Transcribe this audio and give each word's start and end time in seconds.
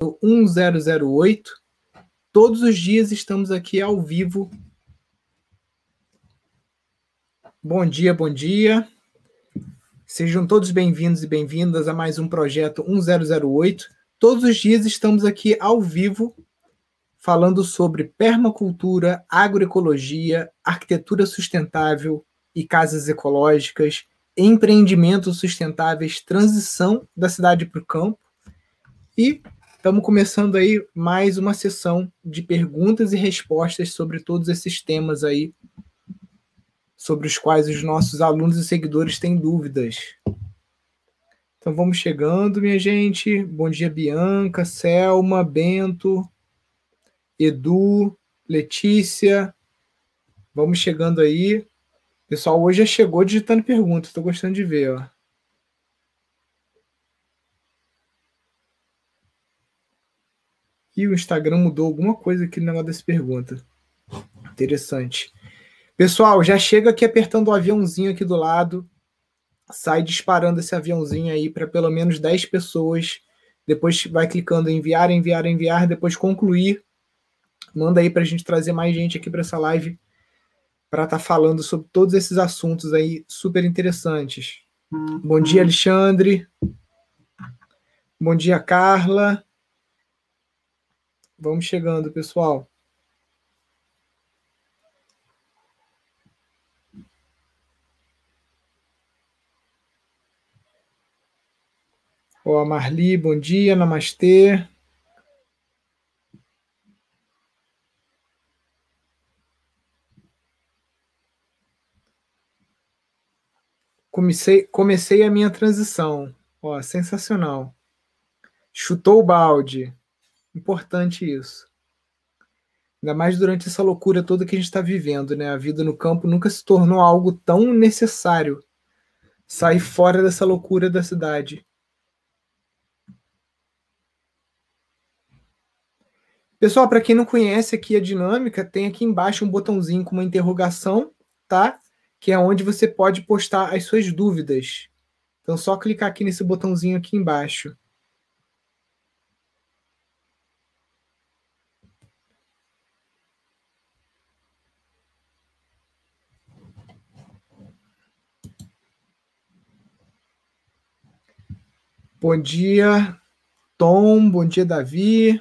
1008. 0.00 1.50
Todos 2.32 2.62
os 2.62 2.78
dias 2.78 3.12
estamos 3.12 3.50
aqui 3.50 3.80
ao 3.80 4.00
vivo. 4.00 4.50
Bom 7.62 7.84
dia, 7.84 8.14
bom 8.14 8.32
dia. 8.32 8.88
Sejam 10.06 10.46
todos 10.46 10.70
bem-vindos 10.70 11.22
e 11.22 11.26
bem-vindas 11.26 11.86
a 11.86 11.92
mais 11.92 12.18
um 12.18 12.26
projeto 12.26 12.82
1008. 12.88 13.88
Todos 14.18 14.44
os 14.44 14.56
dias 14.56 14.86
estamos 14.86 15.24
aqui 15.24 15.56
ao 15.60 15.80
vivo 15.80 16.34
falando 17.18 17.62
sobre 17.62 18.04
permacultura, 18.04 19.22
agroecologia, 19.28 20.50
arquitetura 20.64 21.26
sustentável 21.26 22.24
e 22.54 22.66
casas 22.66 23.08
ecológicas, 23.08 24.06
empreendimentos 24.34 25.38
sustentáveis, 25.38 26.22
transição 26.22 27.06
da 27.14 27.28
cidade 27.28 27.66
para 27.66 27.82
o 27.82 27.84
campo. 27.84 28.18
E 29.18 29.42
estamos 29.80 30.04
começando 30.04 30.56
aí 30.56 30.86
mais 30.94 31.38
uma 31.38 31.54
sessão 31.54 32.12
de 32.22 32.42
perguntas 32.42 33.14
e 33.14 33.16
respostas 33.16 33.94
sobre 33.94 34.20
todos 34.20 34.50
esses 34.50 34.82
temas 34.82 35.24
aí, 35.24 35.54
sobre 36.94 37.26
os 37.26 37.38
quais 37.38 37.66
os 37.66 37.82
nossos 37.82 38.20
alunos 38.20 38.58
e 38.58 38.64
seguidores 38.64 39.18
têm 39.18 39.34
dúvidas. 39.34 40.16
Então 41.56 41.74
vamos 41.74 41.96
chegando, 41.96 42.60
minha 42.60 42.78
gente. 42.78 43.42
Bom 43.42 43.70
dia, 43.70 43.88
Bianca, 43.88 44.66
Selma, 44.66 45.42
Bento, 45.42 46.28
Edu, 47.38 48.14
Letícia. 48.46 49.54
Vamos 50.54 50.78
chegando 50.78 51.22
aí. 51.22 51.66
Pessoal, 52.28 52.62
hoje 52.62 52.80
já 52.80 52.86
chegou 52.86 53.24
digitando 53.24 53.64
perguntas. 53.64 54.10
Estou 54.10 54.22
gostando 54.22 54.52
de 54.52 54.62
ver, 54.62 54.90
ó. 54.90 55.19
E 61.00 61.08
o 61.08 61.14
Instagram 61.14 61.56
mudou 61.56 61.86
alguma 61.86 62.14
coisa 62.14 62.44
aqui 62.44 62.60
no 62.60 62.66
negócio 62.66 62.86
dessa 62.86 63.02
pergunta. 63.02 63.64
Interessante. 64.52 65.32
Pessoal, 65.96 66.44
já 66.44 66.58
chega 66.58 66.90
aqui 66.90 67.06
apertando 67.06 67.48
o 67.48 67.54
aviãozinho 67.54 68.10
aqui 68.10 68.22
do 68.22 68.36
lado. 68.36 68.86
Sai 69.70 70.02
disparando 70.02 70.60
esse 70.60 70.74
aviãozinho 70.74 71.32
aí 71.32 71.48
para 71.48 71.66
pelo 71.66 71.90
menos 71.90 72.18
10 72.18 72.44
pessoas. 72.44 73.20
Depois 73.66 74.04
vai 74.04 74.28
clicando 74.28 74.68
em 74.68 74.76
enviar, 74.76 75.10
enviar, 75.10 75.46
enviar. 75.46 75.86
Depois 75.86 76.16
concluir. 76.16 76.84
Manda 77.74 78.02
aí 78.02 78.10
para 78.10 78.20
a 78.20 78.26
gente 78.26 78.44
trazer 78.44 78.72
mais 78.72 78.94
gente 78.94 79.16
aqui 79.16 79.30
para 79.30 79.40
essa 79.40 79.56
live 79.56 79.98
para 80.90 81.04
estar 81.04 81.16
tá 81.16 81.22
falando 81.22 81.62
sobre 81.62 81.88
todos 81.90 82.12
esses 82.12 82.36
assuntos 82.36 82.92
aí 82.92 83.24
super 83.26 83.64
interessantes. 83.64 84.64
Uhum. 84.92 85.18
Bom 85.20 85.40
dia, 85.40 85.62
Alexandre. 85.62 86.46
Bom 88.20 88.36
dia, 88.36 88.60
Carla. 88.60 89.42
Vamos 91.40 91.64
chegando, 91.64 92.12
pessoal. 92.12 92.70
Ó, 102.44 102.62
Marli, 102.66 103.16
bom 103.16 103.38
dia, 103.38 103.74
namastê. 103.74 104.68
Comecei, 114.10 114.66
comecei 114.66 115.22
a 115.22 115.30
minha 115.30 115.48
transição. 115.48 116.34
Ó, 116.60 116.82
sensacional. 116.82 117.74
Chutou 118.72 119.20
o 119.20 119.22
balde. 119.22 119.94
Importante 120.54 121.24
isso. 121.24 121.68
Ainda 123.02 123.14
mais 123.14 123.38
durante 123.38 123.68
essa 123.68 123.82
loucura 123.82 124.22
toda 124.22 124.44
que 124.44 124.54
a 124.54 124.58
gente 124.58 124.66
está 124.66 124.80
vivendo, 124.80 125.34
né? 125.34 125.48
A 125.50 125.56
vida 125.56 125.82
no 125.82 125.96
campo 125.96 126.26
nunca 126.26 126.50
se 126.50 126.64
tornou 126.64 127.00
algo 127.00 127.32
tão 127.32 127.72
necessário. 127.72 128.62
Sair 129.46 129.80
fora 129.80 130.22
dessa 130.22 130.44
loucura 130.44 130.90
da 130.90 131.02
cidade. 131.02 131.66
Pessoal, 136.58 136.88
para 136.88 137.00
quem 137.00 137.14
não 137.14 137.24
conhece 137.24 137.74
aqui 137.74 137.96
a 137.96 138.00
dinâmica, 138.00 138.64
tem 138.64 138.86
aqui 138.86 139.04
embaixo 139.04 139.44
um 139.44 139.50
botãozinho 139.50 140.04
com 140.04 140.12
uma 140.12 140.24
interrogação, 140.24 141.10
tá? 141.48 141.80
que 142.20 142.30
é 142.30 142.38
onde 142.38 142.62
você 142.62 142.86
pode 142.86 143.22
postar 143.22 143.74
as 143.74 143.84
suas 143.84 144.12
dúvidas. 144.12 144.88
Então, 145.42 145.56
só 145.56 145.76
clicar 145.78 146.10
aqui 146.10 146.22
nesse 146.22 146.44
botãozinho 146.44 146.98
aqui 146.98 147.16
embaixo. 147.16 147.74
Bom 162.20 162.38
dia, 162.38 163.18
Tom. 163.78 164.28
Bom 164.28 164.44
dia, 164.44 164.62
Davi. 164.62 165.40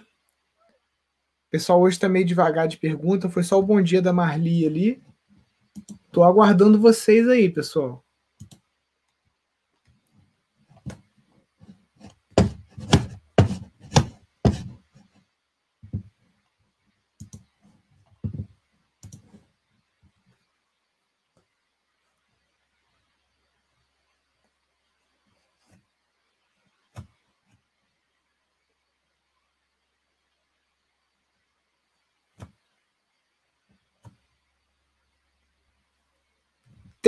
Pessoal 1.51 1.81
hoje 1.81 1.97
está 1.97 2.07
meio 2.07 2.25
devagar 2.25 2.69
de 2.69 2.77
pergunta. 2.77 3.27
Foi 3.27 3.43
só 3.43 3.59
o 3.59 3.61
bom 3.61 3.81
dia 3.81 4.01
da 4.01 4.13
Marli 4.13 4.65
ali. 4.65 5.03
Tô 6.09 6.23
aguardando 6.23 6.79
vocês 6.79 7.27
aí, 7.27 7.49
pessoal. 7.49 8.01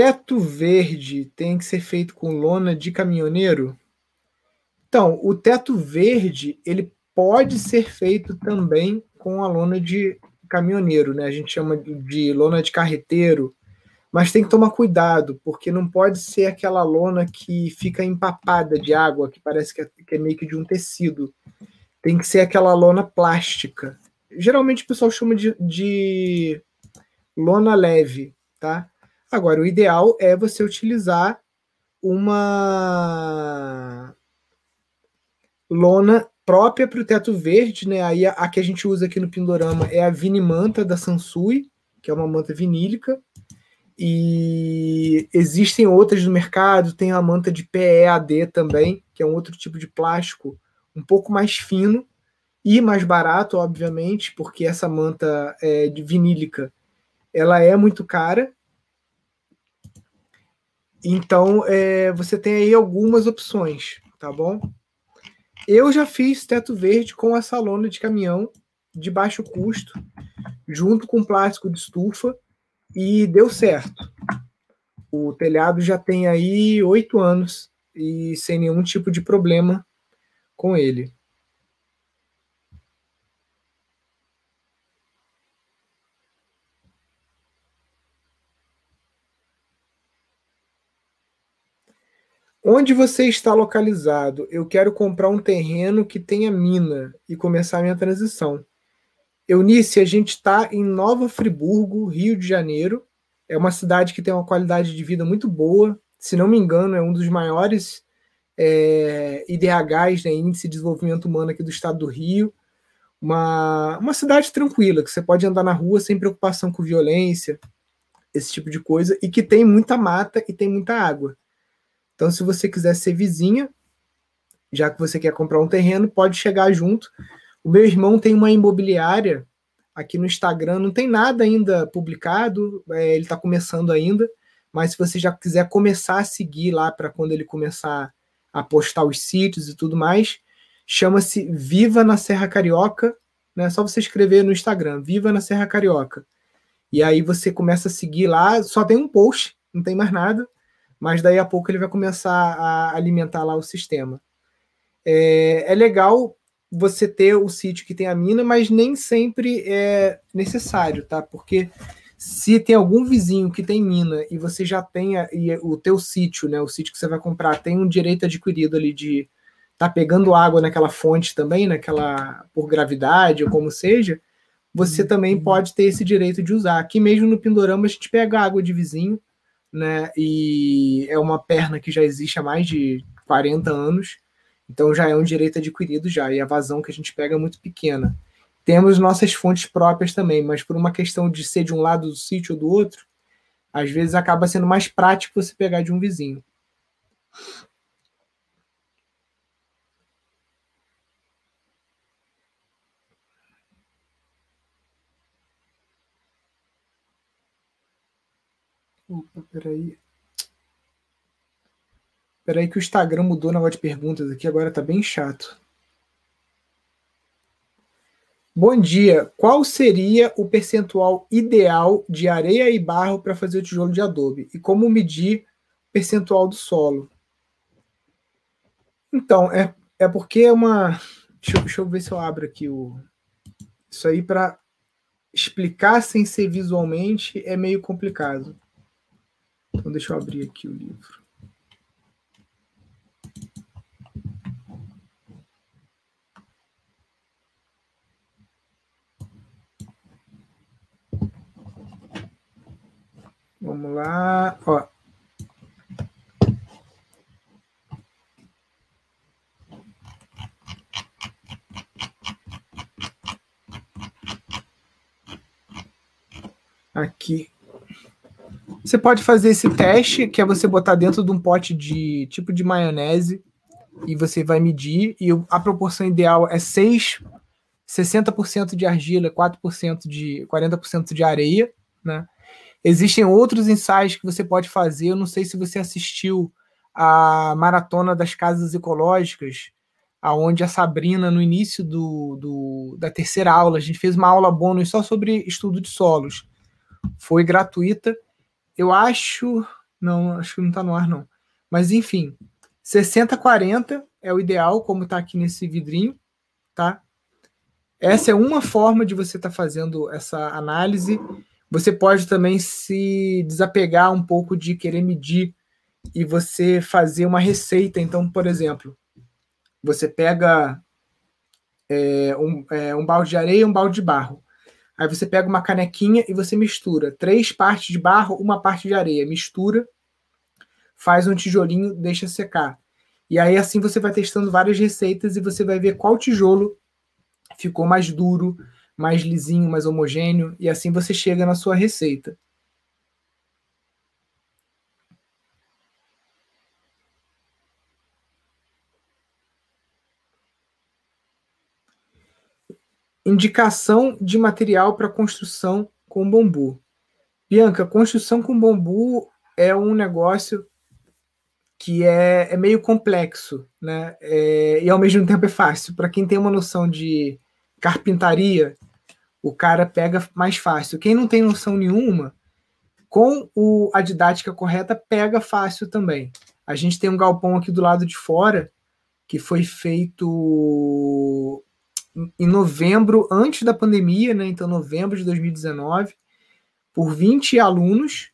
Teto 0.02 0.40
verde 0.40 1.32
tem 1.36 1.60
que 1.60 1.64
ser 1.64 1.80
feito 1.80 2.16
com 2.16 2.32
lona 2.32 2.76
de 2.76 2.92
caminhoneiro? 2.92 3.78
Então, 4.90 5.20
o 5.22 5.36
teto 5.36 5.78
verde 5.78 6.60
ele 6.66 6.92
pode 7.14 7.60
ser 7.60 7.88
feito 7.88 8.36
também 8.36 9.04
com 9.20 9.44
a 9.44 9.48
lona 9.48 9.80
de 9.80 10.20
caminhoneiro, 10.50 11.14
né? 11.14 11.26
A 11.26 11.32
gente 11.32 11.54
chama 11.54 11.78
de 11.78 12.34
lona 12.34 12.64
de 12.64 12.72
carreteiro, 12.72 13.54
mas 14.12 14.32
tem 14.32 14.44
que 14.44 14.50
tomar 14.50 14.72
cuidado, 14.72 15.40
porque 15.44 15.72
não 15.72 15.88
pode 15.88 16.18
ser 16.18 16.48
aquela 16.48 16.82
lona 16.82 17.28
que 17.32 17.70
fica 17.70 18.04
empapada 18.04 18.80
de 18.80 18.96
água, 18.96 19.30
que 19.30 19.40
parece 19.40 19.72
que 19.72 19.82
é, 19.84 19.90
que 20.08 20.16
é 20.16 20.18
meio 20.18 20.36
que 20.36 20.48
de 20.48 20.56
um 20.56 20.66
tecido. 20.66 21.32
Tem 22.02 22.18
que 22.18 22.26
ser 22.26 22.40
aquela 22.40 22.74
lona 22.74 23.04
plástica. 23.04 24.00
Geralmente 24.32 24.84
o 24.84 24.88
pessoal 24.88 25.12
chama 25.12 25.36
de, 25.36 25.56
de 25.60 26.60
lona 27.38 27.76
leve, 27.76 28.34
tá? 28.60 28.90
Agora, 29.32 29.62
o 29.62 29.66
ideal 29.66 30.18
é 30.20 30.36
você 30.36 30.62
utilizar 30.62 31.40
uma 32.02 34.14
lona 35.70 36.28
própria 36.46 36.86
para 36.86 37.00
o 37.00 37.06
teto 37.06 37.34
verde, 37.34 37.88
né? 37.88 38.04
Aí 38.04 38.26
a, 38.26 38.32
a, 38.32 38.50
que 38.50 38.60
a 38.60 38.64
gente 38.64 38.86
usa 38.86 39.06
aqui 39.06 39.22
no 39.22 39.30
Pindorama 39.30 39.86
é 39.86 40.04
a 40.04 40.10
Vinimanta 40.10 40.84
da 40.84 40.98
Sansui, 40.98 41.72
que 42.02 42.12
é 42.12 42.14
uma 42.14 42.28
manta 42.28 42.54
vinílica. 42.54 43.22
E 43.98 45.30
existem 45.34 45.88
outras 45.88 46.26
no 46.26 46.32
mercado, 46.32 46.94
tem 46.94 47.14
a 47.14 47.22
manta 47.22 47.52
de 47.52 47.64
PEAD 47.64 48.48
também, 48.48 49.02
que 49.14 49.24
é 49.24 49.26
um 49.26 49.34
outro 49.34 49.56
tipo 49.56 49.80
de 49.80 49.88
plástico 49.88 50.60
um 50.94 51.04
pouco 51.04 51.32
mais 51.32 51.56
fino 51.56 52.06
e 52.66 52.82
mais 52.82 53.06
barato, 53.06 53.58
obviamente, 53.58 54.34
porque 54.36 54.66
essa 54.66 54.90
manta 54.90 55.56
é, 55.62 55.88
de 55.88 56.04
vinílica 56.04 56.74
ela 57.34 57.62
é 57.62 57.78
muito 57.78 58.04
cara 58.04 58.52
então, 61.04 61.66
é, 61.68 62.12
você 62.12 62.38
tem 62.38 62.56
aí 62.56 62.74
algumas 62.74 63.28
opções, 63.28 64.00
tá 64.20 64.32
bom? 64.32 64.60
Eu 65.68 65.92
já 65.92 66.06
fiz 66.06 66.46
teto 66.46 66.76
verde 66.76 67.16
com 67.16 67.36
essa 67.36 67.60
lona 67.60 67.90
de 67.90 68.00
caminhão 68.00 68.52
de 68.94 69.10
baixo 69.10 69.44
custo, 69.44 69.94
junto 70.68 71.08
com 71.08 71.24
plástico 71.24 71.70
de 71.70 71.80
estufa, 71.80 72.36
e 72.96 73.26
deu 73.26 73.50
certo. 73.50 74.12
O 75.12 75.34
telhado 75.34 75.82
já 75.82 75.98
tem 75.98 76.28
aí 76.28 76.84
oito 76.84 77.20
anos 77.20 77.70
e 77.96 78.36
sem 78.36 78.60
nenhum 78.60 78.84
tipo 78.84 79.10
de 79.12 79.22
problema 79.22 79.86
com 80.56 80.76
ele. 80.76 81.14
Onde 92.74 92.94
você 92.94 93.26
está 93.26 93.54
localizado? 93.54 94.48
Eu 94.50 94.66
quero 94.66 94.94
comprar 94.94 95.28
um 95.28 95.38
terreno 95.38 96.06
que 96.06 96.18
tenha 96.18 96.50
mina 96.50 97.14
e 97.28 97.36
começar 97.36 97.80
a 97.80 97.82
minha 97.82 97.98
transição. 97.98 98.66
Eunice, 99.46 100.00
a 100.00 100.06
gente 100.06 100.30
está 100.30 100.70
em 100.72 100.82
Nova 100.82 101.28
Friburgo, 101.28 102.06
Rio 102.06 102.34
de 102.38 102.48
Janeiro. 102.48 103.06
É 103.50 103.58
uma 103.58 103.72
cidade 103.72 104.14
que 104.14 104.22
tem 104.22 104.34
uma 104.34 104.46
qualidade 104.46 104.96
de 104.96 105.04
vida 105.04 105.26
muito 105.26 105.50
boa. 105.50 106.00
Se 106.18 106.38
não 106.38 106.48
me 106.48 106.58
engano, 106.58 106.96
é 106.96 107.02
um 107.02 107.12
dos 107.12 107.28
maiores 107.28 108.04
é, 108.58 109.44
IDHs, 109.50 110.24
né, 110.24 110.32
Índice 110.32 110.70
de 110.70 110.76
Desenvolvimento 110.78 111.26
Humano 111.26 111.52
aqui 111.52 111.64
do 111.64 111.70
estado 111.70 111.98
do 111.98 112.06
Rio. 112.06 112.54
Uma, 113.22 113.98
uma 113.98 114.14
cidade 114.14 114.50
tranquila, 114.50 115.04
que 115.04 115.12
você 115.12 115.22
pode 115.22 115.46
andar 115.46 115.64
na 115.64 115.74
rua 115.74 116.00
sem 116.00 116.18
preocupação 116.18 116.72
com 116.72 116.82
violência, 116.82 117.60
esse 118.34 118.54
tipo 118.54 118.70
de 118.70 118.80
coisa, 118.80 119.20
e 119.22 119.28
que 119.28 119.44
tem 119.44 119.66
muita 119.66 119.98
mata 119.98 120.42
e 120.48 120.54
tem 120.54 120.70
muita 120.70 120.94
água. 120.94 121.36
Então, 122.22 122.30
se 122.30 122.44
você 122.44 122.70
quiser 122.70 122.96
ser 122.96 123.16
vizinha, 123.16 123.68
já 124.72 124.92
que 124.92 125.00
você 125.00 125.18
quer 125.18 125.34
comprar 125.34 125.60
um 125.60 125.68
terreno, 125.68 126.08
pode 126.08 126.38
chegar 126.38 126.72
junto. 126.72 127.10
O 127.64 127.72
meu 127.72 127.84
irmão 127.84 128.20
tem 128.20 128.36
uma 128.36 128.52
imobiliária 128.52 129.48
aqui 129.96 130.20
no 130.20 130.28
Instagram, 130.28 130.78
não 130.78 130.92
tem 130.92 131.10
nada 131.10 131.44
ainda 131.44 131.88
publicado, 131.88 132.84
é, 132.92 133.16
ele 133.16 133.24
está 133.24 133.36
começando 133.36 133.92
ainda, 133.92 134.30
mas 134.72 134.92
se 134.92 135.00
você 135.00 135.18
já 135.18 135.32
quiser 135.32 135.68
começar 135.68 136.20
a 136.20 136.24
seguir 136.24 136.70
lá 136.70 136.92
para 136.92 137.10
quando 137.10 137.32
ele 137.32 137.44
começar 137.44 138.14
a 138.54 138.62
postar 138.62 139.04
os 139.04 139.20
sítios 139.22 139.68
e 139.68 139.76
tudo 139.76 139.98
mais, 139.98 140.38
chama-se 140.86 141.52
Viva 141.52 142.04
na 142.04 142.18
Serra 142.18 142.48
Carioca, 142.48 143.18
né? 143.56 143.68
Só 143.72 143.82
você 143.82 144.00
escrever 144.00 144.44
no 144.44 144.52
Instagram, 144.52 145.02
Viva 145.02 145.32
na 145.32 145.42
Serra 145.42 145.66
Carioca. 145.66 146.24
E 146.94 147.02
aí 147.02 147.24
você 147.24 147.52
começa 147.52 147.88
a 147.88 147.92
seguir 147.92 148.28
lá, 148.28 148.62
só 148.62 148.84
tem 148.84 148.96
um 148.96 149.08
post, 149.08 149.58
não 149.74 149.82
tem 149.82 149.96
mais 149.96 150.12
nada 150.12 150.48
mas 151.02 151.20
daí 151.20 151.40
a 151.40 151.46
pouco 151.46 151.72
ele 151.72 151.80
vai 151.80 151.90
começar 151.90 152.32
a 152.32 152.96
alimentar 152.96 153.44
lá 153.44 153.56
o 153.56 153.64
sistema. 153.64 154.22
É, 155.04 155.66
é 155.68 155.74
legal 155.74 156.38
você 156.72 157.08
ter 157.08 157.36
o 157.36 157.50
sítio 157.50 157.88
que 157.88 157.96
tem 157.96 158.06
a 158.06 158.14
mina, 158.14 158.44
mas 158.44 158.70
nem 158.70 158.96
sempre 158.96 159.64
é 159.66 160.20
necessário, 160.32 161.04
tá? 161.04 161.20
Porque 161.20 161.72
se 162.16 162.60
tem 162.60 162.76
algum 162.76 163.04
vizinho 163.04 163.52
que 163.52 163.64
tem 163.64 163.84
mina 163.84 164.24
e 164.30 164.38
você 164.38 164.64
já 164.64 164.80
tem 164.80 165.18
a, 165.18 165.28
e 165.34 165.52
o 165.64 165.76
teu 165.76 165.98
sítio, 165.98 166.48
né, 166.48 166.62
o 166.62 166.68
sítio 166.68 166.94
que 166.94 167.00
você 167.00 167.08
vai 167.08 167.20
comprar, 167.20 167.64
tem 167.64 167.80
um 167.80 167.88
direito 167.88 168.26
adquirido 168.26 168.78
ali 168.78 168.94
de 168.94 169.28
tá 169.76 169.90
pegando 169.90 170.36
água 170.36 170.62
naquela 170.62 170.88
fonte 170.88 171.34
também, 171.34 171.66
naquela 171.66 172.46
por 172.54 172.68
gravidade 172.68 173.44
ou 173.44 173.50
como 173.50 173.72
seja, 173.72 174.22
você 174.72 175.04
também 175.04 175.34
uhum. 175.34 175.44
pode 175.44 175.74
ter 175.74 175.86
esse 175.86 176.06
direito 176.06 176.44
de 176.44 176.54
usar. 176.54 176.78
Aqui 176.78 177.00
mesmo 177.00 177.28
no 177.28 177.40
Pindorama 177.40 177.88
a 177.88 177.90
gente 177.90 178.08
pega 178.08 178.40
água 178.40 178.62
de 178.62 178.72
vizinho, 178.72 179.20
né? 179.72 180.12
E 180.18 181.08
é 181.10 181.18
uma 181.18 181.40
perna 181.40 181.80
que 181.80 181.92
já 181.92 182.04
existe 182.04 182.40
há 182.40 182.44
mais 182.44 182.68
de 182.68 183.06
40 183.26 183.72
anos, 183.72 184.18
então 184.70 184.94
já 184.94 185.08
é 185.10 185.16
um 185.16 185.24
direito 185.24 185.60
adquirido 185.60 186.10
já, 186.10 186.32
e 186.32 186.42
a 186.42 186.46
vazão 186.46 186.82
que 186.82 186.92
a 186.92 186.94
gente 186.94 187.14
pega 187.14 187.36
é 187.36 187.38
muito 187.38 187.60
pequena. 187.60 188.18
Temos 188.64 189.00
nossas 189.00 189.34
fontes 189.34 189.66
próprias 189.66 190.14
também, 190.14 190.44
mas 190.44 190.64
por 190.64 190.76
uma 190.76 190.92
questão 190.92 191.30
de 191.30 191.44
ser 191.44 191.64
de 191.64 191.74
um 191.74 191.82
lado 191.82 192.08
do 192.10 192.16
sítio 192.16 192.54
ou 192.54 192.60
do 192.60 192.70
outro, 192.70 193.06
às 193.74 193.90
vezes 193.90 194.16
acaba 194.16 194.48
sendo 194.48 194.68
mais 194.68 194.88
prático 194.88 195.42
você 195.42 195.56
pegar 195.56 195.82
de 195.82 195.92
um 195.92 196.00
vizinho. 196.00 196.44
Opa, 209.12 209.44
peraí. 209.52 209.98
Peraí 212.46 212.70
que 212.70 212.78
o 212.78 212.80
Instagram 212.80 213.24
mudou 213.24 213.50
o 213.50 213.54
negócio 213.54 213.74
de 213.74 213.80
perguntas 213.80 214.32
aqui, 214.32 214.48
agora 214.48 214.72
tá 214.72 214.82
bem 214.82 215.04
chato. 215.04 215.60
Bom 218.56 218.80
dia. 218.80 219.26
Qual 219.36 219.66
seria 219.66 220.34
o 220.38 220.48
percentual 220.48 221.28
ideal 221.30 222.06
de 222.08 222.30
areia 222.30 222.70
e 222.70 222.80
barro 222.80 223.22
para 223.22 223.36
fazer 223.36 223.60
o 223.60 223.62
tijolo 223.62 223.92
de 223.92 224.00
adobe? 224.00 224.50
E 224.54 224.60
como 224.60 224.90
medir 224.90 225.46
o 225.90 225.92
percentual 225.92 226.48
do 226.48 226.56
solo? 226.56 227.10
Então, 229.12 229.52
é, 229.52 229.76
é 230.00 230.08
porque 230.08 230.44
é 230.44 230.54
uma. 230.54 231.02
Deixa 231.42 231.58
eu, 231.58 231.62
deixa 231.62 231.82
eu 231.82 231.90
ver 231.90 232.02
se 232.02 232.12
eu 232.12 232.20
abro 232.20 232.46
aqui 232.46 232.70
o. 232.70 232.98
Isso 233.90 234.08
aí 234.08 234.22
para 234.22 234.58
explicar 235.34 236.02
sem 236.02 236.26
ser 236.26 236.48
visualmente 236.48 237.46
é 237.46 237.58
meio 237.58 237.82
complicado. 237.82 238.61
Então, 239.82 239.92
deixa 239.92 240.14
eu 240.14 240.18
abrir 240.18 240.48
aqui 240.48 240.68
o 240.68 240.74
livro. 240.74 241.24
Vamos 253.60 253.96
lá. 253.96 254.60
Ó. 254.68 254.88
Aqui. 266.94 267.51
Você 268.84 268.98
pode 268.98 269.22
fazer 269.24 269.50
esse 269.50 269.70
teste, 269.70 270.28
que 270.28 270.42
é 270.42 270.46
você 270.46 270.68
botar 270.68 270.96
dentro 270.96 271.24
de 271.24 271.32
um 271.32 271.40
pote 271.40 271.74
de 271.74 272.28
tipo 272.28 272.52
de 272.52 272.64
maionese 272.64 273.44
e 274.08 274.16
você 274.16 274.44
vai 274.44 274.60
medir 274.60 275.16
e 275.20 275.30
a 275.50 275.60
proporção 275.60 276.08
ideal 276.08 276.48
é 276.50 276.58
6 276.58 277.22
60% 277.92 278.76
de 278.76 278.86
argila, 278.86 279.30
4% 279.30 280.08
de 280.08 280.48
40% 280.50 281.14
de 281.14 281.24
areia, 281.24 281.70
né? 282.04 282.26
Existem 282.84 283.26
outros 283.26 283.68
ensaios 283.68 284.16
que 284.16 284.26
você 284.26 284.44
pode 284.44 284.70
fazer, 284.70 285.10
eu 285.10 285.16
não 285.16 285.26
sei 285.26 285.44
se 285.44 285.58
você 285.58 285.78
assistiu 285.78 286.52
a 286.96 287.54
maratona 287.58 288.16
das 288.16 288.34
casas 288.34 288.74
ecológicas, 288.74 289.72
aonde 290.22 290.64
a 290.64 290.68
Sabrina 290.68 291.30
no 291.30 291.42
início 291.42 291.84
do, 291.84 292.38
do, 292.40 292.98
da 292.98 293.12
terceira 293.12 293.52
aula, 293.52 293.78
a 293.78 293.82
gente 293.82 294.00
fez 294.00 294.16
uma 294.16 294.30
aula 294.30 294.52
bônus 294.52 294.90
só 294.90 295.04
sobre 295.04 295.44
estudo 295.46 295.82
de 295.82 295.90
solos. 295.90 296.48
Foi 297.20 297.44
gratuita 297.44 298.16
eu 298.78 298.92
acho. 298.92 299.66
Não, 300.00 300.34
acho 300.34 300.56
que 300.56 300.62
não 300.62 300.70
está 300.70 300.82
no 300.82 300.96
ar, 300.96 301.08
não. 301.08 301.28
Mas 301.70 301.92
enfim, 301.92 302.36
60-40 302.84 304.04
é 304.22 304.34
o 304.34 304.40
ideal, 304.40 304.84
como 304.84 305.04
está 305.04 305.18
aqui 305.18 305.38
nesse 305.38 305.68
vidrinho, 305.68 306.18
tá? 306.76 307.02
Essa 308.00 308.32
é 308.32 308.34
uma 308.34 308.62
forma 308.62 309.06
de 309.06 309.14
você 309.14 309.38
estar 309.38 309.50
tá 309.50 309.56
fazendo 309.56 310.12
essa 310.12 310.50
análise. 310.50 311.20
Você 311.70 311.92
pode 311.92 312.28
também 312.28 312.58
se 312.60 313.44
desapegar 313.48 314.12
um 314.12 314.24
pouco 314.26 314.58
de 314.58 314.76
querer 314.76 315.02
medir 315.02 315.56
e 316.14 316.26
você 316.26 316.82
fazer 316.82 317.26
uma 317.26 317.40
receita. 317.40 318.02
Então, 318.02 318.30
por 318.30 318.48
exemplo, 318.48 318.98
você 319.84 320.08
pega 320.08 320.82
é, 321.88 322.36
um, 322.38 322.66
é, 322.72 322.96
um 322.96 323.06
balde 323.06 323.30
de 323.30 323.38
areia 323.38 323.62
e 323.62 323.66
um 323.66 323.74
balde 323.74 323.96
de 323.96 324.02
barro. 324.02 324.44
Aí 325.02 325.08
você 325.08 325.26
pega 325.26 325.50
uma 325.50 325.64
canequinha 325.64 326.24
e 326.28 326.34
você 326.34 326.56
mistura 326.56 327.12
três 327.12 327.52
partes 327.52 327.88
de 327.88 327.98
barro, 327.98 328.36
uma 328.36 328.62
parte 328.62 328.88
de 328.88 328.94
areia, 328.94 329.26
mistura, 329.26 329.88
faz 330.96 331.26
um 331.26 331.34
tijolinho, 331.34 331.96
deixa 331.96 332.28
secar. 332.28 332.78
E 333.28 333.40
aí 333.40 333.58
assim 333.58 333.80
você 333.80 334.00
vai 334.00 334.12
testando 334.14 334.52
várias 334.52 334.78
receitas 334.78 335.36
e 335.36 335.42
você 335.42 335.64
vai 335.64 335.80
ver 335.80 335.98
qual 335.98 336.20
tijolo 336.20 336.78
ficou 337.58 337.84
mais 337.88 338.12
duro, 338.12 338.56
mais 338.96 339.24
lisinho, 339.24 339.68
mais 339.72 339.88
homogêneo, 339.88 340.56
e 340.60 340.70
assim 340.70 340.92
você 340.92 341.16
chega 341.16 341.48
na 341.48 341.56
sua 341.56 341.74
receita. 341.74 342.38
Indicação 353.26 354.18
de 354.20 354.38
material 354.38 354.96
para 354.96 355.10
construção 355.10 355.90
com 356.10 356.30
bambu. 356.30 356.82
Bianca, 357.50 357.86
construção 357.86 358.42
com 358.42 358.60
bambu 358.60 359.30
é 359.58 359.76
um 359.76 359.94
negócio 359.94 360.66
que 361.78 362.04
é, 362.04 362.48
é 362.52 362.58
meio 362.58 362.82
complexo, 362.82 363.68
né? 363.82 364.16
É, 364.22 364.84
e 364.84 364.90
ao 364.90 365.00
mesmo 365.00 365.26
tempo 365.26 365.46
é 365.46 365.50
fácil. 365.50 365.96
Para 365.96 366.10
quem 366.10 366.28
tem 366.28 366.38
uma 366.38 366.52
noção 366.52 366.88
de 366.88 367.40
carpintaria, 367.80 368.76
o 369.42 369.54
cara 369.54 369.86
pega 369.86 370.28
mais 370.34 370.58
fácil. 370.58 371.00
Quem 371.00 371.16
não 371.16 371.28
tem 371.28 371.42
noção 371.42 371.76
nenhuma, 371.76 372.36
com 373.10 373.50
o, 373.56 373.90
a 373.94 374.02
didática 374.02 374.54
correta, 374.54 374.96
pega 374.96 375.42
fácil 375.42 375.90
também. 375.90 376.32
A 376.66 376.76
gente 376.76 377.00
tem 377.00 377.10
um 377.10 377.18
galpão 377.18 377.58
aqui 377.58 377.72
do 377.72 377.82
lado 377.82 378.06
de 378.06 378.16
fora 378.16 378.72
que 379.28 379.40
foi 379.40 379.64
feito 379.64 381.64
em 382.16 382.48
novembro, 382.48 383.28
antes 383.32 383.64
da 383.64 383.74
pandemia, 383.74 384.34
né? 384.34 384.46
Então, 384.46 384.68
novembro 384.68 385.18
de 385.18 385.24
2019, 385.24 386.14
por 386.94 387.14
20 387.14 387.60
alunos, 387.60 388.32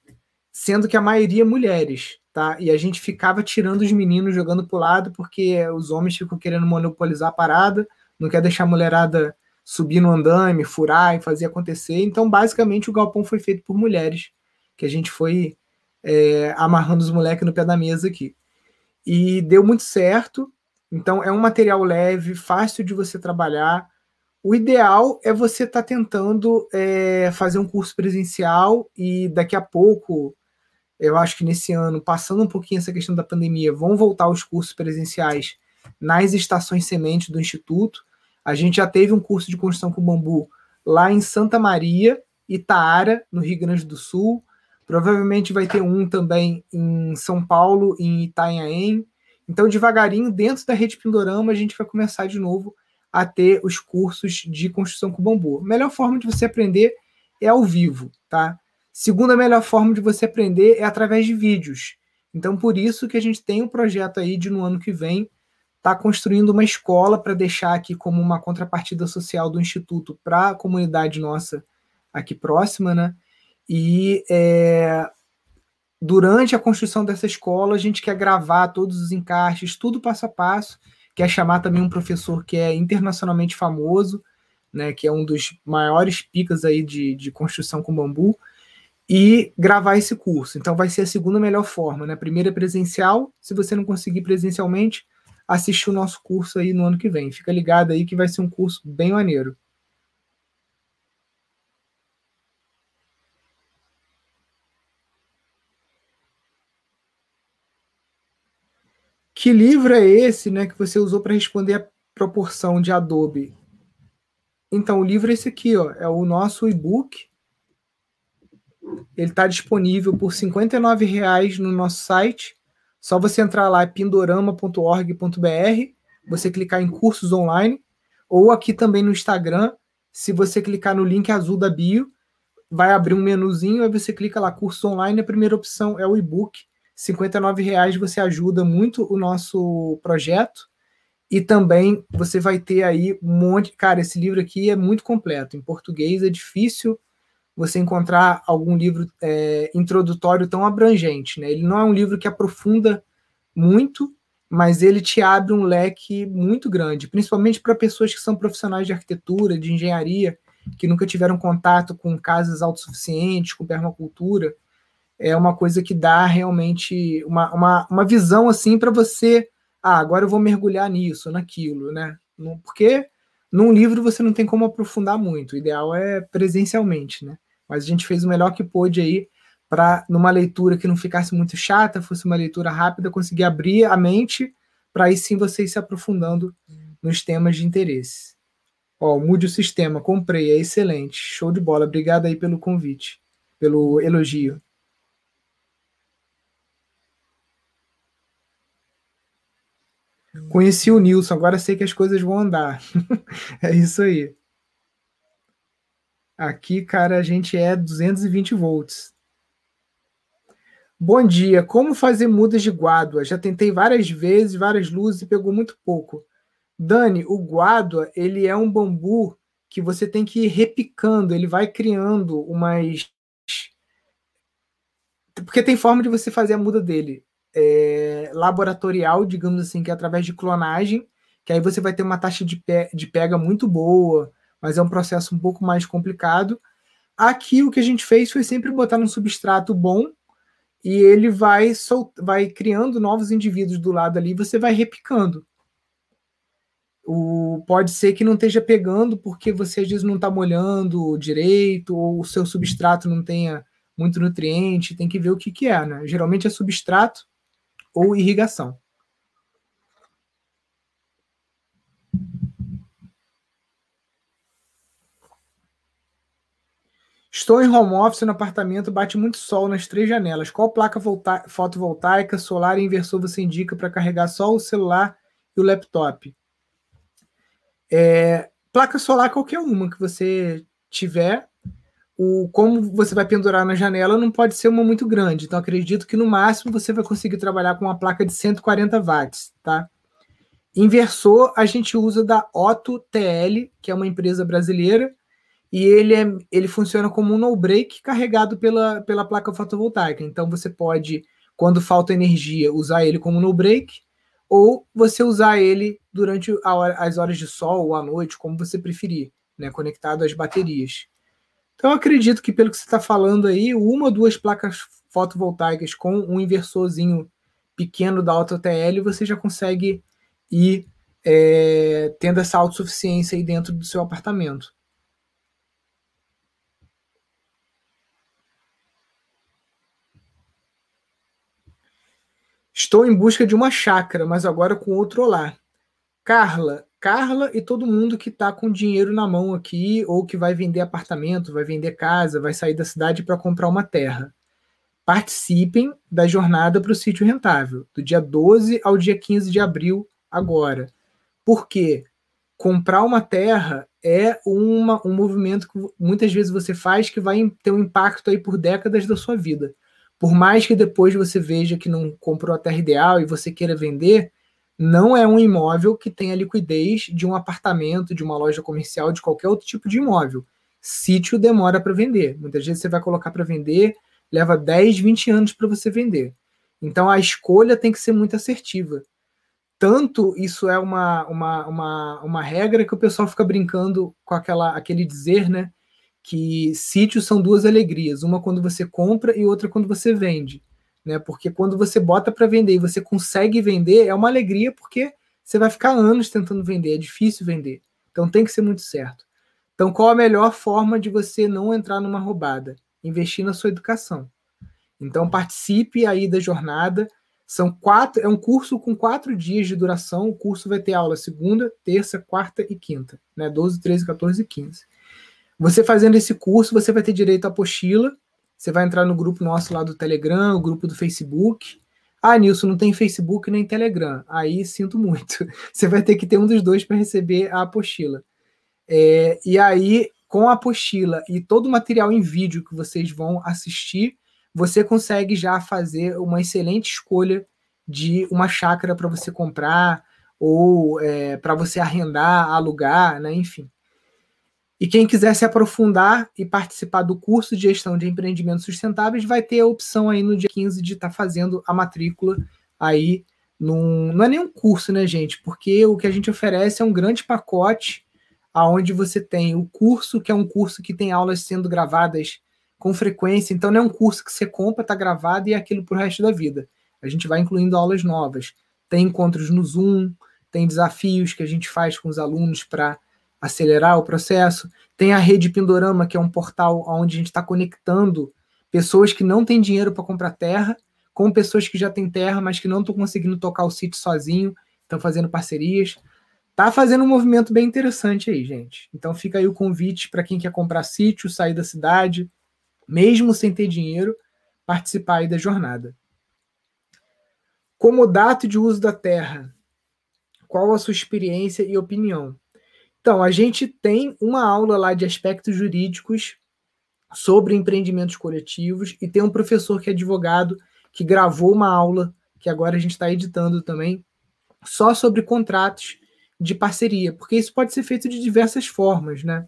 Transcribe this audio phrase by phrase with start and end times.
[0.51, 2.57] sendo que a maioria mulheres, tá?
[2.59, 6.65] E a gente ficava tirando os meninos jogando pro lado porque os homens ficam querendo
[6.65, 7.87] monopolizar a parada,
[8.19, 11.95] não quer deixar a mulherada subir no andame, furar e fazer acontecer.
[11.95, 14.31] Então, basicamente, o galpão foi feito por mulheres,
[14.75, 15.57] que a gente foi
[16.01, 18.33] é, amarrando os moleques no pé da mesa aqui.
[19.05, 20.51] E deu muito certo.
[20.91, 23.87] Então, é um material leve, fácil de você trabalhar.
[24.43, 29.61] O ideal é você estar tá tentando é, fazer um curso presencial e daqui a
[29.61, 30.35] pouco,
[30.99, 34.43] eu acho que nesse ano, passando um pouquinho essa questão da pandemia, vão voltar os
[34.43, 35.57] cursos presenciais
[35.99, 38.03] nas estações sementes do Instituto.
[38.43, 40.49] A gente já teve um curso de construção com bambu
[40.85, 44.41] lá em Santa Maria, Itaara, no Rio Grande do Sul.
[44.85, 49.05] Provavelmente vai ter um também em São Paulo, em Itanhaém.
[49.47, 52.75] Então, devagarinho, dentro da rede Pindorama, a gente vai começar de novo
[53.11, 55.59] a ter os cursos de construção com bambu.
[55.59, 56.93] A melhor forma de você aprender
[57.41, 58.59] é ao vivo, tá?
[58.91, 61.97] Segunda melhor forma de você aprender é através de vídeos.
[62.33, 65.29] Então, por isso que a gente tem um projeto aí de no ano que vem
[65.81, 70.55] tá construindo uma escola para deixar aqui como uma contrapartida social do instituto para a
[70.55, 71.63] comunidade nossa
[72.11, 73.15] aqui próxima, né?
[73.69, 75.09] E é,
[76.01, 80.29] durante a construção dessa escola, a gente quer gravar todos os encaixes, tudo passo a
[80.29, 80.79] passo,
[81.15, 84.23] quer chamar também um professor que é internacionalmente famoso,
[84.71, 88.37] né, que é um dos maiores picas aí de, de construção com bambu,
[89.09, 90.57] e gravar esse curso.
[90.57, 92.15] Então vai ser a segunda melhor forma, né?
[92.15, 95.05] Primeiro é presencial, se você não conseguir presencialmente,
[95.47, 97.31] assistir o nosso curso aí no ano que vem.
[97.31, 99.55] Fica ligado aí que vai ser um curso bem maneiro.
[109.47, 113.55] Que livro é esse, né, que você usou para responder a proporção de Adobe?
[114.69, 117.17] Então, o livro é esse aqui, ó, é o nosso e-book.
[119.15, 122.57] Ele está disponível por R$ 59,00 no nosso site.
[122.99, 125.47] Só você entrar lá, pindorama.org.br,
[126.27, 127.81] você clicar em cursos online,
[128.27, 129.71] ou aqui também no Instagram,
[130.11, 132.11] se você clicar no link azul da bio,
[132.69, 136.17] vai abrir um menuzinho, aí você clica lá, cursos online, a primeira opção é o
[136.17, 136.66] e-book.
[136.97, 140.67] R$ reais você ajuda muito o nosso projeto
[141.29, 143.73] e também você vai ter aí um monte.
[143.73, 145.55] Cara, esse livro aqui é muito completo.
[145.55, 146.99] Em português é difícil
[147.55, 151.39] você encontrar algum livro é, introdutório tão abrangente.
[151.39, 151.51] Né?
[151.51, 153.03] Ele não é um livro que aprofunda
[153.55, 154.11] muito,
[154.49, 158.93] mas ele te abre um leque muito grande, principalmente para pessoas que são profissionais de
[158.93, 160.37] arquitetura, de engenharia,
[160.77, 164.53] que nunca tiveram contato com casas autossuficientes, com permacultura
[165.19, 169.47] é uma coisa que dá realmente uma, uma, uma visão assim para você.
[169.81, 172.17] Ah, agora eu vou mergulhar nisso, naquilo, né?
[172.63, 173.07] Porque
[173.51, 175.53] num livro você não tem como aprofundar muito.
[175.53, 177.37] O ideal é presencialmente, né?
[177.67, 179.27] Mas a gente fez o melhor que pôde aí
[179.69, 183.97] para, numa leitura que não ficasse muito chata, fosse uma leitura rápida, conseguir abrir a
[183.97, 184.53] mente
[184.93, 186.55] para aí sim você ir se aprofundando
[187.01, 188.35] nos temas de interesse.
[188.99, 191.85] Ó, mude o sistema, comprei, é excelente, show de bola.
[191.85, 193.19] Obrigado aí pelo convite,
[193.59, 194.61] pelo elogio.
[200.49, 202.81] Conheci o Nilson, agora sei que as coisas vão andar.
[203.61, 204.35] é isso aí.
[206.37, 209.13] Aqui, cara, a gente é 220 volts.
[210.99, 211.63] Bom dia.
[211.63, 213.23] Como fazer mudas de guádua?
[213.23, 216.23] Já tentei várias vezes, várias luzes e pegou muito pouco.
[216.77, 219.37] Dani, o guádua, ele é um bambu
[219.69, 223.11] que você tem que ir repicando, ele vai criando umas
[225.45, 227.23] porque tem forma de você fazer a muda dele
[227.59, 231.07] é, laboratorial, digamos assim, que é através de clonagem,
[231.43, 234.81] que aí você vai ter uma taxa de, pe de pega muito boa, mas é
[234.81, 236.61] um processo um pouco mais complicado.
[237.17, 240.05] Aqui o que a gente fez foi sempre botar um substrato bom
[240.85, 241.73] e ele vai,
[242.19, 245.45] vai criando novos indivíduos do lado ali, você vai repicando.
[247.03, 251.95] O, pode ser que não esteja pegando porque você às vezes não está molhando direito,
[251.95, 253.65] ou o seu substrato não tenha
[253.97, 256.05] muito nutriente, tem que ver o que, que é, né?
[256.05, 257.25] Geralmente é substrato
[257.97, 258.77] ou irrigação.
[267.31, 270.49] Estou em home office no apartamento, bate muito sol nas três janelas.
[270.49, 270.99] Qual placa
[271.47, 275.17] fotovoltaica, solar e inversor você indica para carregar só o celular
[275.55, 276.35] e o laptop?
[277.91, 281.49] É, placa solar qualquer uma que você tiver,
[282.17, 285.45] o como você vai pendurar na janela não pode ser uma muito grande.
[285.45, 289.53] Então, acredito que no máximo você vai conseguir trabalhar com uma placa de 140 watts,
[289.61, 289.87] tá?
[290.75, 295.13] Inversor, a gente usa da Otto TL, que é uma empresa brasileira,
[295.71, 300.23] e ele, é, ele funciona como um no-break carregado pela, pela placa fotovoltaica.
[300.23, 301.23] Então você pode,
[301.55, 304.01] quando falta energia, usar ele como no-break,
[304.49, 308.79] ou você usar ele durante hora, as horas de sol ou à noite, como você
[308.79, 311.07] preferir, né, conectado às baterias.
[311.77, 314.79] Então acredito que pelo que você está falando aí, uma ou duas placas
[315.09, 317.31] fotovoltaicas com um inversorzinho
[317.75, 320.03] pequeno da AutoTL, você já consegue
[320.51, 320.87] ir
[321.23, 324.73] é, tendo essa autossuficiência aí dentro do seu apartamento.
[332.73, 335.55] Estou em busca de uma chácara, mas agora com outro olá.
[336.23, 340.53] Carla, Carla e todo mundo que está com dinheiro na mão aqui, ou que vai
[340.53, 344.33] vender apartamento, vai vender casa, vai sair da cidade para comprar uma terra.
[345.05, 350.07] Participem da jornada para o sítio rentável, do dia 12 ao dia 15 de abril,
[350.29, 350.87] agora.
[351.45, 352.05] Porque
[352.57, 357.71] comprar uma terra é uma, um movimento que muitas vezes você faz que vai ter
[357.71, 359.73] um impacto aí por décadas da sua vida.
[360.17, 363.75] Por mais que depois você veja que não comprou a terra ideal e você queira
[363.75, 364.31] vender,
[364.77, 369.21] não é um imóvel que tenha liquidez de um apartamento, de uma loja comercial, de
[369.21, 370.45] qualquer outro tipo de imóvel.
[370.79, 372.37] Sítio demora para vender.
[372.39, 373.95] Muitas vezes você vai colocar para vender,
[374.31, 376.33] leva 10, 20 anos para você vender.
[376.81, 379.01] Então a escolha tem que ser muito assertiva.
[379.79, 384.75] Tanto isso é uma, uma, uma, uma regra que o pessoal fica brincando com aquela,
[384.75, 385.71] aquele dizer, né?
[386.27, 390.61] que sítios são duas alegrias, uma quando você compra e outra quando você vende,
[391.07, 391.17] né?
[391.17, 395.57] Porque quando você bota para vender e você consegue vender, é uma alegria porque você
[395.57, 397.81] vai ficar anos tentando vender, é difícil vender.
[398.11, 399.25] Então tem que ser muito certo.
[399.73, 402.75] Então qual a melhor forma de você não entrar numa roubada?
[403.01, 404.29] Investir na sua educação.
[404.99, 407.07] Então participe aí da jornada.
[407.45, 410.27] São quatro, é um curso com quatro dias de duração.
[410.27, 413.49] O curso vai ter aula segunda, terça, quarta e quinta, né?
[413.49, 414.85] 12, 13, 14 e 15.
[415.57, 418.13] Você fazendo esse curso, você vai ter direito à apostila.
[418.57, 421.79] Você vai entrar no grupo nosso lá do Telegram, o grupo do Facebook.
[422.21, 424.23] Ah, Nilson, não tem Facebook nem Telegram.
[424.27, 425.47] Aí sinto muito.
[425.71, 428.23] Você vai ter que ter um dos dois para receber a apostila.
[428.89, 433.41] É, e aí, com a apostila e todo o material em vídeo que vocês vão
[433.45, 434.17] assistir,
[434.53, 437.45] você consegue já fazer uma excelente escolha
[437.87, 440.03] de uma chácara para você comprar
[440.39, 443.33] ou é, para você arrendar, alugar, né?
[443.33, 443.69] enfim.
[444.79, 449.41] E quem quiser se aprofundar e participar do curso de gestão de empreendimentos sustentáveis vai
[449.41, 452.37] ter a opção aí no dia 15 de estar tá fazendo a matrícula
[452.79, 453.25] aí
[453.59, 455.41] num, não é nem um curso, né, gente?
[455.41, 458.05] Porque o que a gente oferece é um grande pacote
[458.53, 462.39] aonde você tem o curso, que é um curso que tem aulas sendo gravadas
[462.77, 465.83] com frequência, então não é um curso que você compra, está gravado e é aquilo
[465.83, 466.69] para o resto da vida.
[467.01, 468.53] A gente vai incluindo aulas novas.
[468.89, 470.11] Tem encontros no Zoom,
[470.51, 472.99] tem desafios que a gente faz com os alunos para
[473.39, 474.69] acelerar o processo.
[474.95, 478.33] Tem a rede Pindorama, que é um portal onde a gente está conectando
[478.71, 480.75] pessoas que não têm dinheiro para comprar terra
[481.17, 484.53] com pessoas que já têm terra, mas que não estão conseguindo tocar o sítio sozinho,
[484.83, 485.97] estão fazendo parcerias.
[486.55, 488.87] Tá fazendo um movimento bem interessante aí, gente.
[488.93, 492.29] Então fica aí o convite para quem quer comprar sítio, sair da cidade,
[492.87, 494.15] mesmo sem ter dinheiro,
[494.63, 495.95] participar aí da jornada.
[497.79, 499.51] Como data de uso da terra,
[500.47, 502.35] qual a sua experiência e opinião?
[503.07, 506.35] Então, a gente tem uma aula lá de aspectos jurídicos
[507.13, 510.57] sobre empreendimentos coletivos e tem um professor que é advogado
[510.91, 514.03] que gravou uma aula que agora a gente está editando também
[514.65, 515.97] só sobre contratos
[516.37, 519.47] de parceria, porque isso pode ser feito de diversas formas, né?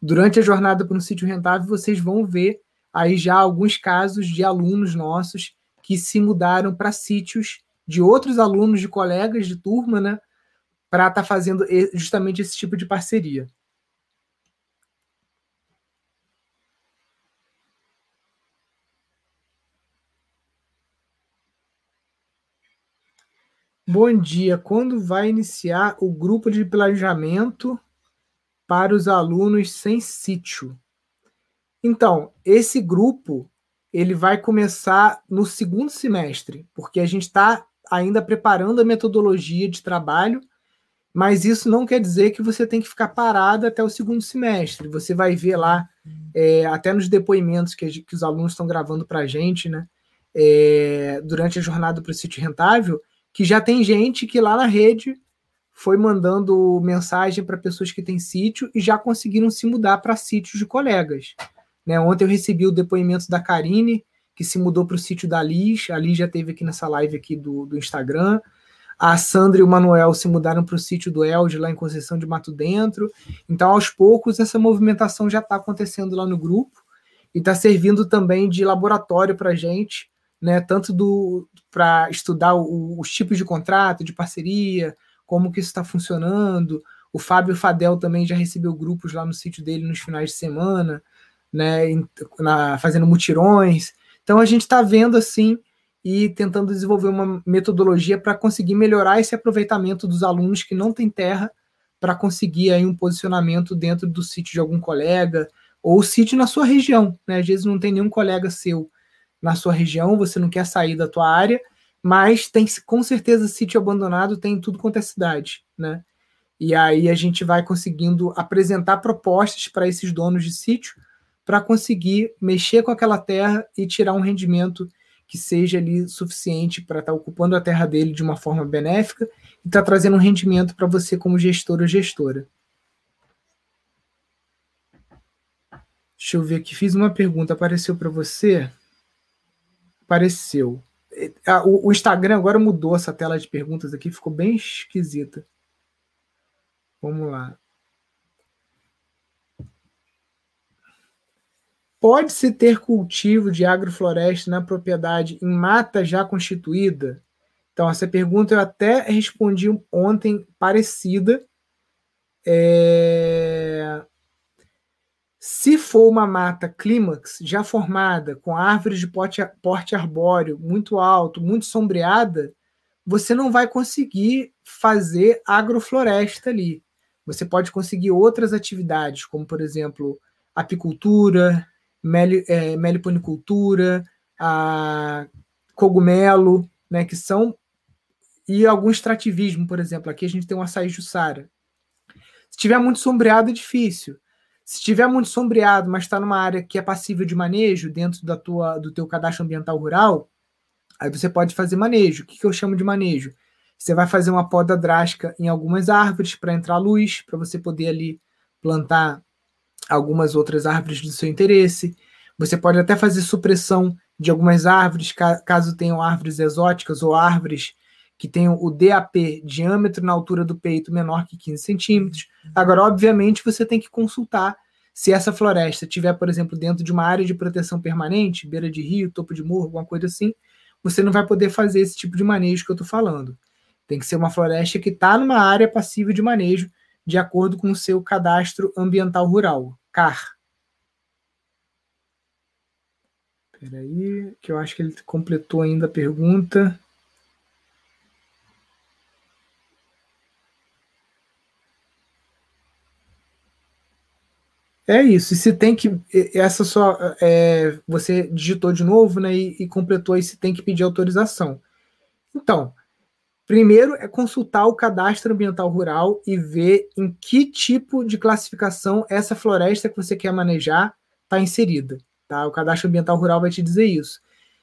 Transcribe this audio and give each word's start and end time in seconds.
Durante 0.00 0.38
a 0.38 0.42
jornada 0.42 0.86
para 0.86 0.96
um 0.96 1.00
sítio 1.00 1.26
rentável, 1.26 1.66
vocês 1.66 1.98
vão 1.98 2.24
ver 2.24 2.60
aí 2.92 3.16
já 3.16 3.34
alguns 3.34 3.76
casos 3.76 4.28
de 4.28 4.44
alunos 4.44 4.94
nossos 4.94 5.56
que 5.82 5.98
se 5.98 6.20
mudaram 6.20 6.72
para 6.72 6.92
sítios 6.92 7.64
de 7.84 8.00
outros 8.00 8.38
alunos, 8.38 8.80
de 8.80 8.86
colegas 8.86 9.48
de 9.48 9.56
turma, 9.56 10.00
né? 10.00 10.20
Para 10.94 11.08
estar 11.08 11.22
tá 11.22 11.24
fazendo 11.26 11.66
justamente 11.92 12.40
esse 12.40 12.56
tipo 12.56 12.76
de 12.76 12.86
parceria. 12.86 13.48
Bom 23.84 24.16
dia. 24.16 24.56
Quando 24.56 25.00
vai 25.00 25.28
iniciar 25.28 25.96
o 25.98 26.12
grupo 26.12 26.48
de 26.48 26.64
planejamento 26.64 27.76
para 28.64 28.94
os 28.94 29.08
alunos 29.08 29.72
sem 29.72 30.00
sítio? 30.00 30.78
Então, 31.82 32.32
esse 32.44 32.80
grupo 32.80 33.50
ele 33.92 34.14
vai 34.14 34.40
começar 34.40 35.24
no 35.28 35.44
segundo 35.44 35.90
semestre, 35.90 36.68
porque 36.72 37.00
a 37.00 37.06
gente 37.06 37.22
está 37.22 37.66
ainda 37.90 38.22
preparando 38.22 38.80
a 38.80 38.84
metodologia 38.84 39.68
de 39.68 39.82
trabalho 39.82 40.40
mas 41.14 41.44
isso 41.44 41.70
não 41.70 41.86
quer 41.86 42.00
dizer 42.00 42.32
que 42.32 42.42
você 42.42 42.66
tem 42.66 42.80
que 42.80 42.88
ficar 42.88 43.06
parado 43.06 43.68
até 43.68 43.80
o 43.84 43.88
segundo 43.88 44.20
semestre. 44.20 44.88
Você 44.88 45.14
vai 45.14 45.36
ver 45.36 45.56
lá, 45.56 45.88
é, 46.34 46.66
até 46.66 46.92
nos 46.92 47.08
depoimentos 47.08 47.72
que, 47.76 48.02
que, 48.02 48.14
os 48.16 48.24
alunos 48.24 48.50
estão 48.50 48.66
gravando 48.66 49.06
para 49.06 49.20
a 49.20 49.26
gente, 49.26 49.68
né, 49.68 49.86
é, 50.34 51.20
durante 51.22 51.56
a 51.56 51.62
jornada 51.62 52.02
para 52.02 52.10
o 52.10 52.14
sítio 52.14 52.42
rentável, 52.42 53.00
que 53.32 53.44
já 53.44 53.60
tem 53.60 53.84
gente 53.84 54.26
que 54.26 54.40
lá 54.40 54.56
na 54.56 54.66
rede 54.66 55.14
foi 55.72 55.96
mandando 55.96 56.80
mensagem 56.82 57.44
para 57.44 57.56
pessoas 57.56 57.92
que 57.92 58.02
têm 58.02 58.18
sítio 58.18 58.68
e 58.74 58.80
já 58.80 58.98
conseguiram 58.98 59.50
se 59.50 59.66
mudar 59.66 59.98
para 59.98 60.16
sítios 60.16 60.58
de 60.58 60.66
colegas. 60.66 61.36
Né, 61.86 62.00
ontem 62.00 62.24
eu 62.24 62.28
recebi 62.28 62.66
o 62.66 62.72
depoimento 62.72 63.28
da 63.28 63.40
Karine, 63.40 64.04
que 64.34 64.42
se 64.42 64.58
mudou 64.58 64.84
para 64.84 64.96
o 64.96 64.98
sítio 64.98 65.28
da 65.28 65.40
Liz. 65.40 65.88
A 65.90 65.96
Liz 65.96 66.18
já 66.18 66.26
teve 66.26 66.50
aqui 66.50 66.64
nessa 66.64 66.88
live 66.88 67.16
aqui 67.16 67.36
do, 67.36 67.66
do 67.66 67.78
Instagram. 67.78 68.40
A 68.98 69.16
Sandra 69.16 69.60
e 69.60 69.62
o 69.62 69.68
Manuel 69.68 70.14
se 70.14 70.28
mudaram 70.28 70.64
para 70.64 70.76
o 70.76 70.78
sítio 70.78 71.10
do 71.10 71.24
Elde, 71.24 71.58
lá 71.58 71.70
em 71.70 71.74
Conceição 71.74 72.18
de 72.18 72.26
Mato 72.26 72.52
Dentro. 72.52 73.10
Então, 73.48 73.70
aos 73.70 73.90
poucos, 73.90 74.38
essa 74.38 74.58
movimentação 74.58 75.28
já 75.28 75.40
está 75.40 75.56
acontecendo 75.56 76.14
lá 76.16 76.26
no 76.26 76.38
grupo 76.38 76.82
e 77.34 77.38
está 77.38 77.54
servindo 77.54 78.06
também 78.06 78.48
de 78.48 78.64
laboratório 78.64 79.36
para 79.36 79.50
a 79.50 79.54
gente, 79.54 80.08
né? 80.40 80.60
Tanto 80.60 81.48
para 81.70 82.08
estudar 82.10 82.54
o, 82.54 82.98
os 83.00 83.10
tipos 83.10 83.36
de 83.36 83.44
contrato, 83.44 84.04
de 84.04 84.12
parceria, 84.12 84.96
como 85.26 85.50
que 85.50 85.60
isso 85.60 85.68
está 85.68 85.82
funcionando. 85.82 86.82
O 87.12 87.18
Fábio 87.18 87.56
Fadel 87.56 87.96
também 87.96 88.26
já 88.26 88.36
recebeu 88.36 88.74
grupos 88.74 89.12
lá 89.12 89.24
no 89.24 89.32
sítio 89.32 89.64
dele 89.64 89.86
nos 89.86 89.98
finais 89.98 90.30
de 90.30 90.36
semana, 90.36 91.02
né? 91.52 91.86
Na, 92.38 92.78
fazendo 92.78 93.06
mutirões. 93.06 93.92
Então 94.22 94.38
a 94.38 94.44
gente 94.44 94.62
está 94.62 94.80
vendo 94.82 95.16
assim 95.16 95.58
e 96.04 96.28
tentando 96.28 96.72
desenvolver 96.72 97.08
uma 97.08 97.42
metodologia 97.46 98.18
para 98.18 98.34
conseguir 98.34 98.74
melhorar 98.74 99.20
esse 99.20 99.34
aproveitamento 99.34 100.06
dos 100.06 100.22
alunos 100.22 100.62
que 100.62 100.74
não 100.74 100.92
têm 100.92 101.08
terra 101.08 101.50
para 101.98 102.14
conseguir 102.14 102.70
aí 102.72 102.84
um 102.84 102.94
posicionamento 102.94 103.74
dentro 103.74 104.06
do 104.06 104.22
sítio 104.22 104.52
de 104.52 104.60
algum 104.60 104.78
colega 104.78 105.48
ou 105.82 106.02
sítio 106.02 106.36
na 106.36 106.46
sua 106.46 106.66
região, 106.66 107.18
né? 107.26 107.38
Às 107.38 107.46
vezes 107.46 107.64
não 107.64 107.78
tem 107.78 107.92
nenhum 107.92 108.10
colega 108.10 108.50
seu 108.50 108.90
na 109.40 109.54
sua 109.54 109.72
região, 109.72 110.16
você 110.16 110.38
não 110.38 110.50
quer 110.50 110.66
sair 110.66 110.96
da 110.96 111.08
tua 111.08 111.28
área, 111.28 111.60
mas 112.02 112.50
tem 112.50 112.66
com 112.84 113.02
certeza 113.02 113.48
sítio 113.48 113.80
abandonado 113.80 114.36
tem 114.36 114.60
tudo 114.60 114.78
quanto 114.78 114.98
é 114.98 115.02
cidade, 115.02 115.64
né? 115.76 116.04
E 116.60 116.74
aí 116.74 117.08
a 117.08 117.14
gente 117.14 117.44
vai 117.44 117.62
conseguindo 117.62 118.32
apresentar 118.36 118.98
propostas 118.98 119.68
para 119.68 119.88
esses 119.88 120.12
donos 120.12 120.44
de 120.44 120.52
sítio 120.52 120.94
para 121.44 121.60
conseguir 121.60 122.32
mexer 122.40 122.82
com 122.82 122.90
aquela 122.90 123.18
terra 123.18 123.66
e 123.76 123.86
tirar 123.86 124.12
um 124.12 124.20
rendimento 124.20 124.88
que 125.26 125.38
seja 125.38 125.78
ali 125.78 126.08
suficiente 126.08 126.82
para 126.82 127.00
estar 127.00 127.12
tá 127.12 127.16
ocupando 127.16 127.56
a 127.56 127.60
terra 127.60 127.86
dele 127.86 128.12
de 128.12 128.22
uma 128.22 128.36
forma 128.36 128.64
benéfica 128.64 129.28
e 129.64 129.68
estar 129.68 129.80
tá 129.80 129.86
trazendo 129.86 130.16
um 130.16 130.20
rendimento 130.20 130.74
para 130.74 130.86
você 130.86 131.16
como 131.16 131.38
gestor 131.38 131.80
ou 131.80 131.86
gestora. 131.86 132.48
Deixa 136.16 136.36
eu 136.36 136.42
ver 136.42 136.56
aqui, 136.56 136.74
fiz 136.74 136.94
uma 136.94 137.12
pergunta, 137.12 137.52
apareceu 137.52 137.96
para 137.96 138.08
você? 138.08 138.70
Apareceu. 140.02 140.82
O, 141.66 141.92
Instagram 141.92 142.36
agora 142.36 142.58
mudou 142.58 142.96
essa 142.96 143.12
tela 143.12 143.38
de 143.38 143.46
perguntas 143.46 143.92
aqui, 143.92 144.10
ficou 144.10 144.32
bem 144.32 144.56
esquisita. 144.56 145.46
Vamos 147.00 147.30
lá. 147.30 147.58
Pode-se 152.04 152.52
ter 152.52 152.80
cultivo 152.80 153.50
de 153.50 153.64
agrofloresta 153.64 154.50
na 154.50 154.60
propriedade 154.60 155.38
em 155.40 155.48
mata 155.48 156.04
já 156.04 156.22
constituída? 156.22 157.24
Então, 157.72 157.88
essa 157.88 158.06
pergunta 158.06 158.52
eu 158.52 158.60
até 158.60 159.00
respondi 159.00 159.70
ontem, 159.90 160.46
parecida. 160.58 161.42
É... 162.46 164.02
Se 165.40 165.78
for 165.78 166.06
uma 166.10 166.26
mata 166.26 166.68
clímax 166.68 167.38
já 167.40 167.64
formada, 167.64 168.36
com 168.36 168.54
árvores 168.54 169.00
de 169.00 169.06
porte, 169.06 169.42
porte 169.62 169.94
arbóreo 169.94 170.58
muito 170.58 170.98
alto, 170.98 171.40
muito 171.40 171.64
sombreada, 171.64 172.52
você 173.06 173.34
não 173.34 173.50
vai 173.50 173.66
conseguir 173.66 174.52
fazer 174.62 175.40
agrofloresta 175.46 176.50
ali. 176.50 176.84
Você 177.24 177.46
pode 177.46 177.72
conseguir 177.72 178.10
outras 178.10 178.52
atividades, 178.52 179.24
como, 179.24 179.46
por 179.46 179.62
exemplo, 179.62 180.20
apicultura, 180.54 181.66
é, 182.48 182.76
meliponicultura, 182.76 184.04
a 184.38 185.26
cogumelo, 185.74 186.68
né, 186.90 187.04
que 187.04 187.16
são 187.16 187.56
e 188.46 188.66
algum 188.66 188.90
extrativismo, 188.90 189.66
por 189.66 189.80
exemplo. 189.80 190.10
Aqui 190.10 190.24
a 190.24 190.28
gente 190.28 190.46
tem 190.46 190.56
um 190.56 190.62
açaí 190.62 190.88
jussara. 190.88 191.50
Se 192.50 192.58
tiver 192.58 192.78
muito 192.78 192.98
sombreado, 192.98 193.50
é 193.50 193.52
difícil. 193.52 194.16
Se 194.64 194.80
tiver 194.80 195.06
muito 195.06 195.28
sombreado, 195.28 195.90
mas 195.90 196.04
está 196.04 196.20
numa 196.20 196.38
área 196.38 196.62
que 196.62 196.78
é 196.78 196.82
passível 196.82 197.26
de 197.26 197.34
manejo 197.34 197.90
dentro 197.90 198.24
da 198.24 198.36
tua, 198.36 198.78
do 198.78 198.92
teu 198.92 199.06
cadastro 199.06 199.44
ambiental 199.44 199.76
rural, 199.76 200.30
aí 201.00 201.10
você 201.10 201.28
pode 201.28 201.54
fazer 201.54 201.76
manejo. 201.76 202.22
O 202.22 202.26
que, 202.26 202.38
que 202.38 202.46
eu 202.46 202.52
chamo 202.52 202.76
de 202.76 202.84
manejo? 202.84 203.32
Você 203.76 203.94
vai 203.94 204.06
fazer 204.06 204.30
uma 204.30 204.48
poda 204.48 204.76
drástica 204.76 205.34
em 205.38 205.48
algumas 205.48 205.88
árvores 205.88 206.34
para 206.34 206.54
entrar 206.54 206.78
luz, 206.78 207.22
para 207.22 207.38
você 207.38 207.58
poder 207.58 207.88
ali 207.88 208.20
plantar 208.62 209.22
algumas 209.88 210.34
outras 210.34 210.66
árvores 210.66 211.00
do 211.00 211.10
seu 211.10 211.28
interesse. 211.28 211.96
Você 212.38 212.56
pode 212.56 212.78
até 212.78 212.96
fazer 212.96 213.22
supressão 213.22 213.96
de 214.18 214.30
algumas 214.30 214.66
árvores, 214.66 215.12
caso 215.44 215.76
tenham 215.76 216.00
árvores 216.00 216.38
exóticas 216.38 217.02
ou 217.02 217.14
árvores 217.14 217.74
que 218.16 218.28
tenham 218.28 218.56
o 218.60 218.70
DAP, 218.70 219.42
diâmetro 219.44 220.04
na 220.04 220.12
altura 220.12 220.44
do 220.44 220.54
peito, 220.54 220.92
menor 220.92 221.26
que 221.26 221.36
15 221.36 221.62
centímetros. 221.62 222.28
Agora, 222.54 222.82
obviamente, 222.82 223.42
você 223.44 223.66
tem 223.66 223.80
que 223.80 223.90
consultar 223.90 224.56
se 224.92 225.12
essa 225.12 225.32
floresta 225.32 225.84
estiver, 225.84 226.12
por 226.12 226.28
exemplo, 226.28 226.56
dentro 226.56 226.84
de 226.84 226.92
uma 226.92 227.04
área 227.04 227.24
de 227.24 227.34
proteção 227.34 227.80
permanente, 227.80 228.46
beira 228.46 228.70
de 228.70 228.80
rio, 228.80 229.10
topo 229.10 229.34
de 229.34 229.42
morro, 229.42 229.64
alguma 229.64 229.84
coisa 229.84 230.06
assim, 230.06 230.32
você 230.82 231.02
não 231.02 231.10
vai 231.10 231.26
poder 231.26 231.50
fazer 231.50 231.80
esse 231.80 231.96
tipo 231.96 232.16
de 232.16 232.22
manejo 232.22 232.64
que 232.64 232.70
eu 232.70 232.74
estou 232.74 232.86
falando. 232.86 233.36
Tem 233.88 233.98
que 233.98 234.06
ser 234.06 234.14
uma 234.14 234.30
floresta 234.30 234.78
que 234.78 234.90
está 234.90 235.18
numa 235.18 235.38
área 235.38 235.68
passível 235.68 236.12
de 236.12 236.22
manejo, 236.22 236.70
de 237.06 237.18
acordo 237.18 237.56
com 237.56 237.70
o 237.70 237.76
seu 237.76 238.02
cadastro 238.02 238.72
ambiental 238.76 239.26
rural, 239.26 239.78
CAR. 239.92 240.34
Espera 243.52 243.82
aí, 243.82 244.34
que 244.42 244.52
eu 244.52 244.58
acho 244.58 244.76
que 244.76 244.82
ele 244.82 244.94
completou 245.06 245.62
ainda 245.62 245.86
a 245.86 245.88
pergunta. 245.88 246.78
É 254.86 255.02
isso. 255.02 255.32
E 255.32 255.36
se 255.36 255.52
tem 255.52 255.74
que. 255.74 255.98
Essa 256.34 256.62
só. 256.64 256.98
É, 257.20 257.78
você 257.88 258.28
digitou 258.28 258.72
de 258.72 258.84
novo, 258.84 259.18
né? 259.18 259.34
E, 259.34 259.56
e 259.60 259.68
completou 259.68 260.14
aí 260.14 260.22
se 260.22 260.36
tem 260.36 260.52
que 260.52 260.62
pedir 260.62 260.82
autorização. 260.82 261.60
Então, 262.34 262.74
Primeiro 263.46 263.94
é 263.96 264.08
consultar 264.08 264.66
o 264.66 264.74
cadastro 264.74 265.34
ambiental 265.34 265.68
rural 265.68 266.22
e 266.26 266.36
ver 266.36 266.88
em 266.96 267.12
que 267.20 267.50
tipo 267.50 268.02
de 268.02 268.16
classificação 268.16 269.04
essa 269.10 269.34
floresta 269.34 269.88
que 269.88 269.96
você 269.96 270.16
quer 270.16 270.32
manejar 270.32 270.94
está 271.24 271.38
inserida. 271.38 271.98
Tá? 272.26 272.46
O 272.46 272.50
cadastro 272.50 272.88
ambiental 272.88 273.16
rural 273.16 273.40
vai 273.40 273.50
te 273.50 273.60
dizer 273.60 273.84
isso. 273.84 274.20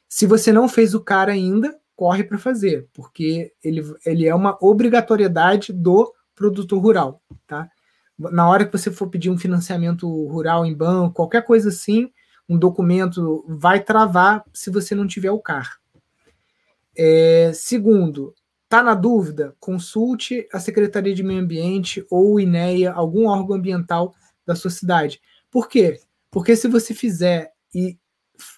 Se 0.09 0.25
você 0.25 0.51
não 0.51 0.67
fez 0.67 0.95
o 0.95 0.99
CAR 0.99 1.29
ainda, 1.29 1.79
corre 1.95 2.23
para 2.23 2.39
fazer, 2.39 2.89
porque 2.91 3.53
ele, 3.63 3.83
ele 4.03 4.27
é 4.27 4.33
uma 4.33 4.57
obrigatoriedade 4.59 5.71
do 5.71 6.11
produtor 6.35 6.81
rural. 6.81 7.21
Tá? 7.45 7.69
Na 8.17 8.49
hora 8.49 8.65
que 8.65 8.75
você 8.75 8.89
for 8.89 9.07
pedir 9.07 9.29
um 9.29 9.37
financiamento 9.37 10.07
rural 10.27 10.65
em 10.65 10.73
banco, 10.73 11.13
qualquer 11.13 11.45
coisa 11.45 11.69
assim, 11.69 12.11
um 12.49 12.57
documento 12.57 13.45
vai 13.47 13.79
travar 13.79 14.43
se 14.51 14.71
você 14.71 14.95
não 14.95 15.05
tiver 15.05 15.31
o 15.31 15.39
CAR. 15.39 15.79
É, 16.97 17.51
segundo, 17.53 18.33
Tá 18.71 18.81
na 18.81 18.95
dúvida? 18.95 19.53
Consulte 19.59 20.47
a 20.49 20.57
Secretaria 20.57 21.13
de 21.13 21.21
Meio 21.21 21.41
Ambiente 21.41 22.05
ou 22.09 22.35
o 22.35 22.39
INEA, 22.39 22.93
algum 22.93 23.27
órgão 23.27 23.57
ambiental 23.57 24.15
da 24.45 24.55
sua 24.55 24.71
cidade. 24.71 25.19
Por 25.51 25.67
quê? 25.67 25.99
Porque 26.31 26.55
se 26.55 26.69
você 26.69 26.93
fizer 26.93 27.51
e, 27.75 27.97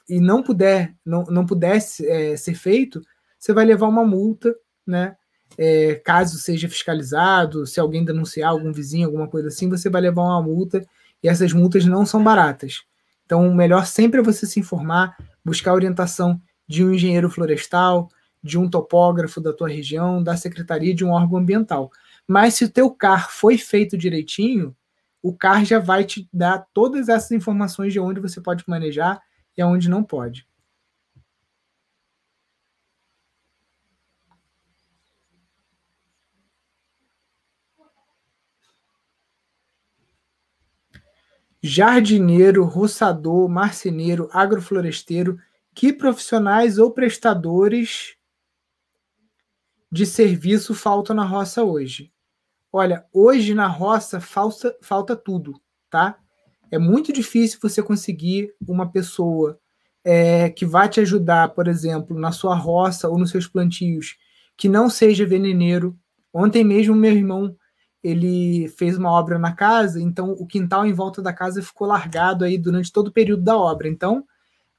e 0.08 0.20
não 0.20 0.44
puder, 0.44 0.94
não, 1.04 1.24
não 1.24 1.48
pudesse 1.48 2.08
é, 2.08 2.38
ser 2.38 2.54
feito, 2.54 3.02
você 3.40 3.54
vai 3.54 3.66
levar 3.66 3.88
uma 3.88 4.06
multa, 4.06 4.56
né? 4.86 5.16
É, 5.58 5.96
caso 5.96 6.38
seja 6.38 6.70
fiscalizado, 6.70 7.66
se 7.66 7.80
alguém 7.80 8.06
denunciar 8.06 8.52
algum 8.52 8.72
vizinho, 8.72 9.08
alguma 9.08 9.28
coisa 9.28 9.48
assim, 9.48 9.68
você 9.68 9.90
vai 9.90 10.02
levar 10.02 10.22
uma 10.22 10.44
multa 10.44 10.86
e 11.24 11.28
essas 11.28 11.54
multas 11.54 11.86
não 11.86 12.06
são 12.06 12.24
baratas. 12.24 12.84
Então, 13.26 13.48
o 13.48 13.56
melhor 13.56 13.88
sempre 13.88 14.20
é 14.20 14.24
você 14.24 14.46
se 14.46 14.60
informar, 14.60 15.18
buscar 15.44 15.74
orientação 15.74 16.40
de 16.68 16.86
um 16.86 16.94
engenheiro 16.94 17.32
florestal, 17.32 18.10
de 18.44 18.58
um 18.58 18.70
topógrafo 18.70 19.40
da 19.40 19.54
tua 19.54 19.70
região, 19.70 20.22
da 20.22 20.36
secretaria 20.36 20.94
de 20.94 21.06
um 21.06 21.12
órgão 21.12 21.40
ambiental. 21.40 21.92
Mas 22.28 22.56
se 22.56 22.66
o 22.66 22.70
teu 22.70 22.92
CAR 22.92 23.32
foi 23.32 23.58
feito 23.58 23.98
direitinho, 23.98 24.76
o 25.22 25.34
CAR 25.34 25.64
já 25.64 25.80
vai 25.80 26.04
te 26.04 26.28
dar 26.34 26.68
todas 26.74 27.08
essas 27.08 27.32
informações 27.32 27.94
de 27.94 28.00
onde 28.00 28.20
você 28.20 28.42
pode 28.42 28.64
manejar 28.68 29.22
e 29.58 29.62
aonde 29.62 29.90
não 29.90 30.04
pode. 30.04 30.46
Jardineiro, 41.66 42.66
roçador, 42.66 43.48
marceneiro, 43.48 44.30
agrofloresteiro, 44.34 45.40
que 45.74 45.94
profissionais 45.94 46.78
ou 46.78 46.92
prestadores 46.92 48.18
de 49.94 50.08
serviço 50.08 50.74
falta 50.74 51.14
na 51.14 51.24
roça 51.24 51.64
hoje? 51.64 52.12
Olha, 52.72 53.06
hoje 53.14 53.54
na 53.54 53.68
roça 53.68 54.20
falta, 54.20 54.76
falta 54.82 55.16
tudo, 55.16 55.62
tá? 55.88 56.18
É 56.72 56.80
muito 56.80 57.14
difícil 57.14 57.60
você 57.62 57.84
conseguir 57.84 58.52
uma 58.68 58.90
pessoa 58.90 59.60
é, 60.04 60.50
que 60.50 60.66
vai 60.66 60.90
te 60.90 61.00
ajudar, 61.00 61.50
por 61.50 61.68
exemplo, 61.68 62.18
na 62.18 62.32
sua 62.32 62.56
roça 62.56 63.08
ou 63.08 63.20
nos 63.20 63.30
seus 63.30 63.48
plantios, 63.48 64.18
que 64.58 64.68
não 64.68 64.90
seja 64.90 65.28
veneneiro. 65.28 65.96
Ontem 66.34 66.64
mesmo 66.64 66.96
meu 66.96 67.12
irmão 67.12 67.56
ele 68.04 68.68
fez 68.70 68.98
uma 68.98 69.12
obra 69.12 69.38
na 69.38 69.54
casa, 69.54 70.02
então 70.02 70.32
o 70.32 70.48
quintal 70.48 70.88
em 70.88 70.92
volta 70.92 71.22
da 71.22 71.32
casa 71.32 71.62
ficou 71.62 71.86
largado 71.86 72.44
aí 72.44 72.58
durante 72.58 72.92
todo 72.92 73.10
o 73.10 73.14
período 73.14 73.44
da 73.44 73.56
obra. 73.56 73.88
Então 73.88 74.26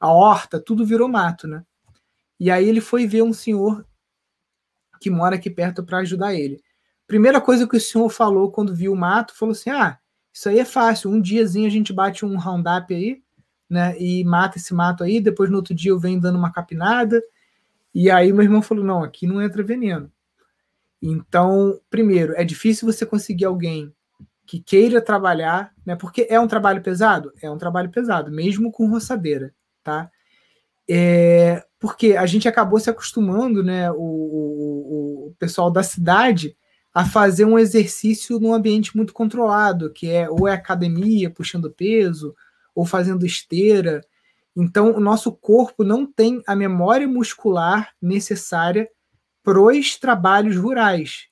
a 0.00 0.10
horta, 0.10 0.58
tudo 0.58 0.84
virou 0.84 1.08
mato, 1.08 1.46
né? 1.46 1.62
E 2.40 2.50
aí 2.50 2.68
ele 2.68 2.80
foi 2.80 3.06
ver 3.06 3.22
um 3.22 3.32
senhor 3.32 3.86
que 5.04 5.10
mora 5.10 5.36
aqui 5.36 5.50
perto 5.50 5.84
para 5.84 5.98
ajudar 5.98 6.34
ele. 6.34 6.62
Primeira 7.06 7.38
coisa 7.40 7.68
que 7.68 7.76
o 7.76 7.80
senhor 7.80 8.08
falou 8.08 8.50
quando 8.50 8.74
viu 8.74 8.92
o 8.94 8.96
mato, 8.96 9.36
falou 9.36 9.52
assim: 9.52 9.68
"Ah, 9.70 9.98
isso 10.32 10.48
aí 10.48 10.58
é 10.58 10.64
fácil, 10.64 11.10
um 11.10 11.20
diazinho 11.20 11.66
a 11.66 11.70
gente 11.70 11.92
bate 11.92 12.24
um 12.24 12.38
roundup 12.38 12.94
aí, 12.94 13.22
né, 13.68 13.94
e 14.00 14.24
mata 14.24 14.56
esse 14.58 14.72
mato 14.74 15.04
aí, 15.04 15.20
depois 15.20 15.50
no 15.50 15.56
outro 15.56 15.74
dia 15.74 15.90
eu 15.90 15.98
venho 15.98 16.18
dando 16.20 16.38
uma 16.38 16.50
capinada". 16.52 17.22
E 17.94 18.10
aí 18.10 18.32
meu 18.32 18.44
irmão 18.44 18.62
falou: 18.62 18.84
"Não, 18.84 19.04
aqui 19.04 19.26
não 19.26 19.42
entra 19.42 19.62
veneno". 19.62 20.10
Então, 21.02 21.80
primeiro, 21.90 22.34
é 22.36 22.44
difícil 22.44 22.90
você 22.90 23.06
conseguir 23.06 23.44
alguém 23.46 23.92
que 24.46 24.60
queira 24.60 25.00
trabalhar, 25.02 25.72
né? 25.86 25.96
Porque 25.96 26.26
é 26.30 26.40
um 26.40 26.48
trabalho 26.48 26.82
pesado? 26.82 27.32
É 27.42 27.50
um 27.50 27.58
trabalho 27.58 27.90
pesado, 27.90 28.30
mesmo 28.32 28.72
com 28.72 28.88
roçadeira, 28.88 29.54
tá? 29.84 30.10
É, 30.88 31.64
porque 31.78 32.16
a 32.16 32.26
gente 32.26 32.48
acabou 32.48 32.78
se 32.78 32.90
acostumando, 32.90 33.62
né? 33.62 33.90
O, 33.90 33.96
o, 33.96 35.26
o, 35.28 35.34
pessoal 35.38 35.70
da 35.70 35.82
cidade 35.82 36.56
a 36.92 37.04
fazer 37.04 37.44
um 37.44 37.58
exercício 37.58 38.38
num 38.38 38.54
ambiente 38.54 38.96
muito 38.96 39.12
controlado, 39.12 39.92
que 39.92 40.08
é 40.08 40.28
ou 40.30 40.46
é 40.46 40.52
academia 40.52 41.30
puxando 41.30 41.70
peso, 41.70 42.34
ou 42.74 42.84
fazendo 42.84 43.26
esteira. 43.26 44.00
Então, 44.56 44.94
o 44.94 45.00
nosso 45.00 45.32
corpo 45.32 45.82
não 45.82 46.06
tem 46.06 46.42
a 46.46 46.54
memória 46.54 47.08
muscular 47.08 47.92
necessária 48.00 48.88
pros 49.42 49.98
trabalhos 49.98 50.56
rurais. 50.56 51.26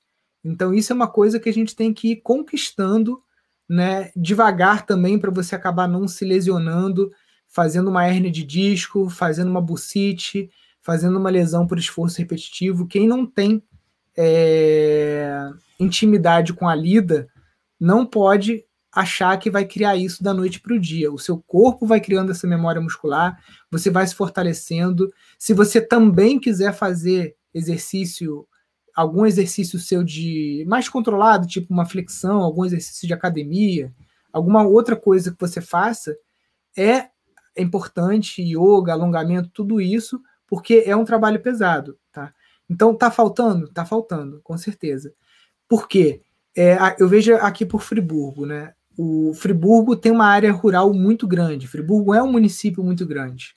Então, 0.45 0.75
isso 0.75 0.93
é 0.93 0.97
uma 0.97 1.09
coisa 1.09 1.38
que 1.38 1.49
a 1.49 1.53
gente 1.53 1.77
tem 1.77 1.95
que 1.95 2.12
ir 2.12 2.17
conquistando 2.17 3.23
né, 3.69 4.11
devagar 4.17 4.85
também, 4.85 5.19
para 5.19 5.31
você 5.31 5.55
acabar 5.55 5.88
não 5.88 6.07
se 6.07 6.25
lesionando, 6.25 7.11
fazendo 7.53 7.88
uma 7.88 8.09
hernia 8.09 8.31
de 8.31 8.43
disco, 8.43 9.11
fazendo 9.11 9.51
uma 9.51 9.61
bucite, 9.61 10.51
fazendo 10.81 11.19
uma 11.19 11.31
lesão 11.31 11.67
por 11.67 11.79
esforço 11.79 12.19
repetitivo. 12.19 12.88
Quem 12.88 13.07
não 13.07 13.27
tem 13.27 13.62
é, 14.17 15.51
intimidade 15.79 16.55
com 16.55 16.67
a 16.67 16.75
lida 16.75 17.29
não 17.79 18.07
pode 18.07 18.65
achar 18.91 19.38
que 19.38 19.51
vai 19.51 19.65
criar 19.67 19.97
isso 19.97 20.23
da 20.23 20.33
noite 20.33 20.61
para 20.61 20.75
o 20.75 20.79
dia. 20.79 21.12
O 21.12 21.19
seu 21.19 21.43
corpo 21.47 21.87
vai 21.87 22.01
criando 22.01 22.33
essa 22.33 22.47
memória 22.47 22.81
muscular, 22.81 23.38
você 23.71 23.91
vai 23.91 24.07
se 24.07 24.15
fortalecendo. 24.15 25.12
Se 25.38 25.53
você 25.53 25.81
também 25.81 26.41
quiser 26.41 26.73
fazer 26.73 27.37
exercício, 27.53 28.47
algum 28.95 29.27
exercício 29.27 29.79
seu 29.79 30.03
de 30.03 30.65
mais 30.67 30.88
controlado, 30.88 31.47
tipo 31.47 31.73
uma 31.73 31.87
flexão, 31.87 32.41
algum 32.41 32.65
exercício 32.65 33.07
de 33.07 33.12
academia, 33.12 33.93
alguma 34.33 34.62
outra 34.62 34.97
coisa 34.97 35.31
que 35.31 35.41
você 35.41 35.61
faça, 35.61 36.17
é 36.77 37.12
importante, 37.57 38.43
yoga, 38.43 38.93
alongamento, 38.93 39.51
tudo 39.53 39.81
isso, 39.81 40.21
porque 40.47 40.85
é 40.87 40.97
um 40.97 41.05
trabalho 41.05 41.41
pesado, 41.41 41.99
tá? 42.12 42.33
Então 42.69 42.95
tá 42.95 43.11
faltando? 43.11 43.69
Tá 43.69 43.85
faltando, 43.85 44.41
com 44.43 44.57
certeza. 44.57 45.12
Por 45.69 45.88
quê? 45.88 46.23
É, 46.57 46.77
eu 46.99 47.09
vejo 47.09 47.35
aqui 47.37 47.67
por 47.67 47.83
Friburgo, 47.83 48.47
né? 48.47 48.75
O 48.97 49.33
Friburgo 49.35 49.97
tem 49.97 50.12
uma 50.12 50.27
área 50.27 50.53
rural 50.53 50.93
muito 50.93 51.27
grande. 51.27 51.67
Friburgo 51.67 52.15
é 52.15 52.23
um 52.23 52.31
município 52.31 52.85
muito 52.85 53.07
grande 53.07 53.57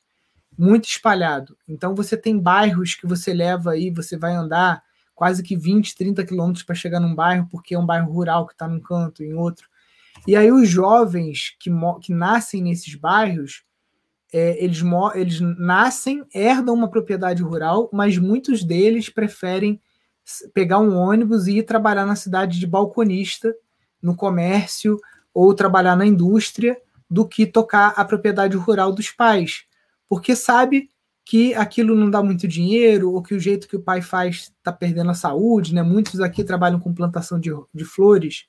muito 0.58 0.86
espalhado. 0.86 1.58
Então 1.67 1.93
você 1.93 2.15
tem 2.15 2.39
bairros 2.39 2.95
que 2.95 3.05
você 3.05 3.34
leva 3.34 3.71
aí, 3.71 3.89
você 3.89 4.17
vai 4.17 4.34
andar 4.34 4.81
quase 5.13 5.43
que 5.43 5.55
20, 5.55 5.95
30 5.95 6.25
quilômetros 6.25 6.63
para 6.63 6.75
chegar 6.75 6.99
num 6.99 7.15
bairro, 7.15 7.47
porque 7.49 7.75
é 7.75 7.79
um 7.79 7.86
bairro 7.86 8.12
rural 8.12 8.45
que 8.45 8.53
está 8.53 8.67
num 8.67 8.79
canto, 8.79 9.23
em 9.23 9.34
outro. 9.34 9.67
E 10.27 10.36
aí 10.36 10.51
os 10.51 10.69
jovens 10.69 11.55
que, 11.60 11.69
que 12.01 12.13
nascem 12.13 12.62
nesses 12.62 12.95
bairros, 12.95 13.63
é, 14.33 14.63
eles, 14.63 14.81
eles 15.15 15.39
nascem, 15.39 16.23
herdam 16.33 16.75
uma 16.75 16.89
propriedade 16.89 17.41
rural, 17.43 17.89
mas 17.91 18.17
muitos 18.17 18.63
deles 18.63 19.09
preferem 19.09 19.79
pegar 20.53 20.79
um 20.79 20.95
ônibus 20.95 21.47
e 21.47 21.59
ir 21.59 21.63
trabalhar 21.63 22.05
na 22.05 22.15
cidade 22.15 22.59
de 22.59 22.67
balconista, 22.67 23.55
no 24.01 24.15
comércio 24.15 24.99
ou 25.33 25.53
trabalhar 25.53 25.95
na 25.95 26.05
indústria, 26.05 26.77
do 27.09 27.27
que 27.27 27.45
tocar 27.45 27.93
a 27.95 28.03
propriedade 28.03 28.57
rural 28.57 28.91
dos 28.91 29.11
pais 29.11 29.65
porque 30.09 30.35
sabe 30.35 30.89
que 31.23 31.53
aquilo 31.55 31.95
não 31.95 32.09
dá 32.09 32.21
muito 32.21 32.47
dinheiro, 32.47 33.11
ou 33.11 33.21
que 33.21 33.33
o 33.33 33.39
jeito 33.39 33.67
que 33.67 33.75
o 33.75 33.81
pai 33.81 34.01
faz 34.01 34.53
está 34.57 34.71
perdendo 34.71 35.09
a 35.09 35.15
saúde, 35.15 35.73
né? 35.73 35.81
Muitos 35.81 36.19
aqui 36.19 36.43
trabalham 36.43 36.79
com 36.79 36.93
plantação 36.93 37.39
de, 37.39 37.49
de 37.73 37.83
flores, 37.83 38.45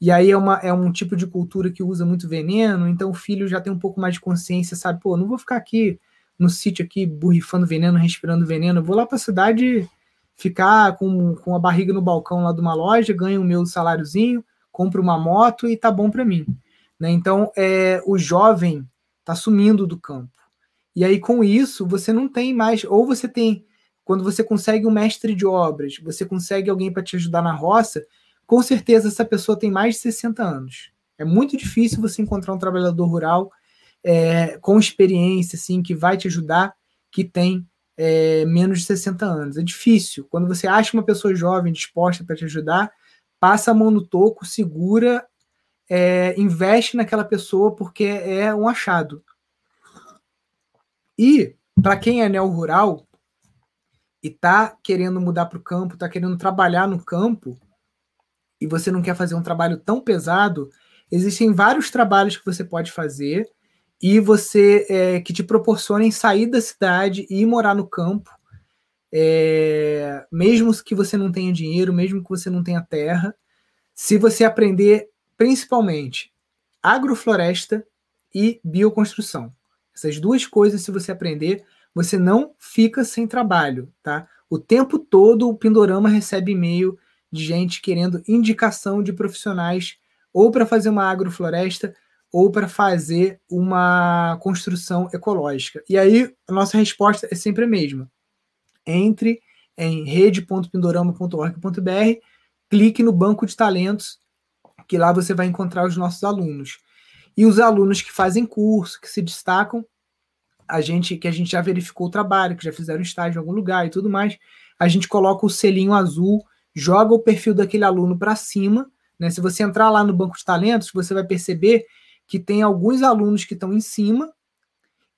e 0.00 0.10
aí 0.10 0.30
é, 0.30 0.36
uma, 0.36 0.56
é 0.58 0.72
um 0.72 0.92
tipo 0.92 1.16
de 1.16 1.26
cultura 1.26 1.70
que 1.70 1.82
usa 1.82 2.04
muito 2.04 2.28
veneno, 2.28 2.88
então 2.88 3.10
o 3.10 3.14
filho 3.14 3.48
já 3.48 3.60
tem 3.60 3.72
um 3.72 3.78
pouco 3.78 4.00
mais 4.00 4.14
de 4.14 4.20
consciência, 4.20 4.76
sabe? 4.76 5.00
Pô, 5.00 5.16
não 5.16 5.26
vou 5.26 5.38
ficar 5.38 5.56
aqui 5.56 5.98
no 6.38 6.48
sítio 6.48 6.84
aqui 6.84 7.04
borrifando 7.04 7.66
veneno, 7.66 7.98
respirando 7.98 8.46
veneno, 8.46 8.82
vou 8.82 8.94
lá 8.94 9.04
para 9.04 9.16
a 9.16 9.20
cidade 9.20 9.88
ficar 10.36 10.96
com, 10.96 11.34
com 11.34 11.54
a 11.54 11.58
barriga 11.58 11.92
no 11.92 12.00
balcão 12.00 12.44
lá 12.44 12.52
de 12.52 12.60
uma 12.60 12.74
loja, 12.74 13.12
ganho 13.12 13.40
o 13.40 13.44
meu 13.44 13.66
saláriozinho, 13.66 14.44
compro 14.70 15.02
uma 15.02 15.18
moto 15.18 15.66
e 15.66 15.76
tá 15.76 15.90
bom 15.90 16.08
para 16.08 16.24
mim. 16.24 16.46
Né? 16.98 17.10
Então, 17.10 17.50
é, 17.56 18.00
o 18.06 18.16
jovem 18.16 18.88
está 19.20 19.34
sumindo 19.34 19.86
do 19.86 19.98
campo. 19.98 20.30
E 20.94 21.04
aí, 21.04 21.18
com 21.18 21.42
isso, 21.42 21.86
você 21.86 22.12
não 22.12 22.28
tem 22.28 22.54
mais. 22.54 22.84
Ou 22.84 23.04
você 23.04 23.28
tem. 23.28 23.64
Quando 24.04 24.24
você 24.24 24.42
consegue 24.42 24.86
um 24.86 24.90
mestre 24.90 25.34
de 25.34 25.44
obras, 25.44 25.96
você 26.02 26.24
consegue 26.24 26.70
alguém 26.70 26.92
para 26.92 27.02
te 27.02 27.16
ajudar 27.16 27.42
na 27.42 27.52
roça, 27.52 28.04
com 28.48 28.62
certeza 28.62 29.08
essa 29.08 29.26
pessoa 29.26 29.58
tem 29.58 29.70
mais 29.70 29.96
de 29.96 30.00
60 30.00 30.42
anos. 30.42 30.90
É 31.18 31.24
muito 31.24 31.54
difícil 31.54 32.00
você 32.00 32.22
encontrar 32.22 32.54
um 32.54 32.58
trabalhador 32.58 33.04
rural 33.04 33.52
é, 34.02 34.56
com 34.56 34.78
experiência, 34.78 35.54
assim, 35.54 35.82
que 35.82 35.94
vai 35.94 36.16
te 36.16 36.28
ajudar, 36.28 36.74
que 37.12 37.24
tem 37.24 37.68
é, 37.94 38.46
menos 38.46 38.78
de 38.78 38.86
60 38.86 39.26
anos. 39.26 39.58
É 39.58 39.62
difícil. 39.62 40.26
Quando 40.30 40.48
você 40.48 40.66
acha 40.66 40.96
uma 40.96 41.02
pessoa 41.02 41.34
jovem 41.34 41.74
disposta 41.74 42.24
para 42.24 42.36
te 42.36 42.46
ajudar, 42.46 42.90
passa 43.38 43.70
a 43.70 43.74
mão 43.74 43.90
no 43.90 44.02
toco, 44.06 44.46
segura, 44.46 45.26
é, 45.86 46.34
investe 46.40 46.96
naquela 46.96 47.24
pessoa, 47.24 47.76
porque 47.76 48.04
é 48.04 48.54
um 48.54 48.66
achado. 48.66 49.22
E 51.18 51.54
para 51.82 51.98
quem 51.98 52.22
é 52.22 52.30
neo-rural 52.30 53.06
e 54.22 54.30
tá 54.30 54.74
querendo 54.82 55.20
mudar 55.20 55.44
para 55.46 55.58
o 55.58 55.62
campo, 55.62 55.98
tá 55.98 56.08
querendo 56.08 56.38
trabalhar 56.38 56.88
no 56.88 57.04
campo, 57.04 57.58
e 58.60 58.66
você 58.66 58.90
não 58.90 59.02
quer 59.02 59.14
fazer 59.14 59.34
um 59.34 59.42
trabalho 59.42 59.76
tão 59.76 60.00
pesado, 60.00 60.70
existem 61.10 61.52
vários 61.52 61.90
trabalhos 61.90 62.36
que 62.36 62.44
você 62.44 62.64
pode 62.64 62.92
fazer 62.92 63.48
e 64.00 64.20
você 64.20 64.86
é, 64.88 65.20
que 65.20 65.32
te 65.32 65.42
proporcionem 65.42 66.10
sair 66.10 66.46
da 66.46 66.60
cidade 66.60 67.26
e 67.28 67.42
ir 67.42 67.46
morar 67.46 67.74
no 67.74 67.86
campo, 67.86 68.30
é, 69.12 70.24
mesmo 70.30 70.72
que 70.82 70.94
você 70.94 71.16
não 71.16 71.32
tenha 71.32 71.52
dinheiro, 71.52 71.92
mesmo 71.92 72.22
que 72.22 72.28
você 72.28 72.50
não 72.50 72.62
tenha 72.62 72.82
terra, 72.82 73.34
se 73.94 74.18
você 74.18 74.44
aprender 74.44 75.08
principalmente 75.36 76.32
agrofloresta 76.82 77.84
e 78.34 78.60
bioconstrução. 78.62 79.52
Essas 79.94 80.20
duas 80.20 80.46
coisas, 80.46 80.82
se 80.82 80.92
você 80.92 81.10
aprender, 81.10 81.64
você 81.94 82.18
não 82.18 82.54
fica 82.58 83.04
sem 83.04 83.26
trabalho, 83.26 83.92
tá? 84.02 84.28
O 84.48 84.58
tempo 84.58 84.98
todo 84.98 85.48
o 85.48 85.56
Pindorama 85.56 86.08
recebe 86.08 86.52
e-mail 86.52 86.96
de 87.30 87.44
gente 87.44 87.82
querendo 87.82 88.22
indicação 88.26 89.02
de 89.02 89.12
profissionais 89.12 89.98
ou 90.32 90.50
para 90.50 90.66
fazer 90.66 90.88
uma 90.88 91.10
agrofloresta 91.10 91.94
ou 92.32 92.50
para 92.50 92.68
fazer 92.68 93.40
uma 93.50 94.38
construção 94.40 95.08
ecológica. 95.12 95.82
E 95.88 95.96
aí 95.96 96.34
a 96.46 96.52
nossa 96.52 96.76
resposta 96.76 97.26
é 97.30 97.34
sempre 97.34 97.64
a 97.64 97.68
mesma. 97.68 98.10
Entre 98.86 99.40
em 99.76 100.04
rede.pindorama.org.br, 100.04 102.20
clique 102.68 103.02
no 103.02 103.12
banco 103.12 103.46
de 103.46 103.56
talentos, 103.56 104.18
que 104.86 104.98
lá 104.98 105.12
você 105.12 105.32
vai 105.34 105.46
encontrar 105.46 105.86
os 105.86 105.96
nossos 105.96 106.22
alunos. 106.24 106.78
E 107.36 107.46
os 107.46 107.60
alunos 107.60 108.02
que 108.02 108.12
fazem 108.12 108.44
curso, 108.44 109.00
que 109.00 109.08
se 109.08 109.22
destacam, 109.22 109.86
a 110.66 110.80
gente 110.80 111.16
que 111.16 111.28
a 111.28 111.30
gente 111.30 111.52
já 111.52 111.62
verificou 111.62 112.08
o 112.08 112.10
trabalho, 112.10 112.56
que 112.56 112.64
já 112.64 112.72
fizeram 112.72 113.00
estágio 113.00 113.38
em 113.38 113.40
algum 113.40 113.52
lugar 113.52 113.86
e 113.86 113.90
tudo 113.90 114.10
mais, 114.10 114.36
a 114.78 114.86
gente 114.86 115.08
coloca 115.08 115.46
o 115.46 115.50
selinho 115.50 115.94
azul, 115.94 116.44
joga 116.74 117.14
o 117.14 117.18
perfil 117.18 117.54
daquele 117.54 117.84
aluno 117.84 118.18
para 118.18 118.36
cima. 118.36 118.90
Né? 119.18 119.30
Se 119.30 119.40
você 119.40 119.62
entrar 119.62 119.90
lá 119.90 120.04
no 120.04 120.12
banco 120.12 120.36
de 120.36 120.44
talentos, 120.44 120.90
você 120.92 121.12
vai 121.12 121.24
perceber 121.24 121.84
que 122.26 122.38
tem 122.38 122.62
alguns 122.62 123.02
alunos 123.02 123.44
que 123.44 123.54
estão 123.54 123.72
em 123.72 123.80
cima 123.80 124.32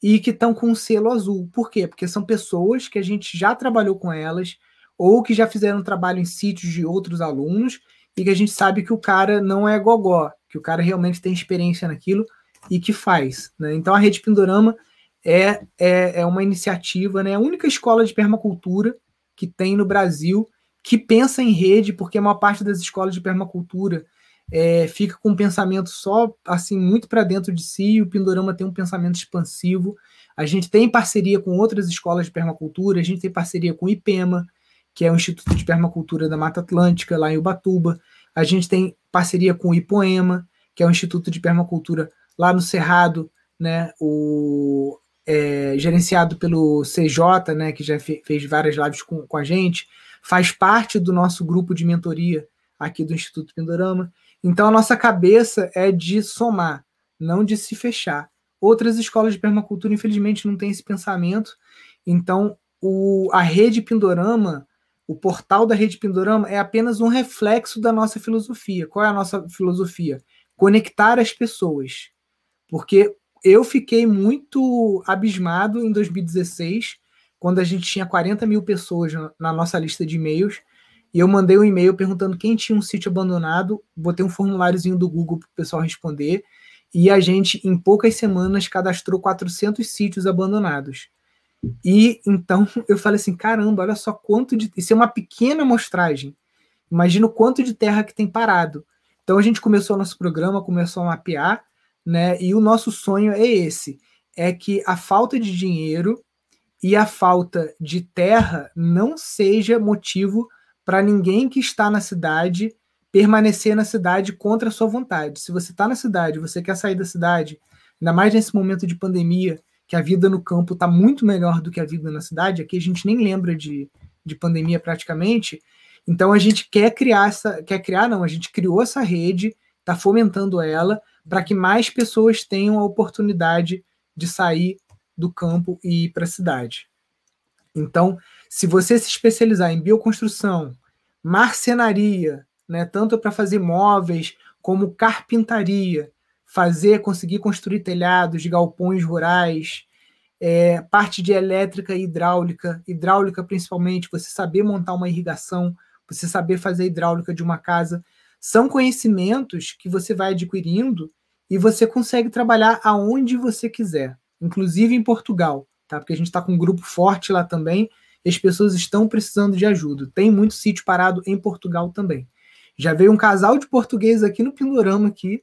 e 0.02 0.18
que 0.18 0.30
estão 0.30 0.54
com 0.54 0.70
o 0.70 0.76
selo 0.76 1.10
azul. 1.10 1.48
Por 1.52 1.70
quê? 1.70 1.86
Porque 1.86 2.08
são 2.08 2.24
pessoas 2.24 2.88
que 2.88 2.98
a 2.98 3.02
gente 3.02 3.36
já 3.36 3.54
trabalhou 3.54 3.98
com 3.98 4.12
elas 4.12 4.56
ou 4.96 5.22
que 5.22 5.34
já 5.34 5.46
fizeram 5.46 5.82
trabalho 5.82 6.20
em 6.20 6.24
sítios 6.24 6.72
de 6.72 6.84
outros 6.84 7.20
alunos 7.20 7.80
e 8.16 8.24
que 8.24 8.30
a 8.30 8.34
gente 8.34 8.50
sabe 8.50 8.82
que 8.82 8.92
o 8.92 8.98
cara 8.98 9.40
não 9.40 9.68
é 9.68 9.78
gogó, 9.78 10.30
que 10.48 10.58
o 10.58 10.60
cara 10.60 10.82
realmente 10.82 11.20
tem 11.20 11.32
experiência 11.32 11.88
naquilo 11.88 12.24
e 12.70 12.78
que 12.78 12.92
faz. 12.92 13.52
Né? 13.58 13.74
Então 13.74 13.94
a 13.94 13.98
Rede 13.98 14.20
Pindorama 14.20 14.76
é, 15.24 15.62
é, 15.78 16.20
é 16.20 16.26
uma 16.26 16.42
iniciativa, 16.42 17.22
né? 17.22 17.34
a 17.34 17.38
única 17.38 17.66
escola 17.66 18.04
de 18.04 18.14
permacultura 18.14 18.96
que 19.36 19.46
tem 19.46 19.76
no 19.76 19.84
Brasil 19.84 20.48
que 20.82 20.98
pensa 20.98 21.42
em 21.42 21.52
rede, 21.52 21.92
porque 21.92 22.18
a 22.18 22.22
maior 22.22 22.36
parte 22.36 22.64
das 22.64 22.78
escolas 22.78 23.14
de 23.14 23.20
permacultura 23.20 24.04
é, 24.52 24.88
fica 24.88 25.16
com 25.20 25.30
um 25.30 25.36
pensamento 25.36 25.90
só 25.90 26.34
assim 26.44 26.78
muito 26.78 27.08
para 27.08 27.22
dentro 27.22 27.54
de 27.54 27.62
si, 27.62 27.96
e 27.96 28.02
o 28.02 28.06
Pindorama 28.06 28.54
tem 28.54 28.66
um 28.66 28.72
pensamento 28.72 29.16
expansivo. 29.16 29.96
A 30.36 30.44
gente 30.46 30.70
tem 30.70 30.88
parceria 30.88 31.38
com 31.38 31.58
outras 31.58 31.88
escolas 31.88 32.26
de 32.26 32.32
permacultura, 32.32 33.00
a 33.00 33.02
gente 33.02 33.20
tem 33.20 33.30
parceria 33.30 33.74
com 33.74 33.86
o 33.86 33.90
IPEMA, 33.90 34.46
que 34.94 35.04
é 35.04 35.12
o 35.12 35.14
Instituto 35.14 35.54
de 35.54 35.64
Permacultura 35.64 36.28
da 36.28 36.36
Mata 36.36 36.60
Atlântica, 36.60 37.16
lá 37.16 37.32
em 37.32 37.36
Ubatuba. 37.36 38.00
A 38.34 38.42
gente 38.42 38.68
tem 38.68 38.96
parceria 39.10 39.54
com 39.54 39.68
o 39.68 39.74
IPOEMA, 39.74 40.48
que 40.74 40.82
é 40.82 40.86
o 40.86 40.90
Instituto 40.90 41.30
de 41.30 41.40
Permacultura 41.40 42.10
lá 42.38 42.52
no 42.52 42.60
Cerrado, 42.60 43.30
né, 43.58 43.92
o, 44.00 44.98
é, 45.26 45.74
gerenciado 45.76 46.36
pelo 46.36 46.82
CJ, 46.82 47.54
né, 47.54 47.72
que 47.72 47.84
já 47.84 48.00
fe, 48.00 48.22
fez 48.24 48.44
várias 48.46 48.76
lives 48.76 49.02
com, 49.02 49.26
com 49.26 49.36
a 49.36 49.44
gente, 49.44 49.86
faz 50.22 50.52
parte 50.52 50.98
do 50.98 51.12
nosso 51.12 51.44
grupo 51.44 51.74
de 51.74 51.84
mentoria 51.84 52.46
aqui 52.78 53.04
do 53.04 53.14
Instituto 53.14 53.54
Pindorama. 53.54 54.12
Então 54.42 54.66
a 54.66 54.70
nossa 54.70 54.96
cabeça 54.96 55.70
é 55.74 55.92
de 55.92 56.22
somar, 56.22 56.84
não 57.18 57.44
de 57.44 57.56
se 57.56 57.76
fechar. 57.76 58.30
Outras 58.60 58.98
escolas 58.98 59.34
de 59.34 59.38
permacultura, 59.38 59.94
infelizmente, 59.94 60.46
não 60.46 60.56
têm 60.56 60.70
esse 60.70 60.82
pensamento. 60.82 61.56
Então, 62.06 62.58
o, 62.80 63.28
a 63.32 63.40
rede 63.40 63.80
Pindorama, 63.80 64.66
o 65.06 65.16
portal 65.16 65.66
da 65.66 65.74
rede 65.74 65.98
Pindorama, 65.98 66.48
é 66.48 66.58
apenas 66.58 67.00
um 67.00 67.08
reflexo 67.08 67.80
da 67.80 67.90
nossa 67.90 68.20
filosofia. 68.20 68.86
Qual 68.86 69.04
é 69.04 69.08
a 69.08 69.14
nossa 69.14 69.46
filosofia? 69.48 70.22
Conectar 70.56 71.18
as 71.18 71.32
pessoas. 71.32 72.10
Porque 72.68 73.14
eu 73.42 73.64
fiquei 73.64 74.06
muito 74.06 75.02
abismado 75.06 75.82
em 75.84 75.90
2016, 75.90 76.98
quando 77.40 77.58
a 77.58 77.64
gente 77.64 77.86
tinha 77.86 78.04
40 78.04 78.46
mil 78.46 78.62
pessoas 78.62 79.14
na 79.38 79.50
nossa 79.52 79.78
lista 79.78 80.04
de 80.04 80.16
e-mails, 80.16 80.60
e 81.12 81.18
eu 81.18 81.26
mandei 81.26 81.58
um 81.58 81.64
e-mail 81.64 81.94
perguntando 81.94 82.36
quem 82.36 82.54
tinha 82.54 82.78
um 82.78 82.82
sítio 82.82 83.10
abandonado, 83.10 83.82
botei 83.96 84.24
um 84.24 84.28
formuláriozinho 84.28 84.96
do 84.96 85.08
Google 85.08 85.38
para 85.38 85.46
o 85.46 85.56
pessoal 85.56 85.82
responder, 85.82 86.44
e 86.94 87.08
a 87.08 87.18
gente, 87.18 87.66
em 87.66 87.78
poucas 87.78 88.14
semanas, 88.16 88.68
cadastrou 88.68 89.18
400 89.20 89.88
sítios 89.88 90.26
abandonados. 90.26 91.08
E 91.84 92.20
então 92.26 92.66
eu 92.86 92.98
falei 92.98 93.16
assim: 93.16 93.34
caramba, 93.34 93.82
olha 93.82 93.94
só 93.94 94.12
quanto 94.12 94.56
de. 94.56 94.70
Isso 94.76 94.92
é 94.92 94.96
uma 94.96 95.08
pequena 95.08 95.62
amostragem. 95.62 96.36
Imagina 96.90 97.26
o 97.26 97.32
quanto 97.32 97.62
de 97.62 97.72
terra 97.74 98.04
que 98.04 98.14
tem 98.14 98.26
parado. 98.26 98.84
Então 99.22 99.38
a 99.38 99.42
gente 99.42 99.60
começou 99.60 99.96
nosso 99.96 100.18
programa, 100.18 100.62
começou 100.62 101.04
a 101.04 101.06
mapear, 101.06 101.62
né? 102.04 102.40
E 102.42 102.54
o 102.54 102.60
nosso 102.60 102.90
sonho 102.90 103.32
é 103.32 103.46
esse: 103.46 103.98
é 104.36 104.52
que 104.52 104.82
a 104.86 104.96
falta 104.96 105.38
de 105.38 105.56
dinheiro 105.56 106.22
e 106.82 106.96
a 106.96 107.04
falta 107.06 107.74
de 107.80 108.00
terra 108.00 108.70
não 108.74 109.16
seja 109.16 109.78
motivo 109.78 110.48
para 110.84 111.02
ninguém 111.02 111.48
que 111.48 111.60
está 111.60 111.90
na 111.90 112.00
cidade 112.00 112.74
permanecer 113.12 113.74
na 113.74 113.84
cidade 113.84 114.32
contra 114.32 114.68
a 114.68 114.72
sua 114.72 114.86
vontade. 114.86 115.40
Se 115.40 115.50
você 115.50 115.72
está 115.72 115.88
na 115.88 115.96
cidade, 115.96 116.38
você 116.38 116.62
quer 116.62 116.76
sair 116.76 116.94
da 116.94 117.04
cidade, 117.04 117.58
ainda 118.00 118.12
mais 118.12 118.32
nesse 118.32 118.54
momento 118.54 118.86
de 118.86 118.94
pandemia, 118.94 119.60
que 119.86 119.96
a 119.96 120.00
vida 120.00 120.28
no 120.28 120.40
campo 120.40 120.74
está 120.74 120.86
muito 120.86 121.26
melhor 121.26 121.60
do 121.60 121.70
que 121.70 121.80
a 121.80 121.84
vida 121.84 122.10
na 122.10 122.20
cidade, 122.20 122.62
aqui 122.62 122.76
a 122.76 122.80
gente 122.80 123.04
nem 123.04 123.16
lembra 123.16 123.56
de, 123.56 123.90
de 124.24 124.36
pandemia 124.36 124.78
praticamente. 124.78 125.60
Então 126.06 126.32
a 126.32 126.38
gente 126.38 126.68
quer 126.70 126.94
criar 126.94 127.28
essa, 127.28 127.62
quer 127.62 127.80
criar 127.80 128.08
não, 128.08 128.22
a 128.22 128.28
gente 128.28 128.52
criou 128.52 128.80
essa 128.80 129.00
rede, 129.00 129.56
está 129.80 129.96
fomentando 129.96 130.60
ela 130.60 131.00
para 131.28 131.42
que 131.42 131.54
mais 131.54 131.90
pessoas 131.90 132.44
tenham 132.44 132.78
a 132.78 132.84
oportunidade 132.84 133.84
de 134.16 134.28
sair 134.28 134.76
do 135.20 135.32
campo 135.32 135.78
e 135.84 136.06
ir 136.06 136.08
para 136.10 136.24
a 136.24 136.26
cidade. 136.26 136.88
Então, 137.74 138.18
se 138.48 138.66
você 138.66 138.98
se 138.98 139.08
especializar 139.08 139.70
em 139.70 139.80
bioconstrução, 139.80 140.72
marcenaria, 141.22 142.44
né, 142.68 142.84
tanto 142.84 143.18
para 143.18 143.30
fazer 143.30 143.58
móveis 143.58 144.36
como 144.60 144.92
carpintaria, 144.92 146.10
fazer, 146.44 147.00
conseguir 147.00 147.38
construir 147.38 147.80
telhados 147.80 148.44
galpões 148.46 149.04
rurais, 149.04 149.84
é, 150.40 150.80
parte 150.82 151.22
de 151.22 151.32
elétrica 151.32 151.94
e 151.94 152.02
hidráulica, 152.02 152.82
hidráulica 152.88 153.44
principalmente, 153.44 154.08
você 154.10 154.30
saber 154.30 154.62
montar 154.62 154.94
uma 154.94 155.08
irrigação, 155.08 155.76
você 156.08 156.26
saber 156.26 156.58
fazer 156.58 156.86
hidráulica 156.86 157.32
de 157.32 157.42
uma 157.42 157.58
casa, 157.58 158.02
são 158.40 158.68
conhecimentos 158.68 159.76
que 159.78 159.88
você 159.88 160.14
vai 160.14 160.32
adquirindo 160.32 161.12
e 161.48 161.58
você 161.58 161.86
consegue 161.86 162.30
trabalhar 162.30 162.80
aonde 162.82 163.36
você 163.36 163.68
quiser, 163.68 164.16
inclusive 164.40 164.94
em 164.94 165.02
Portugal, 165.02 165.68
tá? 165.86 165.98
Porque 165.98 166.12
a 166.12 166.16
gente 166.16 166.26
está 166.26 166.40
com 166.40 166.52
um 166.52 166.58
grupo 166.58 166.82
forte 166.82 167.32
lá 167.32 167.44
também 167.44 167.88
e 168.24 168.28
as 168.28 168.38
pessoas 168.38 168.74
estão 168.74 169.08
precisando 169.08 169.56
de 169.56 169.66
ajuda. 169.66 170.10
Tem 170.14 170.30
muito 170.30 170.54
sítio 170.54 170.84
parado 170.84 171.22
em 171.26 171.38
Portugal 171.38 171.90
também. 171.90 172.28
Já 172.76 172.94
veio 172.94 173.12
um 173.12 173.16
casal 173.16 173.58
de 173.58 173.68
portugueses 173.68 174.22
aqui 174.22 174.42
no 174.42 174.52
Pindorama 174.52 175.08
aqui 175.08 175.42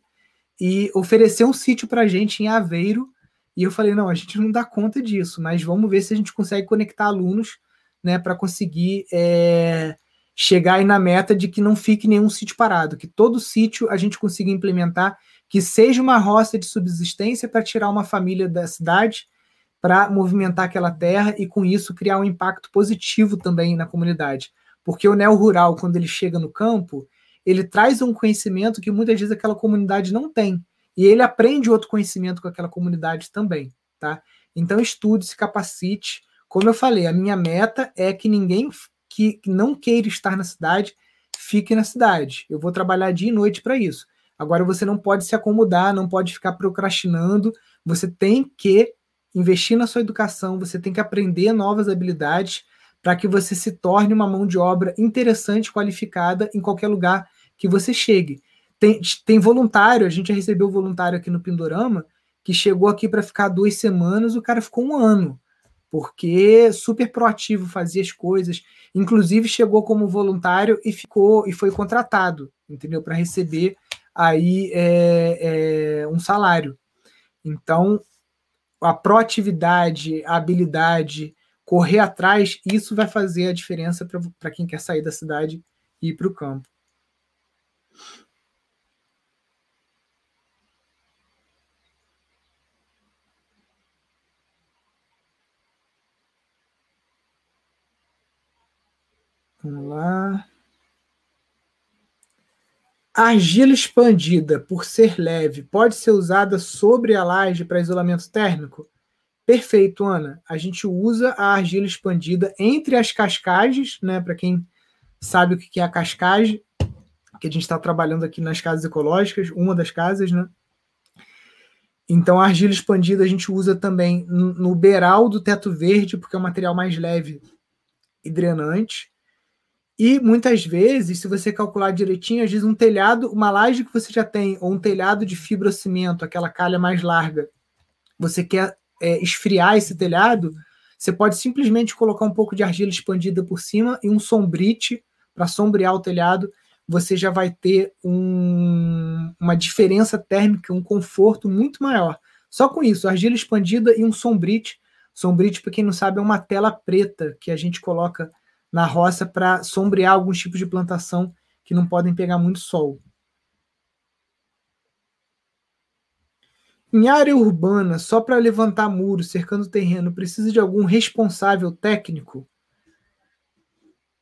e 0.60 0.92
ofereceu 0.96 1.48
um 1.48 1.54
sítio 1.54 1.88
para 1.88 2.02
a 2.02 2.08
gente 2.08 2.42
em 2.42 2.48
Aveiro. 2.48 3.10
E 3.56 3.64
eu 3.64 3.72
falei, 3.72 3.94
não, 3.94 4.10
a 4.10 4.16
gente 4.16 4.40
não 4.40 4.52
dá 4.52 4.64
conta 4.64 5.02
disso, 5.02 5.42
mas 5.42 5.64
vamos 5.64 5.90
ver 5.90 6.02
se 6.02 6.14
a 6.14 6.18
gente 6.18 6.34
consegue 6.34 6.68
conectar 6.68 7.06
alunos 7.06 7.58
né, 8.04 8.18
para 8.18 8.36
conseguir 8.36 9.06
é, 9.12 9.98
chegar 10.36 10.76
aí 10.76 10.86
na 10.86 11.00
meta 11.00 11.36
de 11.36 11.48
que 11.48 11.62
não 11.62 11.76
fique 11.76 12.08
nenhum 12.08 12.30
sítio 12.30 12.56
parado, 12.56 12.96
que 12.96 13.08
todo 13.08 13.40
sítio 13.40 13.90
a 13.90 13.98
gente 13.98 14.20
consiga 14.20 14.52
implementar, 14.52 15.18
que 15.50 15.62
seja 15.62 16.02
uma 16.02 16.18
roça 16.18 16.58
de 16.58 16.66
subsistência 16.66 17.48
para 17.48 17.64
tirar 17.64 17.90
uma 17.90 18.04
família 18.04 18.48
da 18.50 18.68
cidade, 18.68 19.28
para 19.82 20.10
movimentar 20.10 20.66
aquela 20.66 20.92
terra 20.92 21.36
e 21.38 21.48
com 21.48 21.64
isso 21.64 21.94
criar 21.94 22.20
um 22.20 22.24
impacto 22.24 22.70
positivo 22.72 23.38
também 23.38 23.76
na 23.76 23.86
comunidade. 23.86 24.52
Porque 24.84 25.08
o 25.08 25.16
neo 25.16 25.36
rural, 25.36 25.76
quando 25.76 25.96
ele 25.96 26.08
chega 26.08 26.40
no 26.40 26.50
campo, 26.50 27.08
ele 27.46 27.64
traz 27.64 28.02
um 28.02 28.14
conhecimento 28.14 28.82
que 28.82 28.92
muitas 28.92 29.20
vezes 29.20 29.32
aquela 29.32 29.56
comunidade 29.56 30.12
não 30.12 30.32
tem. 30.32 30.64
E 30.96 31.06
ele 31.06 31.22
aprende 31.22 31.70
outro 31.70 31.88
conhecimento 31.88 32.42
com 32.42 32.48
aquela 32.48 32.68
comunidade 32.68 33.32
também, 33.32 33.72
tá? 34.00 34.22
Então 34.56 34.80
estude, 34.80 35.28
se 35.28 35.38
capacite. 35.38 36.24
Como 36.50 36.68
eu 36.68 36.74
falei, 36.74 37.06
a 37.06 37.14
minha 37.14 37.36
meta 37.36 37.92
é 37.96 38.12
que 38.12 38.28
ninguém 38.28 38.70
que 39.10 39.40
não 39.46 39.74
queira 39.76 40.08
estar 40.08 40.36
na 40.36 40.44
cidade 40.44 40.96
fique 41.38 41.76
na 41.76 41.84
cidade. 41.84 42.46
Eu 42.50 42.60
vou 42.60 42.72
trabalhar 42.72 43.12
dia 43.12 43.30
e 43.30 43.32
noite 43.32 43.62
para 43.62 43.78
isso. 43.78 44.06
Agora 44.38 44.64
você 44.64 44.86
não 44.86 44.98
pode 44.98 45.26
se 45.26 45.36
acomodar, 45.36 45.94
não 45.94 46.08
pode 46.08 46.34
ficar 46.34 46.54
procrastinando. 46.54 47.52
Você 47.86 48.08
tem 48.08 48.44
que 48.58 48.94
investir 49.34 49.78
na 49.78 49.88
sua 49.88 50.02
educação, 50.02 50.60
você 50.60 50.80
tem 50.80 50.94
que 50.94 51.00
aprender 51.00 51.52
novas 51.54 51.88
habilidades 51.90 52.64
para 53.02 53.16
que 53.16 53.28
você 53.28 53.56
se 53.56 53.72
torne 53.72 54.14
uma 54.14 54.28
mão 54.28 54.46
de 54.46 54.58
obra 54.58 54.94
interessante, 54.98 55.72
qualificada 55.72 56.50
em 56.54 56.60
qualquer 56.60 56.88
lugar 56.88 57.28
que 57.58 57.68
você 57.68 57.94
chegue. 57.94 58.42
Tem, 58.80 59.00
tem 59.26 59.40
voluntário, 59.40 60.06
a 60.06 60.10
gente 60.10 60.28
já 60.28 60.34
recebeu 60.34 60.70
voluntário 60.70 61.18
aqui 61.18 61.30
no 61.30 61.40
Pindorama, 61.40 62.06
que 62.44 62.54
chegou 62.54 62.88
aqui 62.88 63.10
para 63.10 63.24
ficar 63.24 63.50
duas 63.50 63.76
semanas, 63.76 64.36
o 64.36 64.42
cara 64.42 64.62
ficou 64.62 64.86
um 64.86 64.96
ano, 64.96 65.40
porque 65.90 66.72
super 66.72 67.12
proativo, 67.12 67.68
fazia 67.68 68.02
as 68.02 68.12
coisas, 68.12 68.62
inclusive 68.94 69.48
chegou 69.48 69.84
como 69.84 70.08
voluntário 70.08 70.80
e 70.84 70.92
ficou 70.92 71.48
e 71.48 71.52
foi 71.52 71.72
contratado, 71.72 72.52
entendeu? 72.70 73.02
Para 73.02 73.16
receber 73.16 73.76
aí 74.18 74.72
é, 74.74 76.02
é, 76.02 76.08
um 76.08 76.20
salário. 76.20 76.78
Então, 77.46 78.02
a 78.82 78.94
proatividade, 78.94 80.24
a 80.26 80.38
habilidade, 80.38 81.36
correr 81.66 82.00
atrás, 82.00 82.60
isso 82.66 82.96
vai 82.96 83.08
fazer 83.08 83.50
a 83.50 83.54
diferença 83.54 84.08
para 84.40 84.52
quem 84.52 84.68
quer 84.68 84.80
sair 84.80 85.02
da 85.04 85.12
cidade 85.12 85.62
e 86.02 86.10
ir 86.10 86.16
para 86.16 86.28
o 86.28 86.34
campo. 86.34 86.68
Vamos 99.64 99.86
lá. 99.90 100.48
Argila 103.18 103.74
expandida, 103.74 104.60
por 104.60 104.86
ser 104.86 105.20
leve, 105.20 105.64
pode 105.64 105.96
ser 105.96 106.12
usada 106.12 106.60
sobre 106.60 107.16
a 107.16 107.24
laje 107.24 107.66
para 107.66 107.80
isolamento 107.80 108.30
térmico? 108.30 108.88
Perfeito, 109.44 110.06
Ana. 110.06 110.40
A 110.48 110.56
gente 110.56 110.86
usa 110.86 111.30
a 111.38 111.54
argila 111.54 111.88
expandida 111.88 112.54
entre 112.60 112.96
as 112.96 113.12
cascagens, 113.12 113.98
né? 114.04 114.22
Para 114.22 114.36
quem 114.36 114.64
sabe 115.20 115.56
o 115.56 115.58
que 115.58 115.80
é 115.80 115.84
a 115.84 115.90
cascagem, 115.90 116.62
que 117.42 117.48
a 117.48 117.52
gente 117.52 117.64
está 117.64 117.80
trabalhando 117.80 118.24
aqui 118.24 118.40
nas 118.40 118.62
casas 118.62 118.86
ecológicas, 118.86 119.50
uma 119.50 119.74
das 119.74 119.90
casas, 119.90 120.32
né? 120.32 120.48
Então, 122.08 122.40
a 122.40 122.46
argila 122.46 122.72
expandida 122.72 123.24
a 123.24 123.28
gente 123.28 123.52
usa 123.52 123.76
também 123.76 124.26
no 124.28 124.76
beiral 124.76 125.28
do 125.28 125.42
teto 125.42 125.72
verde, 125.72 126.18
porque 126.18 126.36
é 126.36 126.40
um 126.40 126.44
material 126.44 126.76
mais 126.76 126.96
leve 126.98 127.42
e 128.24 128.30
drenante. 128.30 129.12
E 130.00 130.20
muitas 130.20 130.64
vezes, 130.64 131.20
se 131.20 131.28
você 131.28 131.52
calcular 131.52 131.90
direitinho, 131.92 132.44
às 132.44 132.52
vezes 132.52 132.66
um 132.66 132.76
telhado, 132.76 133.32
uma 133.32 133.50
laje 133.50 133.84
que 133.84 133.94
você 133.94 134.14
já 134.14 134.24
tem, 134.24 134.58
ou 134.62 134.72
um 134.72 134.80
telhado 134.80 135.26
de 135.26 135.36
fibrocimento, 135.36 136.24
aquela 136.24 136.50
calha 136.50 136.78
mais 136.78 137.02
larga, 137.02 137.50
você 138.20 138.44
quer 138.44 138.78
é, 139.02 139.22
esfriar 139.22 139.76
esse 139.76 139.96
telhado, 139.96 140.54
você 140.98 141.12
pode 141.12 141.38
simplesmente 141.38 141.96
colocar 141.96 142.26
um 142.26 142.34
pouco 142.34 142.56
de 142.56 142.64
argila 142.64 142.90
expandida 142.90 143.44
por 143.44 143.60
cima 143.60 144.00
e 144.04 144.10
um 144.10 144.20
sombrite 144.20 145.04
para 145.34 145.48
sombrear 145.48 145.94
o 145.94 146.02
telhado. 146.02 146.52
Você 146.88 147.18
já 147.18 147.30
vai 147.30 147.52
ter 147.52 147.94
um, 148.04 149.34
uma 149.40 149.56
diferença 149.56 150.18
térmica, 150.18 150.74
um 150.74 150.82
conforto 150.82 151.50
muito 151.50 151.84
maior. 151.84 152.20
Só 152.50 152.70
com 152.70 152.84
isso, 152.84 153.08
argila 153.08 153.36
expandida 153.36 153.96
e 153.96 154.04
um 154.04 154.12
sombrite. 154.12 154.80
Sombrite, 155.14 155.62
para 155.62 155.72
quem 155.72 155.84
não 155.84 155.92
sabe, 155.92 156.20
é 156.20 156.22
uma 156.22 156.40
tela 156.40 156.72
preta 156.72 157.36
que 157.40 157.52
a 157.52 157.56
gente 157.56 157.82
coloca 157.82 158.32
na 158.72 158.86
roça 158.86 159.26
para 159.26 159.64
sombrear 159.64 160.14
alguns 160.14 160.38
tipos 160.40 160.60
de 160.60 160.66
plantação 160.66 161.34
que 161.64 161.74
não 161.74 161.88
podem 161.88 162.14
pegar 162.14 162.38
muito 162.38 162.60
sol. 162.60 163.00
Em 166.92 167.10
área 167.10 167.36
urbana, 167.36 168.00
só 168.00 168.22
para 168.22 168.38
levantar 168.38 168.88
muro, 168.88 169.22
cercando 169.22 169.70
terreno, 169.70 170.14
precisa 170.14 170.52
de 170.52 170.60
algum 170.60 170.86
responsável 170.86 171.72
técnico? 171.72 172.48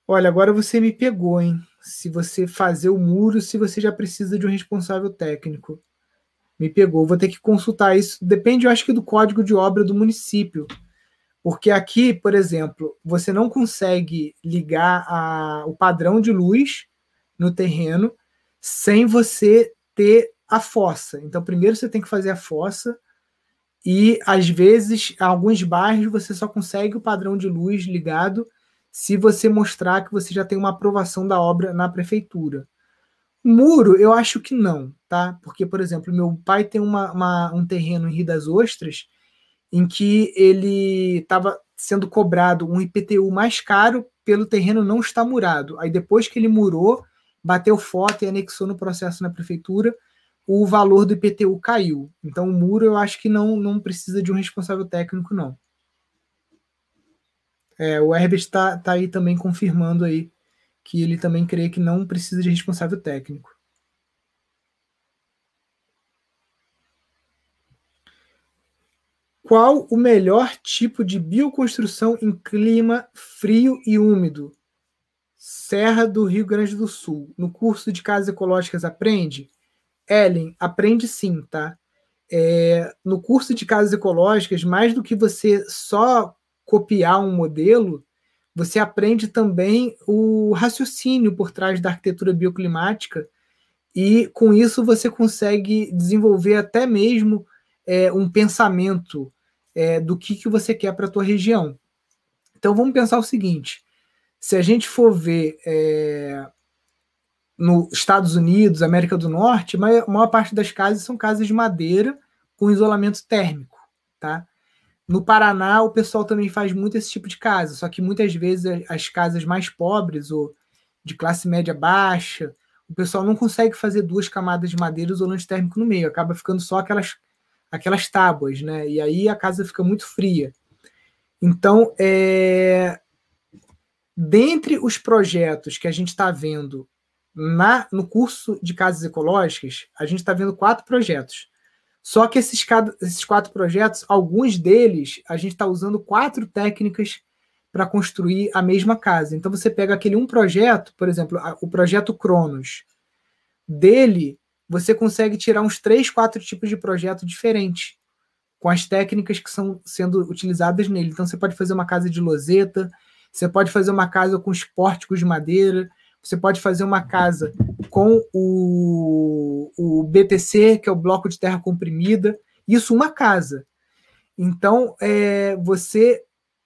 Olha, 0.07 0.27
agora 0.29 0.51
você 0.51 0.79
me 0.79 0.91
pegou, 0.91 1.39
hein? 1.39 1.59
Se 1.81 2.09
você 2.09 2.47
fazer 2.47 2.89
o 2.89 2.97
muro, 2.97 3.39
se 3.39 3.57
você 3.57 3.79
já 3.79 3.91
precisa 3.91 4.37
de 4.37 4.47
um 4.47 4.49
responsável 4.49 5.09
técnico. 5.11 5.79
Me 6.59 6.69
pegou. 6.69 7.05
Vou 7.05 7.17
ter 7.17 7.27
que 7.27 7.39
consultar 7.39 7.97
isso. 7.97 8.17
Depende, 8.23 8.65
eu 8.65 8.71
acho 8.71 8.85
que, 8.85 8.93
do 8.93 9.03
código 9.03 9.43
de 9.43 9.53
obra 9.53 9.83
do 9.83 9.93
município. 9.93 10.65
Porque 11.45 11.69
aqui, 11.69 12.11
por 12.11 12.33
exemplo, 12.33 12.97
você 13.05 13.31
não 13.31 13.51
consegue 13.51 14.33
ligar 14.43 15.05
a, 15.07 15.63
o 15.67 15.75
padrão 15.75 16.19
de 16.19 16.31
luz 16.31 16.87
no 17.37 17.53
terreno 17.53 18.11
sem 18.59 19.05
você 19.05 19.71
ter 19.93 20.31
a 20.47 20.59
fossa. 20.59 21.21
Então, 21.21 21.43
primeiro 21.43 21.75
você 21.75 21.87
tem 21.87 22.01
que 22.01 22.09
fazer 22.09 22.31
a 22.31 22.35
fossa 22.35 22.97
e 23.85 24.17
às 24.25 24.49
vezes, 24.49 25.15
em 25.21 25.23
alguns 25.23 25.61
bairros 25.61 26.11
você 26.11 26.33
só 26.33 26.47
consegue 26.47 26.97
o 26.97 27.01
padrão 27.01 27.37
de 27.37 27.47
luz 27.47 27.83
ligado 27.83 28.47
se 28.91 29.15
você 29.15 29.47
mostrar 29.47 30.03
que 30.03 30.11
você 30.11 30.33
já 30.33 30.43
tem 30.43 30.57
uma 30.57 30.69
aprovação 30.69 31.27
da 31.27 31.39
obra 31.39 31.71
na 31.71 31.87
prefeitura. 31.87 32.67
Muro, 33.43 33.95
eu 33.97 34.11
acho 34.13 34.39
que 34.39 34.55
não, 34.55 34.91
tá? 35.07 35.37
Porque, 35.43 35.63
por 35.63 35.79
exemplo, 35.79 36.11
meu 36.11 36.41
pai 36.43 36.63
tem 36.63 36.81
uma, 36.81 37.11
uma 37.11 37.53
um 37.53 37.67
terreno 37.67 38.09
em 38.09 38.15
Rio 38.15 38.25
das 38.25 38.47
Ostras 38.47 39.07
em 39.71 39.87
que 39.87 40.33
ele 40.35 41.17
estava 41.19 41.59
sendo 41.75 42.07
cobrado 42.07 42.69
um 42.69 42.79
IPTU 42.79 43.29
mais 43.31 43.59
caro 43.59 44.05
pelo 44.23 44.45
terreno 44.45 44.83
não 44.83 44.99
estar 44.99 45.23
murado. 45.23 45.79
Aí 45.79 45.89
depois 45.89 46.27
que 46.27 46.39
ele 46.39 46.47
murou, 46.47 47.03
bateu 47.43 47.77
foto 47.77 48.23
e 48.23 48.27
anexou 48.27 48.65
no 48.65 48.75
processo 48.75 49.21
na 49.21 49.29
prefeitura, 49.29 49.95
o 50.47 50.65
valor 50.65 51.05
do 51.05 51.13
IPTU 51.13 51.59
caiu. 51.59 52.11
Então, 52.23 52.49
o 52.49 52.53
muro 52.53 52.85
eu 52.85 52.97
acho 52.97 53.19
que 53.21 53.29
não, 53.29 53.55
não 53.57 53.79
precisa 53.79 54.21
de 54.21 54.31
um 54.31 54.35
responsável 54.35 54.85
técnico, 54.85 55.33
não. 55.33 55.57
É, 57.77 57.99
o 57.99 58.15
Herbert 58.15 58.39
está 58.39 58.77
tá 58.77 58.93
aí 58.93 59.07
também 59.07 59.37
confirmando 59.37 60.05
aí 60.05 60.31
que 60.83 61.01
ele 61.01 61.17
também 61.17 61.45
crê 61.45 61.67
que 61.67 61.79
não 61.79 62.05
precisa 62.05 62.41
de 62.41 62.49
responsável 62.49 62.99
técnico. 62.99 63.54
Qual 69.45 69.85
o 69.91 69.95
melhor 69.95 70.57
tipo 70.63 71.05
de 71.05 71.19
bioconstrução 71.19 72.17
em 72.19 72.31
clima 72.31 73.07
frio 73.13 73.79
e 73.85 73.99
úmido? 73.99 74.51
Serra 75.37 76.07
do 76.07 76.25
Rio 76.25 76.47
Grande 76.47 76.75
do 76.75 76.87
Sul. 76.87 77.31
No 77.37 77.51
curso 77.51 77.91
de 77.91 78.01
Casas 78.01 78.27
Ecológicas 78.27 78.83
aprende? 78.83 79.51
Ellen, 80.09 80.55
aprende 80.59 81.07
sim, 81.07 81.43
tá? 81.43 81.77
É, 82.31 82.91
no 83.05 83.21
curso 83.21 83.53
de 83.53 83.67
casas 83.67 83.93
ecológicas, 83.93 84.63
mais 84.63 84.95
do 84.95 85.03
que 85.03 85.13
você 85.15 85.63
só 85.69 86.35
copiar 86.65 87.23
um 87.23 87.31
modelo, 87.31 88.03
você 88.55 88.79
aprende 88.79 89.27
também 89.27 89.95
o 90.07 90.53
raciocínio 90.53 91.35
por 91.35 91.51
trás 91.51 91.79
da 91.79 91.91
arquitetura 91.91 92.33
bioclimática 92.33 93.29
e 93.95 94.25
com 94.33 94.51
isso 94.51 94.83
você 94.83 95.07
consegue 95.07 95.91
desenvolver 95.91 96.55
até 96.55 96.87
mesmo 96.87 97.45
é, 97.85 98.11
um 98.11 98.29
pensamento 98.29 99.31
é, 99.73 99.99
do 99.99 100.17
que, 100.17 100.35
que 100.35 100.49
você 100.49 100.73
quer 100.73 100.93
para 100.93 101.05
a 101.05 101.09
tua 101.09 101.23
região. 101.23 101.77
Então 102.55 102.73
vamos 102.73 102.93
pensar 102.93 103.17
o 103.17 103.23
seguinte: 103.23 103.83
se 104.39 104.55
a 104.55 104.61
gente 104.61 104.87
for 104.87 105.11
ver 105.13 105.57
é, 105.65 106.47
nos 107.57 107.91
Estados 107.93 108.35
Unidos, 108.35 108.81
América 108.81 109.17
do 109.17 109.29
Norte, 109.29 109.77
a 109.77 109.79
maior 109.79 110.27
parte 110.27 110.53
das 110.53 110.71
casas 110.71 111.03
são 111.03 111.17
casas 111.17 111.47
de 111.47 111.53
madeira 111.53 112.17
com 112.57 112.71
isolamento 112.71 113.25
térmico, 113.27 113.77
tá? 114.19 114.45
No 115.07 115.23
Paraná, 115.23 115.83
o 115.83 115.91
pessoal 115.91 116.25
também 116.25 116.49
faz 116.49 116.73
muito 116.73 116.97
esse 116.97 117.11
tipo 117.11 117.27
de 117.27 117.37
casa, 117.37 117.75
só 117.75 117.87
que 117.87 118.01
muitas 118.01 118.33
vezes 118.33 118.83
as 118.89 119.07
casas 119.07 119.45
mais 119.45 119.69
pobres 119.69 120.31
ou 120.31 120.55
de 121.03 121.13
classe 121.13 121.47
média 121.47 121.73
baixa, 121.73 122.55
o 122.89 122.93
pessoal 122.93 123.23
não 123.23 123.35
consegue 123.35 123.75
fazer 123.75 124.01
duas 124.01 124.27
camadas 124.27 124.69
de 124.69 124.75
madeira 124.75 125.11
isolante 125.11 125.47
térmico 125.47 125.79
no 125.79 125.85
meio, 125.85 126.07
acaba 126.07 126.33
ficando 126.33 126.59
só 126.59 126.79
aquelas, 126.79 127.15
aquelas 127.71 128.09
tábuas, 128.09 128.61
né? 128.61 128.87
E 128.87 129.01
aí 129.01 129.29
a 129.29 129.35
casa 129.35 129.65
fica 129.65 129.83
muito 129.83 130.05
fria. 130.05 130.53
Então, 131.41 131.93
é... 131.99 132.99
dentre 134.15 134.77
os 134.79 134.97
projetos 134.97 135.77
que 135.77 135.87
a 135.87 135.91
gente 135.91 136.09
está 136.09 136.31
vendo 136.31 136.87
na, 137.33 137.87
no 137.91 138.07
curso 138.07 138.57
de 138.63 138.73
casas 138.73 139.03
ecológicas, 139.03 139.87
a 139.99 140.05
gente 140.05 140.19
está 140.19 140.33
vendo 140.33 140.55
quatro 140.55 140.85
projetos. 140.85 141.49
Só 142.01 142.27
que 142.27 142.37
esses, 142.37 142.65
esses 143.01 143.25
quatro 143.25 143.51
projetos, 143.51 144.05
alguns 144.07 144.59
deles, 144.59 145.21
a 145.27 145.35
gente 145.37 145.53
está 145.53 145.65
usando 145.65 145.99
quatro 145.99 146.45
técnicas 146.45 147.21
para 147.71 147.85
construir 147.85 148.51
a 148.53 148.61
mesma 148.61 148.95
casa. 148.95 149.35
Então 149.35 149.51
você 149.51 149.69
pega 149.69 149.93
aquele 149.93 150.15
um 150.15 150.25
projeto, 150.25 150.93
por 150.95 151.09
exemplo, 151.09 151.37
o 151.59 151.67
projeto 151.67 152.13
Cronos. 152.13 152.85
Dele, 153.67 154.39
você 154.67 154.93
consegue 154.93 155.37
tirar 155.37 155.61
uns 155.61 155.79
três, 155.79 156.09
quatro 156.09 156.41
tipos 156.41 156.69
de 156.69 156.77
projeto 156.77 157.25
diferentes 157.25 157.97
com 158.59 158.69
as 158.69 158.85
técnicas 158.85 159.39
que 159.39 159.49
são 159.49 159.79
sendo 159.85 160.19
utilizadas 160.21 160.87
nele. 160.87 161.09
Então 161.09 161.25
você 161.25 161.37
pode 161.37 161.55
fazer 161.55 161.73
uma 161.73 161.85
casa 161.85 162.09
de 162.09 162.19
loseta, 162.19 162.89
você 163.31 163.47
pode 163.47 163.71
fazer 163.71 163.91
uma 163.91 164.07
casa 164.07 164.39
com 164.39 164.49
os 164.49 164.63
pórticos 164.63 165.19
de 165.19 165.25
madeira, 165.25 165.89
você 166.23 166.35
pode 166.35 166.59
fazer 166.59 166.83
uma 166.83 167.01
casa 167.01 167.53
com 167.89 168.19
o, 168.33 169.71
o 169.77 170.03
BTC, 170.03 170.79
que 170.79 170.89
é 170.89 170.91
o 170.91 170.95
bloco 170.95 171.29
de 171.29 171.39
terra 171.39 171.59
comprimida, 171.59 172.37
isso 172.67 172.95
uma 172.95 173.11
casa. 173.11 173.65
Então, 174.37 174.95
é, 174.99 175.55
você 175.57 176.23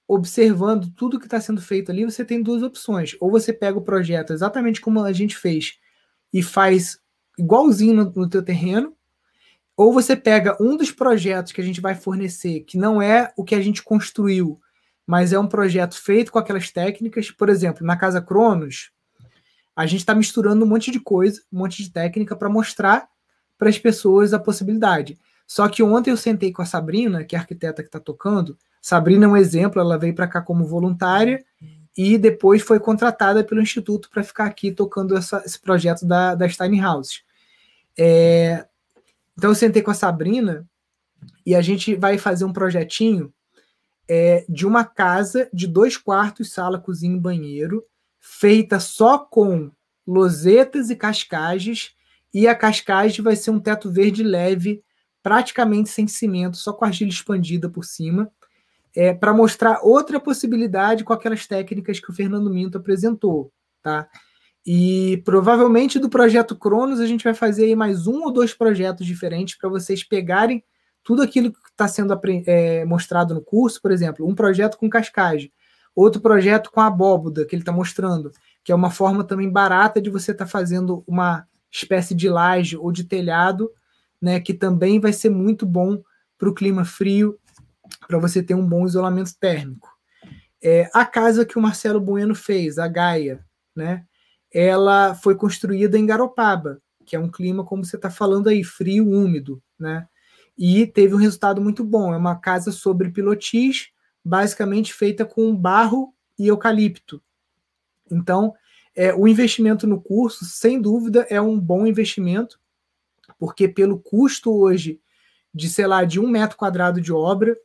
observando 0.09 0.89
tudo 0.95 1.19
que 1.19 1.27
está 1.27 1.39
sendo 1.39 1.61
feito 1.61 1.91
ali, 1.91 2.03
você 2.03 2.25
tem 2.25 2.41
duas 2.41 2.63
opções. 2.63 3.15
Ou 3.19 3.29
você 3.29 3.53
pega 3.53 3.77
o 3.77 3.83
projeto 3.83 4.33
exatamente 4.33 4.81
como 4.81 5.03
a 5.03 5.13
gente 5.13 5.37
fez 5.37 5.77
e 6.33 6.41
faz 6.41 6.97
igualzinho 7.39 7.95
no, 7.95 8.11
no 8.11 8.29
teu 8.29 8.43
terreno, 8.43 8.93
ou 9.75 9.93
você 9.93 10.15
pega 10.15 10.57
um 10.61 10.75
dos 10.75 10.91
projetos 10.91 11.53
que 11.53 11.61
a 11.61 11.63
gente 11.63 11.79
vai 11.79 11.95
fornecer, 11.95 12.61
que 12.61 12.77
não 12.77 13.01
é 13.01 13.31
o 13.37 13.45
que 13.45 13.55
a 13.55 13.61
gente 13.61 13.81
construiu, 13.81 14.59
mas 15.07 15.31
é 15.31 15.39
um 15.39 15.47
projeto 15.47 15.95
feito 15.95 16.31
com 16.31 16.37
aquelas 16.37 16.69
técnicas. 16.69 17.31
Por 17.31 17.47
exemplo, 17.47 17.87
na 17.87 17.95
Casa 17.95 18.21
Cronos, 18.21 18.91
a 19.75 19.85
gente 19.85 20.01
está 20.01 20.13
misturando 20.13 20.65
um 20.65 20.67
monte 20.67 20.91
de 20.91 20.99
coisa, 20.99 21.41
um 21.51 21.59
monte 21.59 21.81
de 21.81 21.89
técnica 21.89 22.35
para 22.35 22.49
mostrar 22.49 23.07
para 23.57 23.69
as 23.69 23.77
pessoas 23.77 24.33
a 24.33 24.39
possibilidade. 24.39 25.17
Só 25.47 25.67
que 25.67 25.81
ontem 25.81 26.11
eu 26.11 26.17
sentei 26.17 26.51
com 26.51 26.61
a 26.61 26.65
Sabrina, 26.65 27.23
que 27.23 27.35
é 27.35 27.39
a 27.39 27.41
arquiteta 27.41 27.81
que 27.81 27.87
está 27.87 27.99
tocando. 27.99 28.57
Sabrina 28.81 29.25
é 29.25 29.27
um 29.27 29.37
exemplo, 29.37 29.81
ela 29.81 29.97
veio 29.97 30.13
para 30.13 30.27
cá 30.27 30.41
como 30.41 30.65
voluntária 30.65 31.43
e 31.97 32.17
depois 32.17 32.61
foi 32.61 32.79
contratada 32.79 33.43
pelo 33.43 33.61
Instituto 33.61 34.09
para 34.09 34.23
ficar 34.23 34.45
aqui 34.45 34.71
tocando 34.71 35.17
essa, 35.17 35.41
esse 35.45 35.59
projeto 35.59 36.05
da, 36.05 36.35
das 36.35 36.55
Tiny 36.55 36.83
Houses. 36.83 37.23
É, 37.99 38.65
então 39.37 39.51
eu 39.51 39.55
sentei 39.55 39.81
com 39.81 39.91
a 39.91 39.95
Sabrina 39.95 40.65
e 41.45 41.53
a 41.53 41.61
gente 41.61 41.95
vai 41.95 42.17
fazer 42.17 42.45
um 42.45 42.53
projetinho 42.53 43.33
é, 44.07 44.45
de 44.47 44.65
uma 44.65 44.85
casa 44.85 45.49
de 45.53 45.67
dois 45.67 45.97
quartos, 45.97 46.53
sala, 46.53 46.79
cozinha 46.79 47.17
e 47.17 47.19
banheiro, 47.19 47.85
feita 48.19 48.79
só 48.79 49.19
com 49.19 49.69
losetas 50.07 50.89
e 50.89 50.95
cascagens, 50.95 51.93
e 52.33 52.47
a 52.47 52.55
cascagem 52.55 53.23
vai 53.23 53.35
ser 53.35 53.51
um 53.51 53.59
teto 53.59 53.91
verde 53.91 54.23
leve, 54.23 54.81
praticamente 55.21 55.89
sem 55.89 56.07
cimento, 56.07 56.57
só 56.57 56.71
com 56.71 56.85
argila 56.85 57.09
expandida 57.09 57.69
por 57.69 57.83
cima, 57.83 58.31
é, 58.95 59.13
para 59.13 59.33
mostrar 59.33 59.81
outra 59.83 60.19
possibilidade 60.19 61.03
com 61.03 61.13
aquelas 61.13 61.45
técnicas 61.45 61.99
que 61.99 62.09
o 62.09 62.13
Fernando 62.13 62.49
Minto 62.49 62.77
apresentou, 62.77 63.51
tá? 63.83 64.07
E 64.65 65.21
provavelmente 65.25 65.99
do 65.99 66.09
projeto 66.09 66.55
Cronos 66.55 66.99
a 66.99 67.07
gente 67.07 67.23
vai 67.23 67.33
fazer 67.33 67.65
aí 67.65 67.75
mais 67.75 68.07
um 68.07 68.23
ou 68.23 68.31
dois 68.31 68.53
projetos 68.53 69.05
diferentes 69.05 69.57
para 69.57 69.69
vocês 69.69 70.03
pegarem 70.03 70.63
tudo 71.03 71.21
aquilo 71.21 71.51
que 71.51 71.59
está 71.71 71.87
sendo 71.87 72.19
é, 72.45 72.85
mostrado 72.85 73.33
no 73.33 73.41
curso, 73.41 73.81
por 73.81 73.91
exemplo, 73.91 74.27
um 74.27 74.35
projeto 74.35 74.77
com 74.77 74.89
cascagem, 74.89 75.51
Outro 75.95 76.21
projeto 76.21 76.71
com 76.71 76.79
abóboda, 76.79 77.45
que 77.45 77.53
ele 77.53 77.61
está 77.61 77.73
mostrando, 77.73 78.31
que 78.63 78.71
é 78.71 78.75
uma 78.75 78.89
forma 78.89 79.21
também 79.21 79.49
barata 79.49 80.01
de 80.01 80.09
você 80.09 80.31
estar 80.31 80.45
tá 80.45 80.49
fazendo 80.49 81.03
uma 81.05 81.45
espécie 81.69 82.15
de 82.15 82.29
laje 82.29 82.77
ou 82.77 82.89
de 82.89 83.03
telhado, 83.03 83.69
né, 84.21 84.39
que 84.39 84.53
também 84.53 84.99
vai 84.99 85.11
ser 85.11 85.29
muito 85.29 85.65
bom 85.65 86.01
para 86.37 86.49
o 86.49 86.53
clima 86.53 86.85
frio, 86.85 87.37
para 88.07 88.17
você 88.17 88.41
ter 88.41 88.55
um 88.55 88.65
bom 88.65 88.85
isolamento 88.85 89.37
térmico. 89.37 89.89
É, 90.63 90.89
a 90.93 91.05
casa 91.05 91.45
que 91.45 91.57
o 91.57 91.61
Marcelo 91.61 91.99
Bueno 91.99 92.33
fez, 92.33 92.77
a 92.77 92.87
Gaia, 92.87 93.45
né? 93.75 94.05
Ela 94.53 95.15
foi 95.15 95.35
construída 95.35 95.97
em 95.97 96.05
Garopaba, 96.05 96.81
que 97.05 97.15
é 97.15 97.19
um 97.19 97.29
clima, 97.29 97.63
como 97.63 97.83
você 97.83 97.95
está 97.95 98.09
falando 98.09 98.49
aí, 98.49 98.63
frio, 98.63 99.09
úmido, 99.09 99.61
né? 99.77 100.07
E 100.57 100.85
teve 100.85 101.15
um 101.15 101.17
resultado 101.17 101.61
muito 101.61 101.83
bom. 101.83 102.13
É 102.13 102.17
uma 102.17 102.35
casa 102.35 102.71
sobre 102.71 103.09
pilotis, 103.09 103.89
basicamente 104.23 104.93
feita 104.93 105.25
com 105.25 105.55
barro 105.55 106.13
e 106.37 106.47
eucalipto. 106.47 107.21
Então, 108.11 108.53
é, 108.95 109.13
o 109.13 109.27
investimento 109.27 109.87
no 109.87 110.01
curso, 110.01 110.45
sem 110.45 110.81
dúvida, 110.81 111.25
é 111.29 111.39
um 111.39 111.59
bom 111.59 111.87
investimento, 111.87 112.59
porque 113.37 113.67
pelo 113.67 113.99
custo 113.99 114.53
hoje 114.53 114.99
de, 115.53 115.69
sei 115.69 115.87
lá, 115.87 116.03
de 116.03 116.19
um 116.19 116.27
metro 116.27 116.57
quadrado 116.57 116.99
de 116.99 117.13
obra, 117.13 117.57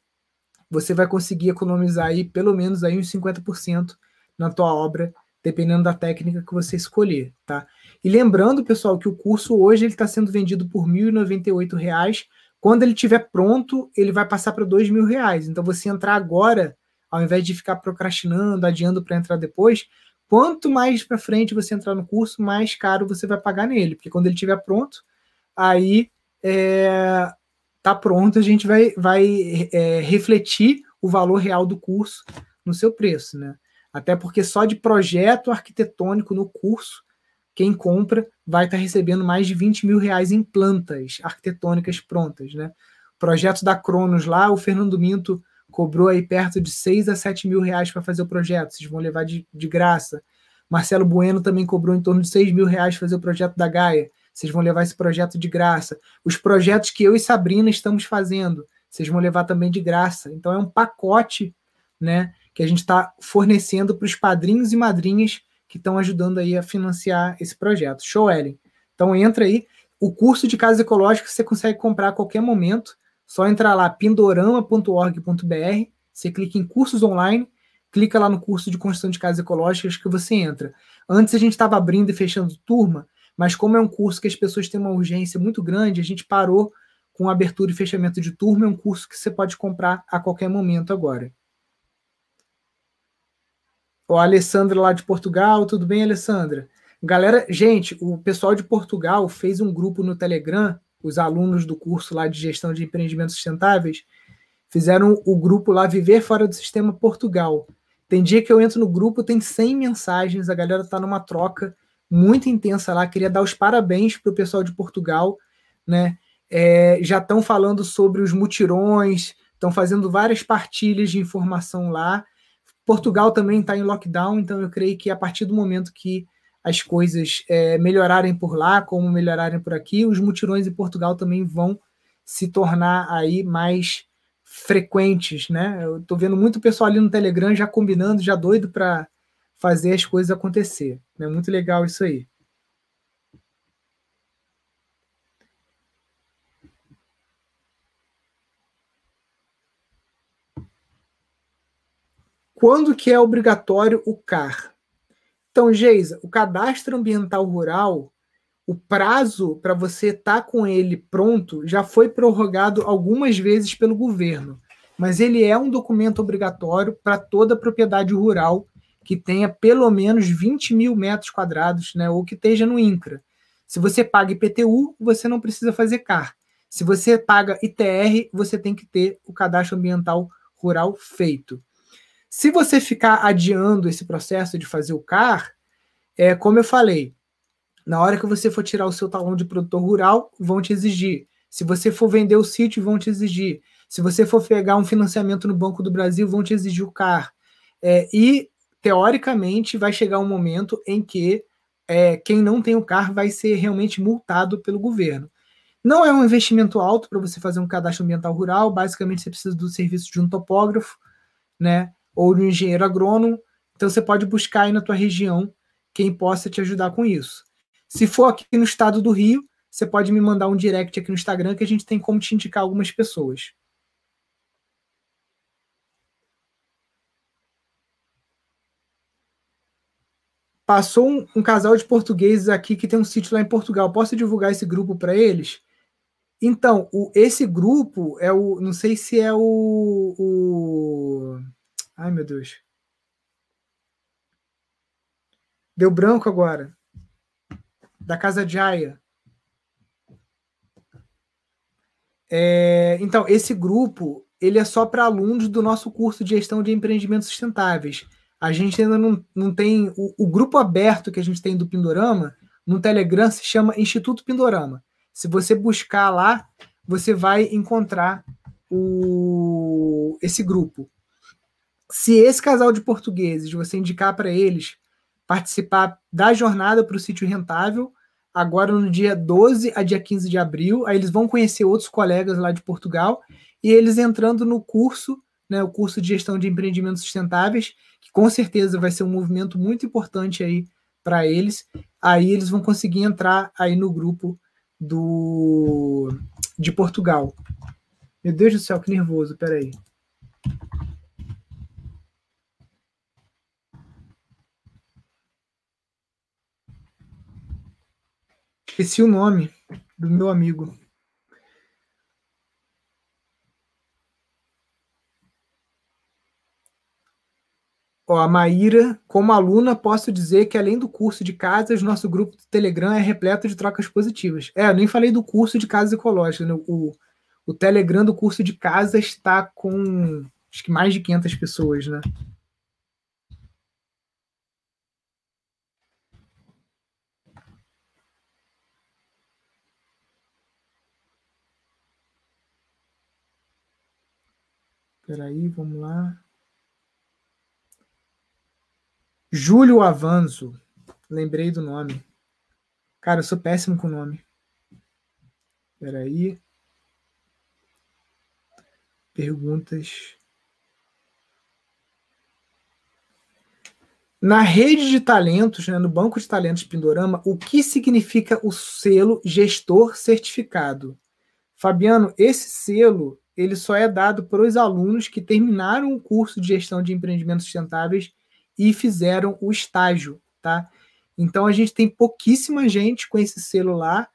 você 0.70 0.95
vai 0.95 1.07
conseguir 1.07 1.51
economizar 1.51 2.07
aí 2.07 2.24
pelo 2.24 2.55
menos 2.55 2.82
aí 2.82 2.99
uns 2.99 3.11
50% 3.11 3.97
na 4.39 4.51
tua 4.51 4.72
obra, 4.72 5.14
dependendo 5.45 5.82
da 5.82 5.92
técnica 5.92 6.42
que 6.42 6.55
você 6.55 6.74
escolher, 6.74 7.34
tá? 7.45 7.66
E 8.03 8.09
lembrando, 8.09 8.64
pessoal, 8.64 8.99
que 8.99 9.07
o 9.07 9.14
curso 9.14 9.61
hoje 9.61 9.84
ele 9.84 9.92
está 9.92 10.07
sendo 10.07 10.32
vendido 10.32 10.66
por 10.66 10.86
R$ 10.86 11.12
1.098. 11.12 12.24
Quando 12.59 12.82
ele 12.82 12.92
estiver 12.92 13.28
pronto, 13.30 13.90
ele 13.95 14.11
vai 14.11 14.26
passar 14.26 14.53
para 14.53 14.64
R$ 14.64 14.70
2.000. 14.70 15.49
Então, 15.49 15.62
você 15.62 15.90
entrar 15.90 16.14
agora, 16.14 16.74
ao 17.11 17.22
invés 17.22 17.45
de 17.45 17.53
ficar 17.53 17.76
procrastinando, 17.76 18.66
adiando 18.66 19.05
para 19.05 19.18
entrar 19.18 19.36
depois, 19.36 19.86
quanto 20.26 20.70
mais 20.70 21.05
para 21.05 21.18
frente 21.18 21.53
você 21.53 21.74
entrar 21.74 21.95
no 21.95 22.07
curso, 22.07 22.40
mais 22.40 22.74
caro 22.74 23.07
você 23.07 23.26
vai 23.26 23.38
pagar 23.38 23.68
nele, 23.68 23.97
porque 23.97 24.09
quando 24.09 24.26
ele 24.26 24.34
estiver 24.34 24.57
pronto, 24.64 25.05
aí 25.55 26.11
é, 26.42 27.30
tá 27.82 27.95
pronto, 27.95 28.38
a 28.38 28.42
gente 28.42 28.66
vai, 28.66 28.95
vai 28.97 29.68
é, 29.72 30.01
refletir 30.01 30.80
o 31.03 31.09
valor 31.09 31.36
real 31.36 31.66
do 31.66 31.78
curso 31.78 32.24
no 32.64 32.72
seu 32.72 32.90
preço, 32.90 33.38
né? 33.38 33.57
Até 33.95 34.16
porque 34.16 34.42
só 34.42 34.64
de 34.64 34.74
projeto 34.74 35.53
arquitetônico 35.53 36.34
no 36.34 36.49
curso, 36.49 37.05
quem 37.55 37.72
compra 37.72 38.26
vai 38.45 38.64
estar 38.64 38.76
tá 38.76 38.82
recebendo 38.82 39.24
mais 39.24 39.47
de 39.47 39.55
20 39.55 39.86
mil 39.86 39.99
reais 39.99 40.32
em 40.32 40.42
plantas 40.42 41.20
arquitetônicas 41.22 42.01
prontas, 42.01 42.53
né? 42.55 42.72
Projeto 43.20 43.64
da 43.64 43.76
Cronos 43.76 44.26
lá, 44.26 44.51
o 44.51 44.57
Fernando 44.57 44.99
Minto 44.99 45.40
cobrou 45.70 46.09
aí 46.09 46.20
perto 46.20 46.61
de 46.61 46.72
6 46.72 47.09
a 47.09 47.14
7 47.14 47.47
mil 47.47 47.61
reais 47.61 47.92
para 47.92 48.03
fazer 48.03 48.22
o 48.22 48.26
projeto, 48.26 48.72
vocês 48.72 48.90
vão 48.90 48.99
levar 48.99 49.24
de, 49.24 49.47
de 49.55 49.68
graça. 49.68 50.20
Marcelo 50.68 51.05
Bueno 51.05 51.40
também 51.40 51.64
cobrou 51.64 51.95
em 51.95 52.03
torno 52.03 52.20
de 52.20 52.28
6 52.28 52.53
mil 52.53 52.66
reais 52.66 52.97
fazer 52.97 53.14
o 53.14 53.20
projeto 53.20 53.55
da 53.57 53.68
Gaia. 53.68 54.11
Vocês 54.32 54.53
vão 54.53 54.61
levar 54.61 54.82
esse 54.82 54.97
projeto 54.97 55.38
de 55.38 55.49
graça. 55.49 55.97
Os 56.24 56.36
projetos 56.36 56.90
que 56.90 57.05
eu 57.05 57.14
e 57.14 57.20
Sabrina 57.20 57.70
estamos 57.70 58.03
fazendo, 58.03 58.66
vocês 58.90 59.09
vão 59.09 59.20
levar 59.20 59.45
também 59.45 59.70
de 59.70 59.80
graça. 59.80 60.32
Então 60.32 60.53
é 60.53 60.59
um 60.59 60.68
pacote, 60.68 61.55
né, 62.01 62.32
que 62.55 62.62
a 62.62 62.66
gente 62.66 62.78
está 62.78 63.12
fornecendo 63.20 63.96
para 63.96 64.07
os 64.07 64.14
padrinhos 64.14 64.72
e 64.72 64.76
madrinhas 64.76 65.42
que 65.68 65.76
estão 65.76 65.98
ajudando 65.98 66.38
aí 66.38 66.57
a 66.57 66.62
financiar 66.62 67.36
esse 67.40 67.57
projeto. 67.57 68.05
Show, 68.05 68.30
Ellen. 68.30 68.59
Então 68.94 69.14
entra 69.14 69.44
aí. 69.44 69.66
O 69.98 70.12
curso 70.12 70.46
de 70.46 70.57
casas 70.57 70.80
ecológicas 70.80 71.32
você 71.32 71.42
consegue 71.42 71.78
comprar 71.78 72.09
a 72.09 72.12
qualquer 72.12 72.40
momento. 72.40 72.96
Só 73.26 73.46
entrar 73.48 73.74
lá 73.74 73.90
pindorama.org.br, 73.90 75.90
você 76.12 76.30
clica 76.30 76.59
em 76.59 76.66
cursos 76.66 77.02
online, 77.02 77.48
clica 77.90 78.18
lá 78.18 78.28
no 78.28 78.40
curso 78.40 78.70
de 78.70 78.78
construção 78.78 79.11
de 79.11 79.18
casas 79.18 79.40
ecológicas 79.40 79.96
que 79.96 80.09
você 80.09 80.36
entra. 80.36 80.72
Antes 81.09 81.34
a 81.34 81.38
gente 81.38 81.52
estava 81.52 81.76
abrindo 81.76 82.11
e 82.11 82.12
fechando 82.12 82.57
turma, 82.64 83.09
mas 83.36 83.57
como 83.57 83.76
é 83.76 83.80
um 83.80 83.88
curso 83.88 84.20
que 84.20 84.28
as 84.28 84.36
pessoas 84.36 84.68
têm 84.68 84.78
uma 84.78 84.90
urgência 84.90 85.40
muito 85.40 85.62
grande, 85.62 86.00
a 86.00 86.05
gente 86.05 86.24
parou 86.24 86.72
com 87.12 87.28
abertura 87.28 87.70
e 87.70 87.74
fechamento 87.74 88.20
de 88.20 88.32
turma, 88.32 88.66
é 88.66 88.68
um 88.68 88.76
curso 88.76 89.09
que 89.09 89.16
você 89.16 89.30
pode 89.30 89.57
comprar 89.57 90.05
a 90.09 90.20
qualquer 90.20 90.48
momento 90.48 90.92
agora. 90.92 91.32
O 94.07 94.18
Alessandra 94.18 94.78
lá 94.78 94.92
de 94.92 95.02
Portugal, 95.02 95.64
tudo 95.64 95.86
bem, 95.86 96.02
Alessandra? 96.02 96.68
Galera, 97.02 97.46
gente, 97.48 97.96
o 98.00 98.18
pessoal 98.18 98.55
de 98.55 98.62
Portugal 98.62 99.28
fez 99.28 99.61
um 99.62 99.72
grupo 99.72 100.02
no 100.02 100.14
Telegram, 100.14 100.78
os 101.02 101.18
alunos 101.18 101.64
do 101.64 101.74
curso 101.74 102.14
lá 102.14 102.28
de 102.28 102.38
gestão 102.38 102.74
de 102.74 102.84
empreendimentos 102.84 103.34
sustentáveis, 103.34 104.05
fizeram 104.68 105.20
o 105.24 105.36
grupo 105.36 105.72
lá 105.72 105.86
Viver 105.86 106.20
Fora 106.20 106.46
do 106.46 106.55
Sistema 106.55 106.92
Portugal. 106.92 107.66
Tem 108.07 108.22
dia 108.22 108.42
que 108.42 108.52
eu 108.52 108.61
entro 108.61 108.78
no 108.78 108.88
grupo, 108.88 109.24
tem 109.24 109.40
100 109.40 109.76
mensagens, 109.76 110.50
a 110.50 110.55
galera 110.55 110.84
tá 110.84 111.00
numa 111.00 111.20
troca 111.20 111.74
muito 112.11 112.48
intensa 112.48 112.92
lá. 112.92 113.07
Queria 113.07 113.30
dar 113.30 113.40
os 113.40 113.55
parabéns 113.55 114.18
para 114.18 114.30
o 114.30 114.34
pessoal 114.34 114.62
de 114.62 114.72
Portugal, 114.72 115.38
né? 115.86 116.18
É, 116.50 116.98
já 117.02 117.18
estão 117.18 117.40
falando 117.40 117.82
sobre 117.82 118.20
os 118.20 118.32
mutirões, 118.32 119.34
estão 119.55 119.72
fazendo 119.72 120.11
várias 120.11 120.42
partilhas 120.42 121.11
de 121.11 121.18
informação 121.18 121.90
lá. 121.90 122.24
Portugal 122.85 123.30
também 123.30 123.61
está 123.61 123.76
em 123.76 123.82
lockdown, 123.82 124.39
então 124.39 124.61
eu 124.61 124.70
creio 124.70 124.97
que 124.97 125.11
a 125.11 125.16
partir 125.16 125.45
do 125.45 125.55
momento 125.55 125.93
que 125.95 126.26
as 126.62 126.82
coisas 126.82 127.45
é, 127.49 127.76
melhorarem 127.78 128.35
por 128.35 128.57
lá, 128.57 128.80
como 128.80 129.11
melhorarem 129.11 129.61
por 129.61 129.74
aqui, 129.74 130.07
os 130.07 130.18
mutirões 130.18 130.66
em 130.66 130.72
Portugal 130.72 131.14
também 131.14 131.45
vão 131.45 131.78
se 132.24 132.49
tornar 132.49 133.07
aí 133.11 133.43
mais 133.43 134.07
frequentes, 134.43 135.49
né? 135.49 135.80
Eu 135.82 135.99
estou 135.99 136.16
vendo 136.16 136.37
muito 136.37 136.61
pessoal 136.61 136.89
ali 136.89 137.01
no 137.01 137.11
Telegram 137.11 137.55
já 137.55 137.66
combinando, 137.66 138.22
já 138.22 138.35
doido 138.35 138.68
para 138.70 139.07
fazer 139.57 139.93
as 139.93 140.05
coisas 140.05 140.30
acontecer. 140.30 141.01
É 141.18 141.26
muito 141.26 141.51
legal 141.51 141.85
isso 141.85 142.05
aí. 142.05 142.26
Quando 152.66 152.94
que 152.94 153.12
é 153.12 153.20
obrigatório 153.20 154.02
o 154.06 154.16
CAR? 154.16 154.72
Então, 155.50 155.70
Geisa, 155.70 156.18
o 156.22 156.30
cadastro 156.30 156.96
ambiental 156.96 157.44
rural, 157.44 158.10
o 158.66 158.74
prazo 158.74 159.56
para 159.56 159.74
você 159.74 160.06
estar 160.08 160.40
tá 160.40 160.42
com 160.42 160.66
ele 160.66 160.96
pronto 160.96 161.68
já 161.68 161.84
foi 161.84 162.08
prorrogado 162.08 162.80
algumas 162.80 163.38
vezes 163.38 163.74
pelo 163.74 163.94
governo, 163.94 164.58
mas 164.96 165.20
ele 165.20 165.44
é 165.44 165.58
um 165.58 165.68
documento 165.68 166.20
obrigatório 166.20 166.98
para 167.04 167.18
toda 167.18 167.54
propriedade 167.54 168.14
rural 168.14 168.66
que 169.04 169.14
tenha 169.14 169.50
pelo 169.50 169.90
menos 169.90 170.26
20 170.26 170.74
mil 170.74 170.96
metros 170.96 171.28
quadrados, 171.28 171.92
né, 171.94 172.08
ou 172.08 172.24
que 172.24 172.34
esteja 172.34 172.64
no 172.64 172.78
INCRA. 172.78 173.22
Se 173.66 173.78
você 173.78 174.02
paga 174.02 174.32
IPTU, 174.32 174.96
você 174.98 175.28
não 175.28 175.38
precisa 175.38 175.70
fazer 175.70 175.98
CAR. 175.98 176.34
Se 176.70 176.82
você 176.82 177.18
paga 177.18 177.58
ITR, 177.62 178.30
você 178.32 178.56
tem 178.56 178.74
que 178.74 178.86
ter 178.86 179.18
o 179.22 179.34
cadastro 179.34 179.76
ambiental 179.76 180.30
rural 180.56 180.96
feito. 180.98 181.62
Se 182.37 182.51
você 182.51 182.80
ficar 182.80 183.24
adiando 183.24 183.89
esse 183.89 184.05
processo 184.05 184.59
de 184.59 184.66
fazer 184.66 184.93
o 184.93 184.99
CAR, 184.99 185.53
é 186.18 186.35
como 186.35 186.59
eu 186.59 186.64
falei, 186.64 187.14
na 187.87 188.03
hora 188.03 188.18
que 188.18 188.26
você 188.26 188.51
for 188.51 188.64
tirar 188.64 188.87
o 188.87 188.93
seu 188.93 189.09
talão 189.09 189.37
de 189.37 189.45
produtor 189.45 189.80
rural, 189.80 190.32
vão 190.37 190.61
te 190.61 190.72
exigir. 190.72 191.28
Se 191.49 191.62
você 191.62 191.93
for 191.93 192.09
vender 192.09 192.35
o 192.35 192.43
sítio, 192.43 192.82
vão 192.82 192.99
te 192.99 193.09
exigir. 193.09 193.62
Se 193.89 194.03
você 194.03 194.26
for 194.26 194.45
pegar 194.45 194.76
um 194.76 194.85
financiamento 194.85 195.47
no 195.47 195.55
Banco 195.55 195.80
do 195.80 195.93
Brasil, 195.93 196.26
vão 196.26 196.43
te 196.43 196.53
exigir 196.53 196.85
o 196.85 196.91
CAR. 196.91 197.32
É, 197.80 198.09
e 198.12 198.51
teoricamente, 198.82 199.78
vai 199.78 199.93
chegar 199.93 200.18
um 200.18 200.26
momento 200.26 200.82
em 200.89 201.01
que 201.01 201.45
é, 201.87 202.16
quem 202.16 202.43
não 202.43 202.61
tem 202.61 202.74
o 202.74 202.85
CAR 202.85 203.14
vai 203.14 203.30
ser 203.30 203.55
realmente 203.55 204.03
multado 204.03 204.61
pelo 204.61 204.80
governo. 204.80 205.30
Não 205.85 206.05
é 206.05 206.12
um 206.12 206.24
investimento 206.24 206.80
alto 206.80 207.09
para 207.09 207.20
você 207.20 207.39
fazer 207.39 207.61
um 207.61 207.68
cadastro 207.68 208.03
ambiental 208.03 208.35
rural, 208.35 208.72
basicamente 208.72 209.22
você 209.22 209.30
precisa 209.30 209.55
do 209.55 209.68
serviço 209.68 210.11
de 210.11 210.20
um 210.20 210.28
topógrafo, 210.28 210.99
né, 211.61 211.93
ou 212.14 212.34
de 212.34 212.42
um 212.42 212.48
engenheiro 212.48 212.84
agrônomo, 212.84 213.38
então 213.74 213.88
você 213.88 214.00
pode 214.00 214.26
buscar 214.26 214.62
aí 214.62 214.72
na 214.72 214.80
tua 214.80 214.94
região 214.94 215.52
quem 215.92 216.12
possa 216.12 216.50
te 216.50 216.60
ajudar 216.60 216.92
com 216.92 217.04
isso. 217.04 217.44
Se 217.88 218.06
for 218.06 218.26
aqui 218.26 218.44
no 218.52 218.64
estado 218.64 219.00
do 219.00 219.10
Rio, 219.10 219.48
você 219.70 219.86
pode 219.86 220.12
me 220.12 220.20
mandar 220.20 220.48
um 220.48 220.56
direct 220.56 220.98
aqui 220.98 221.08
no 221.08 221.14
Instagram 221.14 221.54
que 221.54 221.64
a 221.64 221.66
gente 221.66 221.84
tem 221.84 221.98
como 221.98 222.18
te 222.18 222.34
indicar 222.34 222.62
algumas 222.62 222.90
pessoas. 222.90 223.52
Passou 230.66 231.08
um, 231.08 231.26
um, 231.36 231.42
casal 231.42 231.76
de 231.76 231.84
portugueses 231.84 232.48
aqui 232.48 232.74
que 232.74 232.88
tem 232.88 232.98
um 232.98 233.04
sítio 233.04 233.34
lá 233.34 233.40
em 233.40 233.48
Portugal. 233.48 233.92
Posso 233.92 234.16
divulgar 234.16 234.50
esse 234.50 234.64
grupo 234.64 234.96
para 234.96 235.14
eles? 235.14 235.60
Então, 236.40 236.88
o, 236.92 237.12
esse 237.14 237.46
grupo 237.46 238.18
é 238.20 238.32
o. 238.32 238.60
Não 238.60 238.72
sei 238.72 238.96
se 238.96 239.20
é 239.20 239.32
o, 239.32 240.14
o. 240.18 241.38
Ai, 241.97 242.11
meu 242.11 242.24
Deus. 242.24 242.62
Deu 245.76 245.90
branco 245.90 246.28
agora. 246.28 246.76
Da 248.01 248.16
Casa 248.16 248.45
de 248.45 248.59
Aya. 248.59 249.01
É, 252.30 252.99
então, 253.01 253.26
esse 253.28 253.55
grupo 253.55 254.26
ele 254.40 254.59
é 254.59 254.64
só 254.64 254.84
para 254.84 255.05
alunos 255.05 255.49
do 255.49 255.62
nosso 255.62 255.90
curso 255.90 256.24
de 256.24 256.30
gestão 256.30 256.62
de 256.62 256.72
empreendimentos 256.72 257.28
sustentáveis 257.28 258.07
a 258.45 258.53
gente 258.53 258.82
ainda 258.82 258.99
não, 258.99 259.24
não 259.34 259.55
tem. 259.55 259.90
O, 259.97 260.14
o, 260.18 260.26
grupo 260.26 260.59
aberto 260.59 261.11
que 261.11 261.18
a 261.18 261.24
gente 261.24 261.40
tem 261.40 261.57
do 261.57 261.66
Pindorama, 261.66 262.36
no 262.66 262.78
Telegram, 262.78 263.30
se 263.30 263.42
chama 263.42 263.72
Instituto 263.78 264.22
Pindorama. 264.22 264.84
Se 265.14 265.26
você 265.26 265.55
buscar 265.55 266.11
lá, 266.11 266.47
você 266.86 267.14
vai 267.14 267.45
encontrar 267.45 268.22
o, 268.68 270.18
esse 270.20 270.42
grupo. 270.42 270.90
Se 271.91 272.14
esse 272.14 272.41
casal 272.41 272.72
de 272.72 272.80
portugueses 272.80 273.53
você 273.53 273.76
indicar 273.76 274.14
para 274.16 274.30
eles 274.30 274.76
participar 275.26 275.99
da 276.12 276.32
jornada 276.32 276.85
para 276.85 276.97
o 276.97 277.01
sítio 277.01 277.26
rentável, 277.26 277.93
agora 278.32 278.72
no 278.72 278.91
dia 278.91 279.14
12 279.14 279.72
a 279.74 279.82
dia 279.82 280.01
15 280.01 280.28
de 280.28 280.39
abril, 280.39 280.87
aí 280.87 280.97
eles 280.97 281.11
vão 281.11 281.28
conhecer 281.28 281.64
outros 281.64 281.89
colegas 281.89 282.37
lá 282.39 282.53
de 282.53 282.62
Portugal 282.62 283.22
e 283.62 283.70
eles 283.70 283.97
entrando 283.97 284.45
no 284.45 284.61
curso, 284.61 285.22
né, 285.49 285.62
o 285.62 285.70
curso 285.70 286.01
de 286.01 286.09
gestão 286.09 286.39
de 286.39 286.49
empreendimentos 286.49 287.03
sustentáveis, 287.03 287.74
que 288.01 288.11
com 288.12 288.28
certeza 288.28 288.78
vai 288.78 288.91
ser 288.91 289.05
um 289.05 289.09
movimento 289.09 289.59
muito 289.59 289.87
importante 289.87 290.43
aí 290.43 290.66
para 291.03 291.26
eles. 291.26 291.66
Aí 292.03 292.30
eles 292.30 292.49
vão 292.49 292.61
conseguir 292.61 293.03
entrar 293.03 293.53
aí 293.59 293.76
no 293.76 293.93
grupo 293.93 294.39
do 294.80 296.09
de 296.59 296.72
Portugal. 296.72 297.35
Meu 298.22 298.32
Deus 298.32 298.53
do 298.53 298.59
céu, 298.59 298.80
que 298.80 298.91
nervoso, 298.91 299.37
peraí. 299.37 299.70
Esqueci 308.76 309.04
o 309.04 309.06
nome 309.06 309.52
do 309.96 310.10
meu 310.10 310.28
amigo. 310.28 310.76
Ó, 318.04 318.16
a 318.18 318.26
Maíra, 318.26 319.00
como 319.06 319.32
aluna, 319.32 319.76
posso 319.76 320.10
dizer 320.10 320.46
que 320.46 320.58
além 320.58 320.76
do 320.76 320.88
curso 320.88 321.22
de 321.22 321.32
casas, 321.32 321.82
nosso 321.82 322.10
grupo 322.10 322.36
do 322.36 322.42
Telegram 322.50 322.92
é 322.92 323.00
repleto 323.00 323.46
de 323.46 323.54
trocas 323.54 323.86
positivas. 323.86 324.50
É, 324.56 324.66
eu 324.66 324.74
nem 324.74 324.88
falei 324.88 325.12
do 325.12 325.22
curso 325.22 325.56
de 325.56 325.68
casas 325.68 325.92
ecológicas. 325.92 326.48
Né? 326.48 326.54
O, 326.66 326.90
o 327.46 327.54
Telegram 327.54 328.04
do 328.04 328.12
curso 328.12 328.42
de 328.42 328.54
casas 328.54 329.04
está 329.04 329.44
com 329.54 330.26
acho 330.52 330.64
que 330.64 330.72
mais 330.72 330.92
de 330.92 330.98
500 330.98 331.34
pessoas, 331.36 331.86
né? 331.86 332.00
Peraí, 345.14 345.46
vamos 345.46 345.80
lá. 345.80 346.20
Júlio 349.30 349.80
Avanzo. 349.80 350.60
Lembrei 351.08 351.52
do 351.52 351.62
nome. 351.62 352.04
Cara, 353.00 353.20
eu 353.20 353.22
sou 353.22 353.38
péssimo 353.38 353.76
com 353.76 353.86
o 353.86 353.90
nome. 353.90 354.24
Peraí. 355.78 356.36
Perguntas. 359.12 360.16
Na 364.20 364.40
rede 364.40 364.90
de 364.90 364.98
talentos, 364.98 365.68
né, 365.68 365.78
no 365.78 365.88
banco 365.88 366.18
de 366.18 366.26
talentos 366.26 366.64
Pindorama, 366.64 367.22
o 367.24 367.38
que 367.38 367.62
significa 367.62 368.44
o 368.44 368.50
selo 368.50 369.22
gestor 369.24 369.96
certificado? 369.96 370.98
Fabiano, 371.54 372.12
esse 372.18 372.50
selo 372.50 373.22
ele 373.37 373.57
só 373.57 373.74
é 373.74 373.89
dado 373.89 374.24
para 374.24 374.43
os 374.43 374.57
alunos 374.57 375.09
que 375.09 375.20
terminaram 375.20 375.93
o 375.93 376.01
curso 376.01 376.41
de 376.41 376.49
gestão 376.49 376.82
de 376.82 376.93
empreendimentos 376.93 377.45
sustentáveis 377.45 378.12
e 378.59 378.72
fizeram 378.72 379.37
o 379.41 379.51
estágio, 379.51 380.20
tá? 380.41 380.68
Então 381.18 381.47
a 381.47 381.53
gente 381.53 381.72
tem 381.72 381.89
pouquíssima 381.89 382.68
gente 382.68 383.09
com 383.09 383.18
esse 383.18 383.62
lá. 383.62 384.09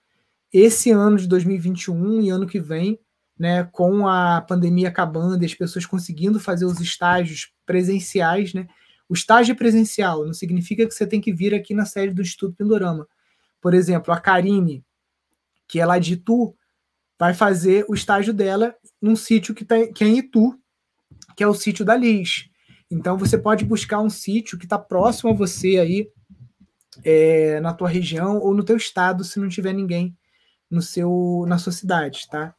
Esse 0.52 0.92
ano 0.92 1.18
de 1.18 1.28
2021 1.28 2.22
e 2.22 2.30
ano 2.30 2.48
que 2.48 2.60
vem, 2.60 3.00
né, 3.38 3.64
com 3.72 4.08
a 4.08 4.42
pandemia 4.42 4.90
acabando 4.90 5.44
e 5.44 5.46
as 5.46 5.54
pessoas 5.54 5.86
conseguindo 5.86 6.40
fazer 6.40 6.66
os 6.66 6.80
estágios 6.80 7.54
presenciais, 7.66 8.54
né? 8.54 8.68
O 9.08 9.14
estágio 9.14 9.54
é 9.54 9.56
presencial 9.56 10.26
não 10.26 10.34
significa 10.34 10.86
que 10.86 10.94
você 10.94 11.06
tem 11.06 11.22
que 11.22 11.34
vir 11.34 11.54
aqui 11.54 11.74
na 11.74 11.86
sede 11.86 12.14
do 12.14 12.22
Instituto 12.22 12.56
Pindorama. 12.56 13.08
Por 13.62 13.74
exemplo, 13.74 14.14
a 14.14 14.20
Karine, 14.20 14.84
que 15.68 15.80
é 15.80 15.86
lá 15.86 16.00
de 16.00 16.14
Itu, 16.14 16.56
vai 17.20 17.34
fazer 17.34 17.86
o 17.90 17.94
estágio 17.94 18.34
dela 18.34 18.74
num 19.02 19.16
sítio 19.16 19.54
que, 19.54 19.66
tá, 19.66 19.76
que 19.94 20.04
é 20.04 20.08
em 20.08 20.20
Itu, 20.20 20.58
que 21.36 21.44
é 21.44 21.48
o 21.48 21.54
sítio 21.54 21.84
da 21.84 21.96
Liz. 21.96 22.50
Então 22.90 23.18
você 23.18 23.38
pode 23.38 23.66
buscar 23.66 24.00
um 24.00 24.10
sítio 24.10 24.58
que 24.58 24.66
está 24.66 24.80
próximo 24.80 25.30
a 25.30 25.34
você 25.34 25.78
aí 25.78 26.10
é, 27.04 27.60
na 27.60 27.74
tua 27.74 27.90
região 27.90 28.40
ou 28.40 28.54
no 28.54 28.64
teu 28.64 28.78
estado, 28.78 29.24
se 29.24 29.40
não 29.40 29.50
tiver 29.50 29.74
ninguém 29.74 30.18
no 30.72 30.82
seu 30.82 31.46
na 31.48 31.58
sua 31.58 31.74
cidade, 31.74 32.28
tá? 32.30 32.56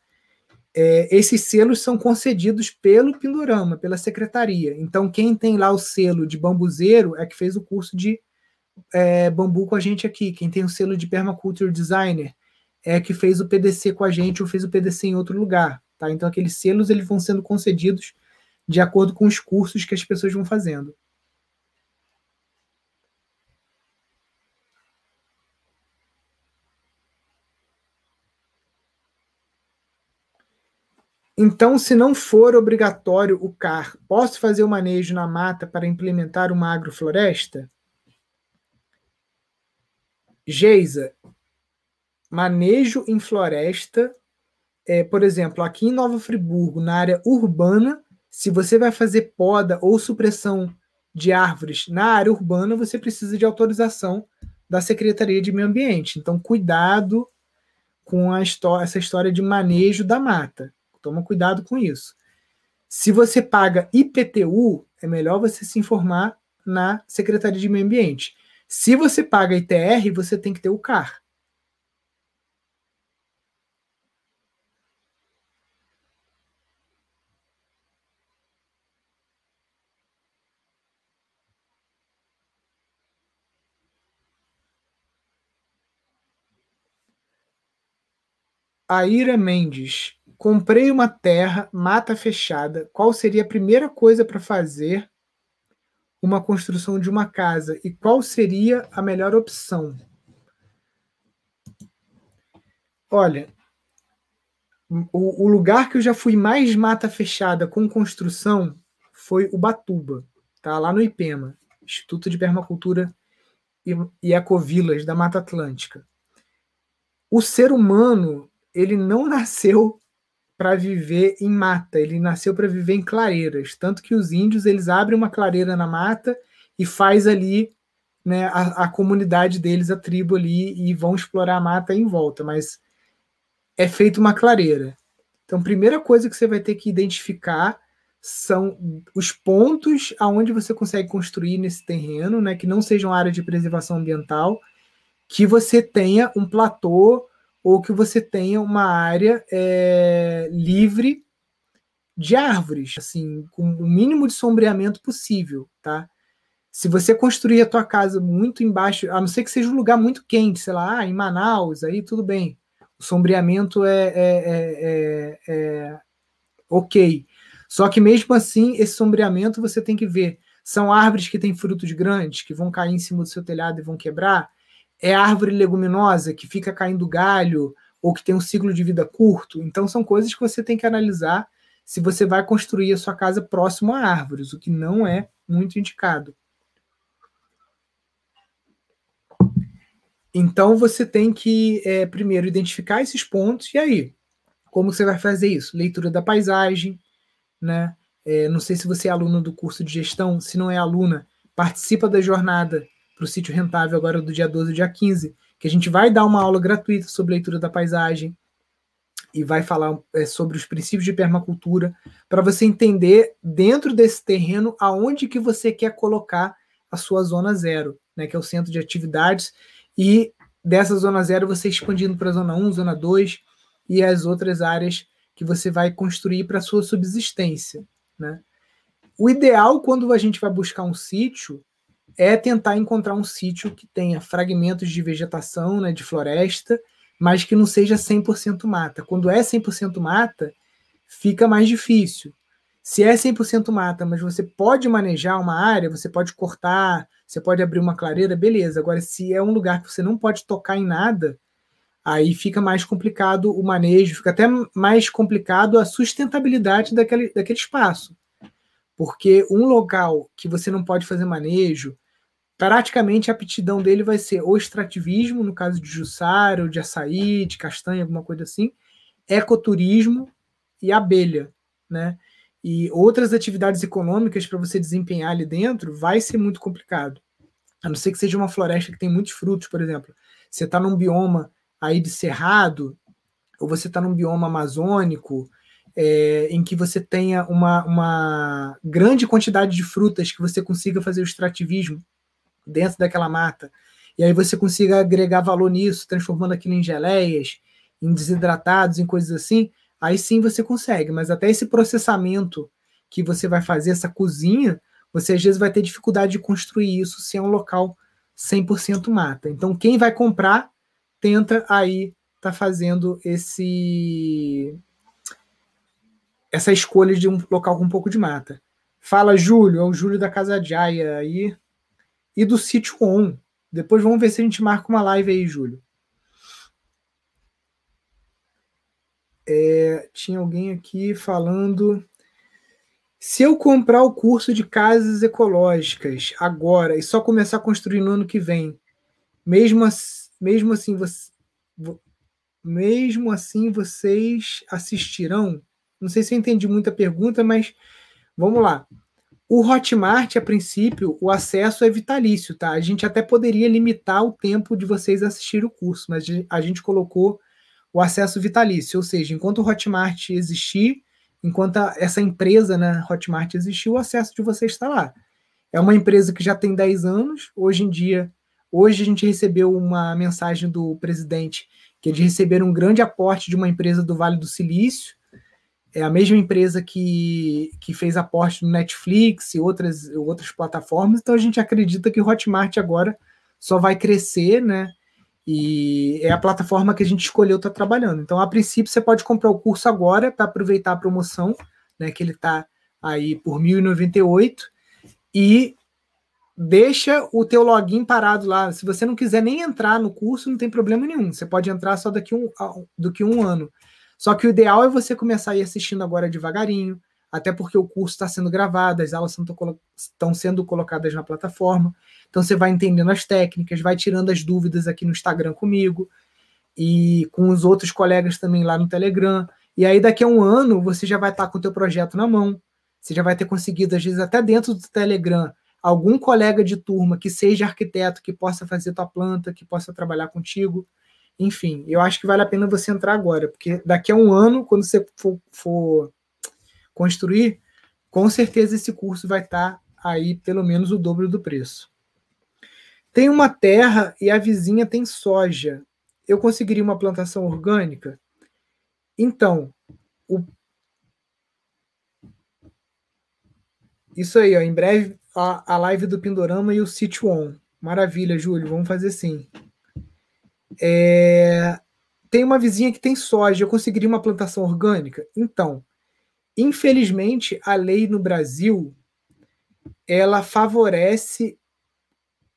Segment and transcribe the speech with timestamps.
[0.77, 4.77] É, esses selos são concedidos pelo Pindorama, pela secretaria.
[4.79, 8.21] Então quem tem lá o selo de bambuzeiro é que fez o curso de
[8.93, 10.33] é, bambu com a gente aqui.
[10.33, 12.35] Quem tem o selo de permaculture designer
[12.85, 15.83] é que fez o PDC com a gente ou fez o PDC em outro lugar,
[15.99, 16.11] tá?
[16.11, 18.15] Então aqueles selos eles vão sendo concedidos
[18.67, 20.95] de acordo com os cursos que as pessoas vão fazendo.
[31.43, 36.53] Então, se não for obrigatório o CAR, posso fazer o manejo na mata para implementar
[36.53, 37.71] uma agrofloresta?
[40.47, 41.15] Geisa,
[42.31, 44.15] manejo em floresta,
[44.87, 48.01] é, por exemplo, aqui em Nova Friburgo, na área urbana,
[48.31, 50.73] se você vai fazer poda ou supressão
[51.13, 54.25] de árvores na área urbana, você precisa de autorização
[54.69, 56.19] da Secretaria de Meio Ambiente.
[56.19, 57.29] Então, cuidado
[58.05, 60.73] com essa história de manejo da mata.
[61.03, 62.15] Toma cuidado com isso.
[62.89, 68.37] Se você paga IPTU, é melhor você se informar na Secretaria de Meio Ambiente.
[68.69, 71.20] Se você paga ITR, você tem que ter o CAR.
[88.91, 90.17] Aira Mendes.
[90.37, 92.91] Comprei uma terra, mata fechada.
[92.93, 95.09] Qual seria a primeira coisa para fazer
[96.21, 97.79] uma construção de uma casa?
[97.85, 99.97] E qual seria a melhor opção?
[103.09, 103.49] Olha,
[104.89, 108.77] o, o lugar que eu já fui mais mata fechada com construção
[109.13, 110.27] foi Ubatuba,
[110.61, 110.77] tá?
[110.81, 113.15] Lá no IPEMA, Instituto de Permacultura
[114.21, 116.05] e Ecovilas da Mata Atlântica.
[117.31, 119.99] O ser humano ele não nasceu
[120.57, 123.75] para viver em mata, ele nasceu para viver em clareiras.
[123.77, 126.37] Tanto que os índios eles abrem uma clareira na mata
[126.79, 127.73] e faz ali
[128.23, 132.45] né, a, a comunidade deles, a tribo ali, e vão explorar a mata em volta.
[132.45, 132.79] Mas
[133.77, 134.95] é feita uma clareira.
[135.47, 137.81] Então, primeira coisa que você vai ter que identificar
[138.21, 138.77] são
[139.15, 143.97] os pontos aonde você consegue construir nesse terreno, né, que não sejam área de preservação
[143.97, 144.61] ambiental,
[145.27, 147.30] que você tenha um platô
[147.63, 151.25] ou que você tenha uma área é, livre
[152.17, 156.09] de árvores, assim, com o mínimo de sombreamento possível, tá?
[156.73, 159.97] Se você construir a tua casa muito embaixo, a não ser que seja um lugar
[159.97, 162.59] muito quente, sei lá, ah, em Manaus, aí tudo bem.
[162.99, 166.01] O sombreamento é, é, é, é, é
[166.69, 167.27] ok.
[167.69, 170.39] Só que mesmo assim, esse sombreamento você tem que ver.
[170.63, 173.85] São árvores que têm frutos grandes, que vão cair em cima do seu telhado e
[173.85, 174.49] vão quebrar.
[175.01, 179.63] É árvore leguminosa que fica caindo galho ou que tem um ciclo de vida curto.
[179.63, 181.49] Então são coisas que você tem que analisar
[181.85, 185.79] se você vai construir a sua casa próximo a árvores, o que não é muito
[185.79, 186.35] indicado.
[190.33, 194.15] Então você tem que é, primeiro identificar esses pontos e aí
[194.71, 195.77] como você vai fazer isso?
[195.77, 196.99] Leitura da paisagem,
[197.61, 197.97] né?
[198.25, 201.27] É, não sei se você é aluna do curso de gestão, se não é aluna,
[201.57, 202.87] participa da jornada
[203.21, 206.11] para o sítio rentável agora do dia 12 e dia 15, que a gente vai
[206.11, 208.35] dar uma aula gratuita sobre leitura da paisagem
[209.35, 211.95] e vai falar é, sobre os princípios de permacultura
[212.31, 216.57] para você entender dentro desse terreno aonde que você quer colocar
[216.91, 219.53] a sua zona zero, né, que é o centro de atividades
[219.99, 220.33] e
[220.65, 223.39] dessa zona zero você expandindo para a zona 1, zona 2
[223.87, 227.85] e as outras áreas que você vai construir para sua subsistência,
[228.19, 228.41] né?
[229.19, 231.63] O ideal quando a gente vai buscar um sítio
[232.21, 236.79] é tentar encontrar um sítio que tenha fragmentos de vegetação, né, de floresta,
[237.19, 239.03] mas que não seja 100% mata.
[239.03, 240.53] Quando é 100% mata,
[241.07, 242.35] fica mais difícil.
[242.83, 247.63] Se é 100% mata, mas você pode manejar uma área, você pode cortar, você pode
[247.63, 248.81] abrir uma clareira, beleza.
[248.81, 251.39] Agora, se é um lugar que você não pode tocar em nada,
[252.05, 254.45] aí fica mais complicado o manejo, fica até
[254.75, 258.15] mais complicado a sustentabilidade daquele, daquele espaço.
[258.95, 261.97] Porque um local que você não pode fazer manejo,
[262.61, 267.47] praticamente a aptidão dele vai ser o extrativismo, no caso de Jussara, ou de açaí,
[267.47, 268.71] de castanha, alguma coisa assim,
[269.27, 270.31] ecoturismo
[270.83, 271.51] e abelha,
[271.89, 272.19] né?
[272.63, 277.23] E outras atividades econômicas para você desempenhar ali dentro vai ser muito complicado.
[277.83, 280.15] A não ser que seja uma floresta que tem muitos frutos, por exemplo.
[280.51, 281.51] Você está num bioma
[281.81, 282.95] aí de cerrado,
[283.59, 285.49] ou você está num bioma amazônico,
[285.97, 291.23] é, em que você tenha uma, uma grande quantidade de frutas que você consiga fazer
[291.23, 292.05] o extrativismo
[292.67, 293.71] dentro daquela mata,
[294.17, 297.61] e aí você consiga agregar valor nisso, transformando aquilo em geleias,
[298.03, 302.71] em desidratados, em coisas assim, aí sim você consegue, mas até esse processamento
[303.09, 304.81] que você vai fazer, essa cozinha,
[305.13, 307.97] você às vezes vai ter dificuldade de construir isso se é um local
[308.37, 309.51] 100% mata.
[309.51, 310.71] Então, quem vai comprar
[311.21, 314.79] tenta aí tá fazendo esse
[316.51, 318.61] essa escolha de um local com um pouco de mata.
[318.99, 321.57] Fala, Júlio, é o Júlio da Casa Jaya aí
[322.37, 323.37] e do sítio On.
[323.73, 325.83] Depois vamos ver se a gente marca uma live aí, Júlio.
[329.47, 332.05] É, tinha alguém aqui falando.
[333.19, 338.13] Se eu comprar o curso de casas ecológicas agora e só começar a construir no
[338.13, 338.79] ano que vem,
[339.45, 339.85] mesmo
[340.41, 341.31] mesmo assim, você,
[342.65, 345.61] mesmo assim vocês assistirão?
[346.01, 347.75] Não sei se eu entendi muita pergunta, mas
[348.37, 348.87] vamos lá.
[349.51, 352.71] O Hotmart, a princípio, o acesso é vitalício, tá?
[352.71, 356.81] A gente até poderia limitar o tempo de vocês assistir o curso, mas a gente
[356.81, 357.41] colocou
[357.93, 361.03] o acesso vitalício, ou seja, enquanto o Hotmart existir,
[361.43, 365.13] enquanto essa empresa, né, Hotmart existir, o acesso de vocês está lá.
[365.73, 368.33] É uma empresa que já tem 10 anos, hoje em dia
[368.73, 371.69] Hoje a gente recebeu uma mensagem do presidente
[372.01, 375.17] que eles receberam um grande aporte de uma empresa do Vale do Silício,
[375.95, 381.35] é a mesma empresa que, que fez aporte no Netflix e outras, outras plataformas, então
[381.35, 383.17] a gente acredita que o Hotmart agora
[383.59, 384.91] só vai crescer, né?
[385.47, 388.23] E é a plataforma que a gente escolheu estar tá trabalhando.
[388.23, 391.55] Então, a princípio, você pode comprar o curso agora para aproveitar a promoção,
[391.99, 392.11] né?
[392.11, 392.67] Que ele está
[393.03, 394.55] aí por R$ 1.098
[395.35, 395.75] e
[396.57, 398.71] deixa o teu login parado lá.
[398.71, 401.33] Se você não quiser nem entrar no curso, não tem problema nenhum.
[401.33, 402.49] Você pode entrar só daqui um,
[402.97, 403.71] do que um ano.
[404.21, 407.01] Só que o ideal é você começar a ir assistindo agora devagarinho,
[407.33, 409.35] até porque o curso está sendo gravado, as aulas
[409.97, 411.95] estão sendo colocadas na plataforma.
[412.29, 416.07] Então você vai entendendo as técnicas, vai tirando as dúvidas aqui no Instagram comigo
[416.77, 419.49] e com os outros colegas também lá no Telegram.
[419.75, 422.27] E aí daqui a um ano você já vai estar com o teu projeto na
[422.27, 422.61] mão.
[423.01, 425.51] Você já vai ter conseguido, às vezes, até dentro do Telegram,
[425.83, 430.29] algum colega de turma que seja arquiteto, que possa fazer tua planta, que possa trabalhar
[430.29, 430.87] contigo.
[431.41, 434.63] Enfim, eu acho que vale a pena você entrar agora, porque daqui a um ano,
[434.63, 436.13] quando você for, for
[436.93, 437.59] construir,
[438.11, 441.91] com certeza esse curso vai estar aí pelo menos o dobro do preço.
[443.11, 445.83] Tem uma terra e a vizinha tem soja.
[446.29, 448.21] Eu conseguiria uma plantação orgânica?
[449.17, 449.73] Então,
[450.29, 450.45] o
[454.15, 454.61] Isso aí, ó.
[454.61, 457.55] Em breve a, a live do Pindorama e o Sítio On.
[457.81, 458.69] Maravilha, Júlio.
[458.69, 459.49] Vamos fazer sim.
[460.81, 461.79] É...
[462.31, 463.65] Tem uma vizinha que tem soja.
[463.65, 465.27] Eu conseguiria uma plantação orgânica?
[465.37, 465.85] Então,
[466.57, 468.95] infelizmente, a lei no Brasil
[470.07, 471.59] ela favorece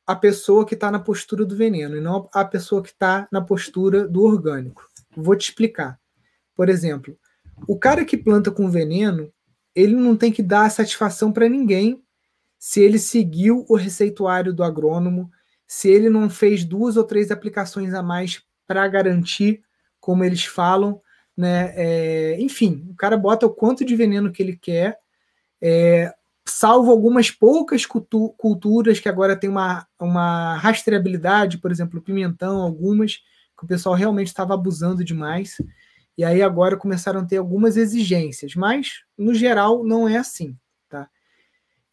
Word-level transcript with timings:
a 0.06 0.16
pessoa 0.16 0.66
que 0.66 0.74
está 0.74 0.92
na 0.92 1.00
postura 1.00 1.46
do 1.46 1.56
veneno 1.56 1.96
e 1.96 2.02
não 2.02 2.30
a 2.34 2.44
pessoa 2.44 2.82
que 2.82 2.90
está 2.90 3.28
na 3.32 3.42
postura 3.42 4.08
do 4.08 4.24
orgânico. 4.24 4.88
Vou 5.16 5.36
te 5.36 5.50
explicar. 5.50 6.00
Por 6.56 6.68
exemplo, 6.68 7.18
o 7.68 7.78
cara 7.78 8.04
que 8.04 8.18
planta 8.18 8.52
com 8.52 8.70
veneno, 8.70 9.32
ele 9.74 9.96
não 9.96 10.18
tem 10.18 10.32
que 10.32 10.44
dar 10.44 10.70
satisfação 10.70 11.32
para 11.32 11.48
ninguém 11.48 12.04
se 12.60 12.82
ele 12.82 13.00
seguiu 13.00 13.66
o 13.70 13.76
receituário 13.76 14.54
do 14.54 14.64
agrônomo, 14.64 15.30
se 15.74 15.90
ele 15.90 16.08
não 16.08 16.30
fez 16.30 16.64
duas 16.64 16.98
ou 16.98 17.04
três 17.04 17.32
aplicações 17.32 17.96
a 17.96 18.04
mais 18.04 18.44
para 18.68 18.88
garantir, 18.88 19.64
como 20.00 20.24
eles 20.24 20.46
falam, 20.46 21.02
né? 21.36 21.74
É, 21.76 22.38
enfim, 22.40 22.86
o 22.92 22.94
cara 22.94 23.18
bota 23.18 23.48
o 23.48 23.50
quanto 23.50 23.84
de 23.84 23.96
veneno 23.96 24.32
que 24.32 24.44
ele 24.44 24.56
quer. 24.56 25.00
É, 25.60 26.14
salvo 26.46 26.92
algumas 26.92 27.32
poucas 27.32 27.88
cultu 27.88 28.30
culturas 28.38 29.00
que 29.00 29.10
agora 29.10 29.36
tem 29.36 29.50
uma, 29.50 29.88
uma 30.00 30.56
rastreabilidade, 30.58 31.58
por 31.58 31.72
exemplo, 31.72 32.04
pimentão, 32.04 32.62
algumas, 32.62 33.16
que 33.58 33.66
o 33.66 33.68
pessoal 33.68 33.96
realmente 33.96 34.28
estava 34.28 34.54
abusando 34.54 35.04
demais. 35.04 35.58
E 36.16 36.24
aí 36.24 36.44
agora 36.44 36.78
começaram 36.78 37.22
a 37.22 37.26
ter 37.26 37.38
algumas 37.38 37.78
exigências, 37.78 38.54
mas 38.54 39.02
no 39.18 39.34
geral 39.34 39.84
não 39.84 40.08
é 40.08 40.18
assim, 40.18 40.56
tá? 40.88 41.10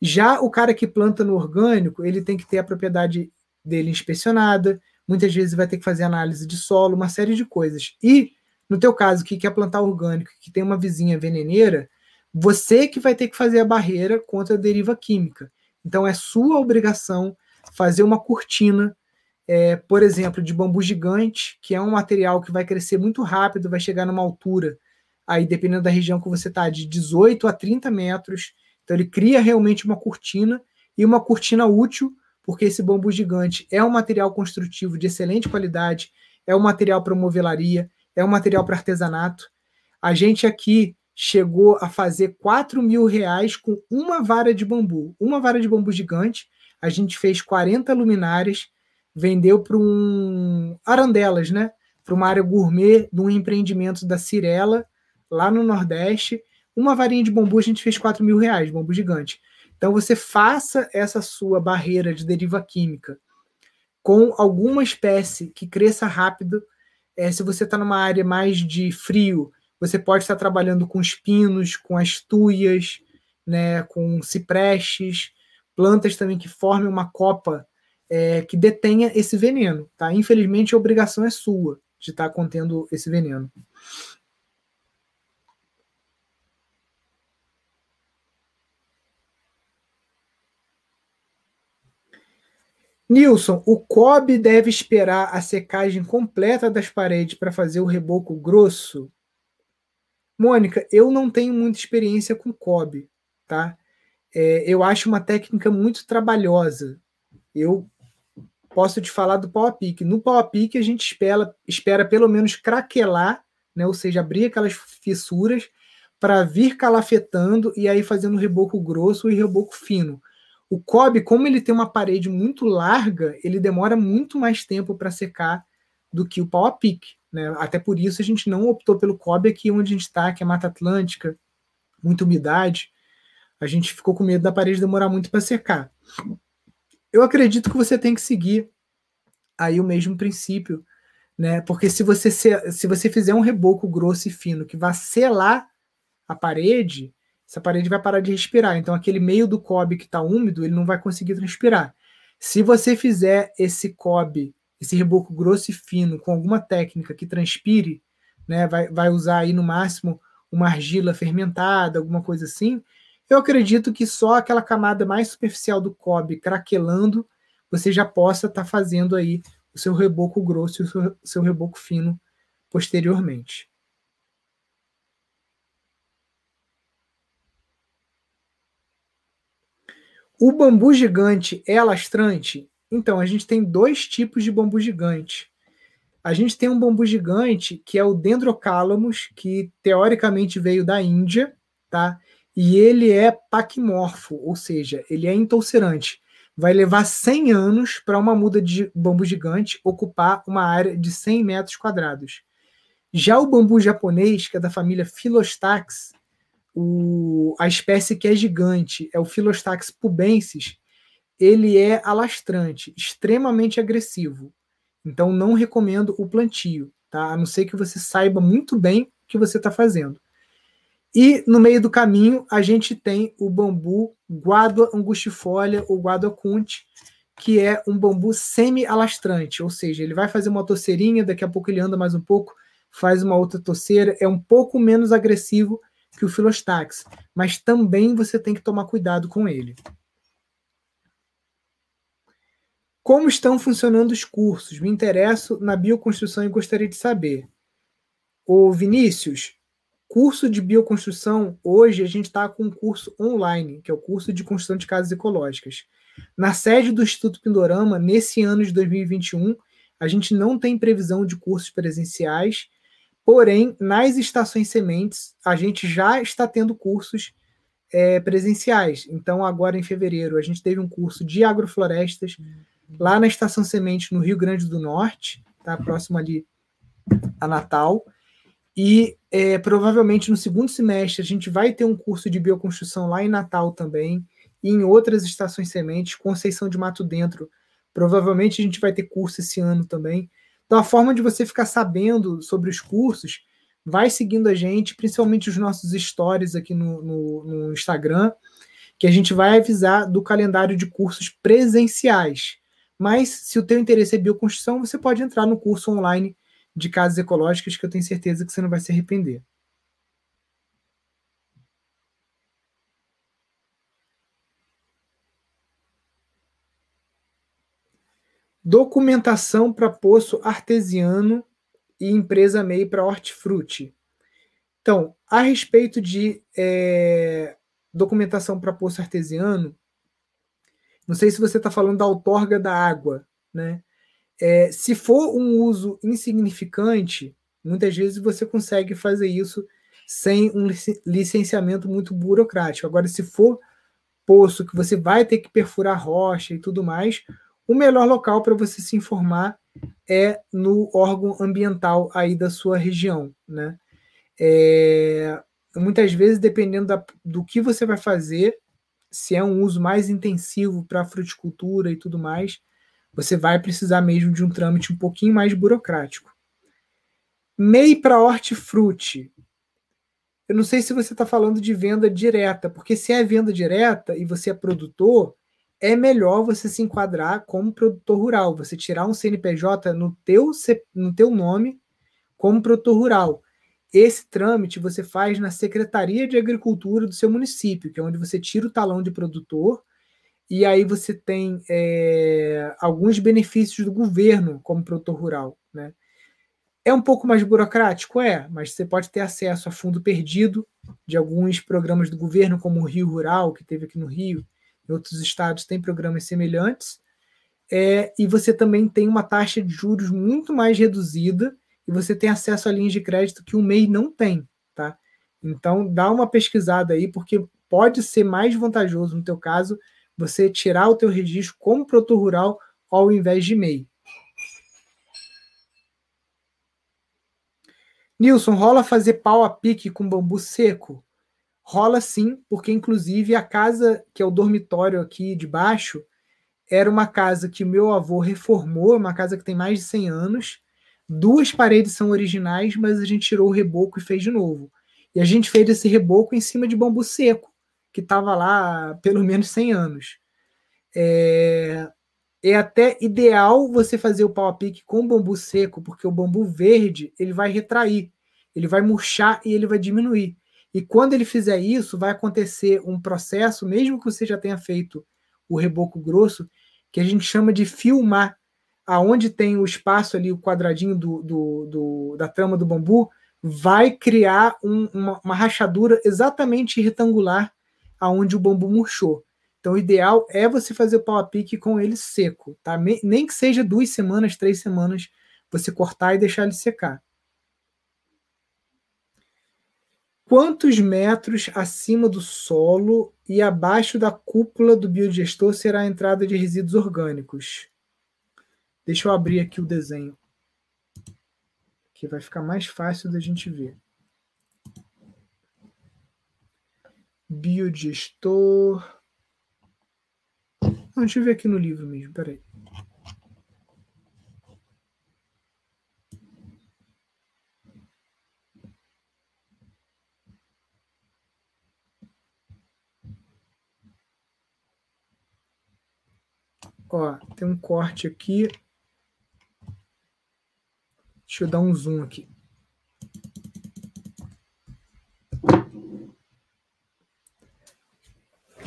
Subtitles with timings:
[0.03, 3.33] Já o cara que planta no orgânico, ele tem que ter a propriedade
[3.65, 7.97] dele inspecionada, muitas vezes vai ter que fazer análise de solo, uma série de coisas.
[8.03, 8.33] E
[8.69, 11.91] no teu caso, que quer plantar orgânico, que tem uma vizinha veneneira,
[12.33, 15.51] você que vai ter que fazer a barreira contra a deriva química.
[15.85, 17.37] Então é sua obrigação
[17.73, 18.97] fazer uma cortina,
[19.49, 23.69] é, por exemplo, de bambu gigante, que é um material que vai crescer muito rápido,
[23.69, 24.79] vai chegar numa altura,
[25.27, 28.53] aí dependendo da região que você está, de 18 a 30 metros.
[28.85, 30.63] Então ele cria realmente uma cortina
[30.97, 36.11] e uma cortina útil, porque esse bambu gigante é um material construtivo de excelente qualidade,
[36.47, 39.49] é um material para movelaria, é um material para artesanato.
[40.03, 45.15] A gente aqui chegou a fazer 4 mil reais com uma vara de bambu.
[45.21, 46.49] Uma vara de bambu gigante.
[46.81, 48.69] A gente fez 40 luminárias,
[49.15, 50.79] vendeu para um.
[50.85, 51.73] Arandelas, né?
[52.05, 54.87] Para uma área gourmet de um empreendimento da Cirela,
[55.31, 56.43] lá no Nordeste.
[56.75, 59.41] Uma varinha de bambu a gente fez 4 mil reais, bambu gigante.
[59.81, 63.19] Então você faça essa sua barreira de deriva química
[64.03, 66.63] com alguma espécie que cresça rápido.
[67.17, 69.51] É, se você está numa área mais de frio,
[69.81, 73.01] você pode estar trabalhando com os pinos, com as tuias,
[73.47, 75.33] né, com ciprestes,
[75.75, 77.67] plantas também que formem uma copa
[78.11, 79.91] é, que detenha esse veneno.
[79.97, 80.13] Tá?
[80.13, 83.51] Infelizmente, a obrigação é sua de estar contendo esse veneno.
[93.11, 99.11] Nilson, o cobre deve esperar a secagem completa das paredes para fazer o reboco grosso?
[100.39, 103.11] Mônica, eu não tenho muita experiência com COB,
[103.49, 103.77] tá?
[104.33, 107.01] É, eu acho uma técnica muito trabalhosa.
[107.53, 107.85] Eu
[108.69, 110.03] posso te falar do Power Pick.
[110.03, 113.45] No Power Pick a gente espera, espera pelo menos craquelar,
[113.75, 113.89] né?
[113.89, 115.69] ou seja, abrir aquelas fissuras
[116.21, 120.23] para vir calafetando e aí fazendo reboco grosso e reboco fino.
[120.71, 125.11] O cobre, como ele tem uma parede muito larga, ele demora muito mais tempo para
[125.11, 125.67] secar
[126.13, 127.03] do que o Power Pick.
[127.33, 127.53] Né?
[127.59, 130.45] Até por isso a gente não optou pelo cobre aqui onde a gente está, que
[130.45, 131.37] é Mata Atlântica,
[132.01, 132.93] muita umidade.
[133.61, 135.93] A gente ficou com medo da parede demorar muito para secar.
[137.13, 138.71] Eu acredito que você tem que seguir
[139.59, 140.85] aí o mesmo princípio,
[141.37, 141.61] né?
[141.61, 145.69] Porque se você se você fizer um reboco grosso e fino que vai selar
[146.29, 147.13] a parede,
[147.51, 148.77] essa parede vai parar de respirar.
[148.77, 151.95] Então aquele meio do cobre que está úmido, ele não vai conseguir transpirar.
[152.39, 158.03] Se você fizer esse cobre esse reboco grosso e fino com alguma técnica que transpire,
[158.49, 160.21] né, vai, vai usar aí no máximo
[160.51, 162.83] uma argila fermentada, alguma coisa assim,
[163.29, 167.29] eu acredito que só aquela camada mais superficial do cobre craquelando,
[167.71, 169.43] você já possa estar tá fazendo aí
[169.73, 172.19] o seu reboco grosso e o seu, seu reboco fino
[172.71, 173.69] posteriormente.
[180.43, 182.67] O bambu gigante é alastrante?
[182.91, 185.51] Então, a gente tem dois tipos de bambu gigante.
[186.25, 191.55] A gente tem um bambu gigante que é o Dendrocalamus, que teoricamente veio da Índia,
[191.91, 192.19] tá?
[192.57, 196.23] E ele é paquimorfo, ou seja, ele é intolcerante.
[196.57, 201.45] Vai levar 100 anos para uma muda de bambu gigante ocupar uma área de 100
[201.45, 202.41] metros quadrados.
[203.13, 206.15] Já o bambu japonês, que é da família Philostax,
[206.75, 210.77] o, a espécie que é gigante é o Philostax pubensis,
[211.39, 214.53] ele é alastrante, extremamente agressivo.
[215.05, 217.33] Então não recomendo o plantio, tá?
[217.33, 220.21] A não ser que você saiba muito bem o que você está fazendo.
[221.15, 226.87] E no meio do caminho a gente tem o bambu guadua angustifolia ou guadua cunte,
[227.37, 231.71] que é um bambu semi-alastrante, ou seja, ele vai fazer uma toceirinha, daqui a pouco
[231.71, 232.55] ele anda mais um pouco,
[232.91, 235.81] faz uma outra toceira, é um pouco menos agressivo
[236.21, 239.75] que o Filostax, mas também você tem que tomar cuidado com ele.
[243.03, 244.79] Como estão funcionando os cursos?
[244.79, 247.49] Me interesso na bioconstrução e gostaria de saber.
[248.45, 249.55] O Vinícius,
[250.07, 254.31] curso de bioconstrução, hoje a gente está com um curso online, que é o curso
[254.31, 255.87] de construção de casas ecológicas.
[256.37, 259.57] Na sede do Instituto Pindorama, nesse ano de 2021,
[259.99, 262.69] a gente não tem previsão de cursos presenciais,
[263.31, 267.33] porém, nas estações sementes, a gente já está tendo cursos
[267.93, 269.07] é, presenciais.
[269.09, 272.37] Então, agora em fevereiro, a gente teve um curso de agroflorestas,
[272.99, 275.77] lá na Estação Semente, no Rio Grande do Norte, tá?
[275.77, 276.45] próximo ali
[277.41, 278.05] a Natal.
[278.77, 283.23] E é, provavelmente no segundo semestre a gente vai ter um curso de bioconstrução lá
[283.23, 284.27] em Natal também,
[284.61, 287.49] e em outras estações sementes, Conceição de Mato Dentro.
[287.95, 290.29] Provavelmente a gente vai ter curso esse ano também.
[290.71, 293.41] Então a forma de você ficar sabendo sobre os cursos,
[293.85, 298.31] vai seguindo a gente, principalmente os nossos stories aqui no, no, no Instagram,
[298.97, 302.59] que a gente vai avisar do calendário de cursos presenciais.
[302.97, 306.37] Mas se o teu interesse é bioconstrução, você pode entrar no curso online
[306.77, 309.43] de casas ecológicas que eu tenho certeza que você não vai se arrepender.
[318.71, 321.45] Documentação para poço artesiano
[322.01, 323.93] e empresa MEI para hortifruti.
[324.81, 327.57] Então, a respeito de é,
[327.93, 329.77] documentação para poço artesiano,
[331.05, 333.83] não sei se você está falando da outorga da água, né?
[334.41, 339.67] É, se for um uso insignificante, muitas vezes você consegue fazer isso
[340.07, 340.69] sem um
[341.05, 342.87] licenciamento muito burocrático.
[342.87, 343.59] Agora, se for
[344.25, 347.25] poço que você vai ter que perfurar rocha e tudo mais,
[347.71, 349.57] o melhor local para você se informar
[350.09, 353.79] é no órgão ambiental aí da sua região, né?
[354.41, 355.41] É,
[355.77, 358.59] muitas vezes, dependendo da, do que você vai fazer,
[359.09, 362.61] se é um uso mais intensivo para fruticultura e tudo mais,
[363.13, 366.29] você vai precisar mesmo de um trâmite um pouquinho mais burocrático.
[367.57, 369.33] MEI para hortifruti.
[370.49, 374.17] Eu não sei se você está falando de venda direta, porque se é venda direta
[374.17, 375.37] e você é produtor,
[375.81, 380.51] é melhor você se enquadrar como produtor rural, você tirar um CNPJ no teu,
[380.95, 381.81] no teu nome
[382.37, 383.43] como produtor rural.
[383.93, 388.39] Esse trâmite você faz na Secretaria de Agricultura do seu município, que é onde você
[388.39, 389.83] tira o talão de produtor,
[390.49, 395.59] e aí você tem é, alguns benefícios do governo como produtor rural.
[395.73, 395.95] Né?
[396.85, 398.21] É um pouco mais burocrático?
[398.21, 400.67] É, mas você pode ter acesso a fundo perdido
[401.07, 404.45] de alguns programas do governo, como o Rio Rural, que teve aqui no Rio,
[404.91, 407.01] outros estados tem programas semelhantes.
[407.73, 412.29] É, e você também tem uma taxa de juros muito mais reduzida e você tem
[412.29, 414.99] acesso a linhas de crédito que o MEI não tem, tá?
[415.43, 419.79] Então dá uma pesquisada aí, porque pode ser mais vantajoso no teu caso
[420.17, 422.59] você tirar o teu registro como produtor rural
[422.91, 423.87] ao invés de MEI.
[428.19, 431.03] Nilson, rola fazer pau a pique com bambu seco?
[431.71, 436.03] Rola sim, porque inclusive a casa que é o dormitório aqui de baixo
[436.69, 440.63] era uma casa que meu avô reformou, uma casa que tem mais de 100 anos,
[441.13, 444.71] Duas paredes são originais, mas a gente tirou o reboco e fez de novo.
[445.13, 447.53] E a gente fez esse reboco em cima de bambu seco,
[447.93, 450.19] que estava lá pelo menos 100 anos.
[450.95, 451.91] É,
[452.45, 456.45] é até ideal você fazer o pau a pique com bambu seco, porque o bambu
[456.45, 458.13] verde ele vai retrair,
[458.55, 460.37] ele vai murchar e ele vai diminuir.
[460.73, 465.05] E quando ele fizer isso, vai acontecer um processo, mesmo que você já tenha feito
[465.49, 466.49] o reboco grosso,
[466.93, 468.37] que a gente chama de filmar
[468.87, 473.09] aonde tem o espaço ali, o quadradinho do, do, do da trama do bambu,
[473.43, 477.53] vai criar um, uma, uma, rachadura exatamente retangular
[477.99, 479.25] aonde o bambu murchou.
[479.61, 482.79] Então, o ideal é você fazer o pau a pique com ele seco, tá?
[483.03, 485.09] Nem que seja duas semanas, três semanas,
[485.51, 487.03] você cortar e deixar ele secar.
[490.31, 496.37] Quantos metros acima do solo e abaixo da cúpula do biodigestor será a entrada de
[496.37, 497.69] resíduos orgânicos?
[498.87, 500.17] Deixa eu abrir aqui o desenho,
[501.93, 503.77] que vai ficar mais fácil da gente ver.
[507.29, 508.89] Biodigestor.
[510.63, 512.41] Não, deixa eu ver aqui no livro mesmo, peraí.
[526.91, 528.49] Ó, tem um corte aqui
[531.27, 532.29] Deixa eu dar um zoom aqui.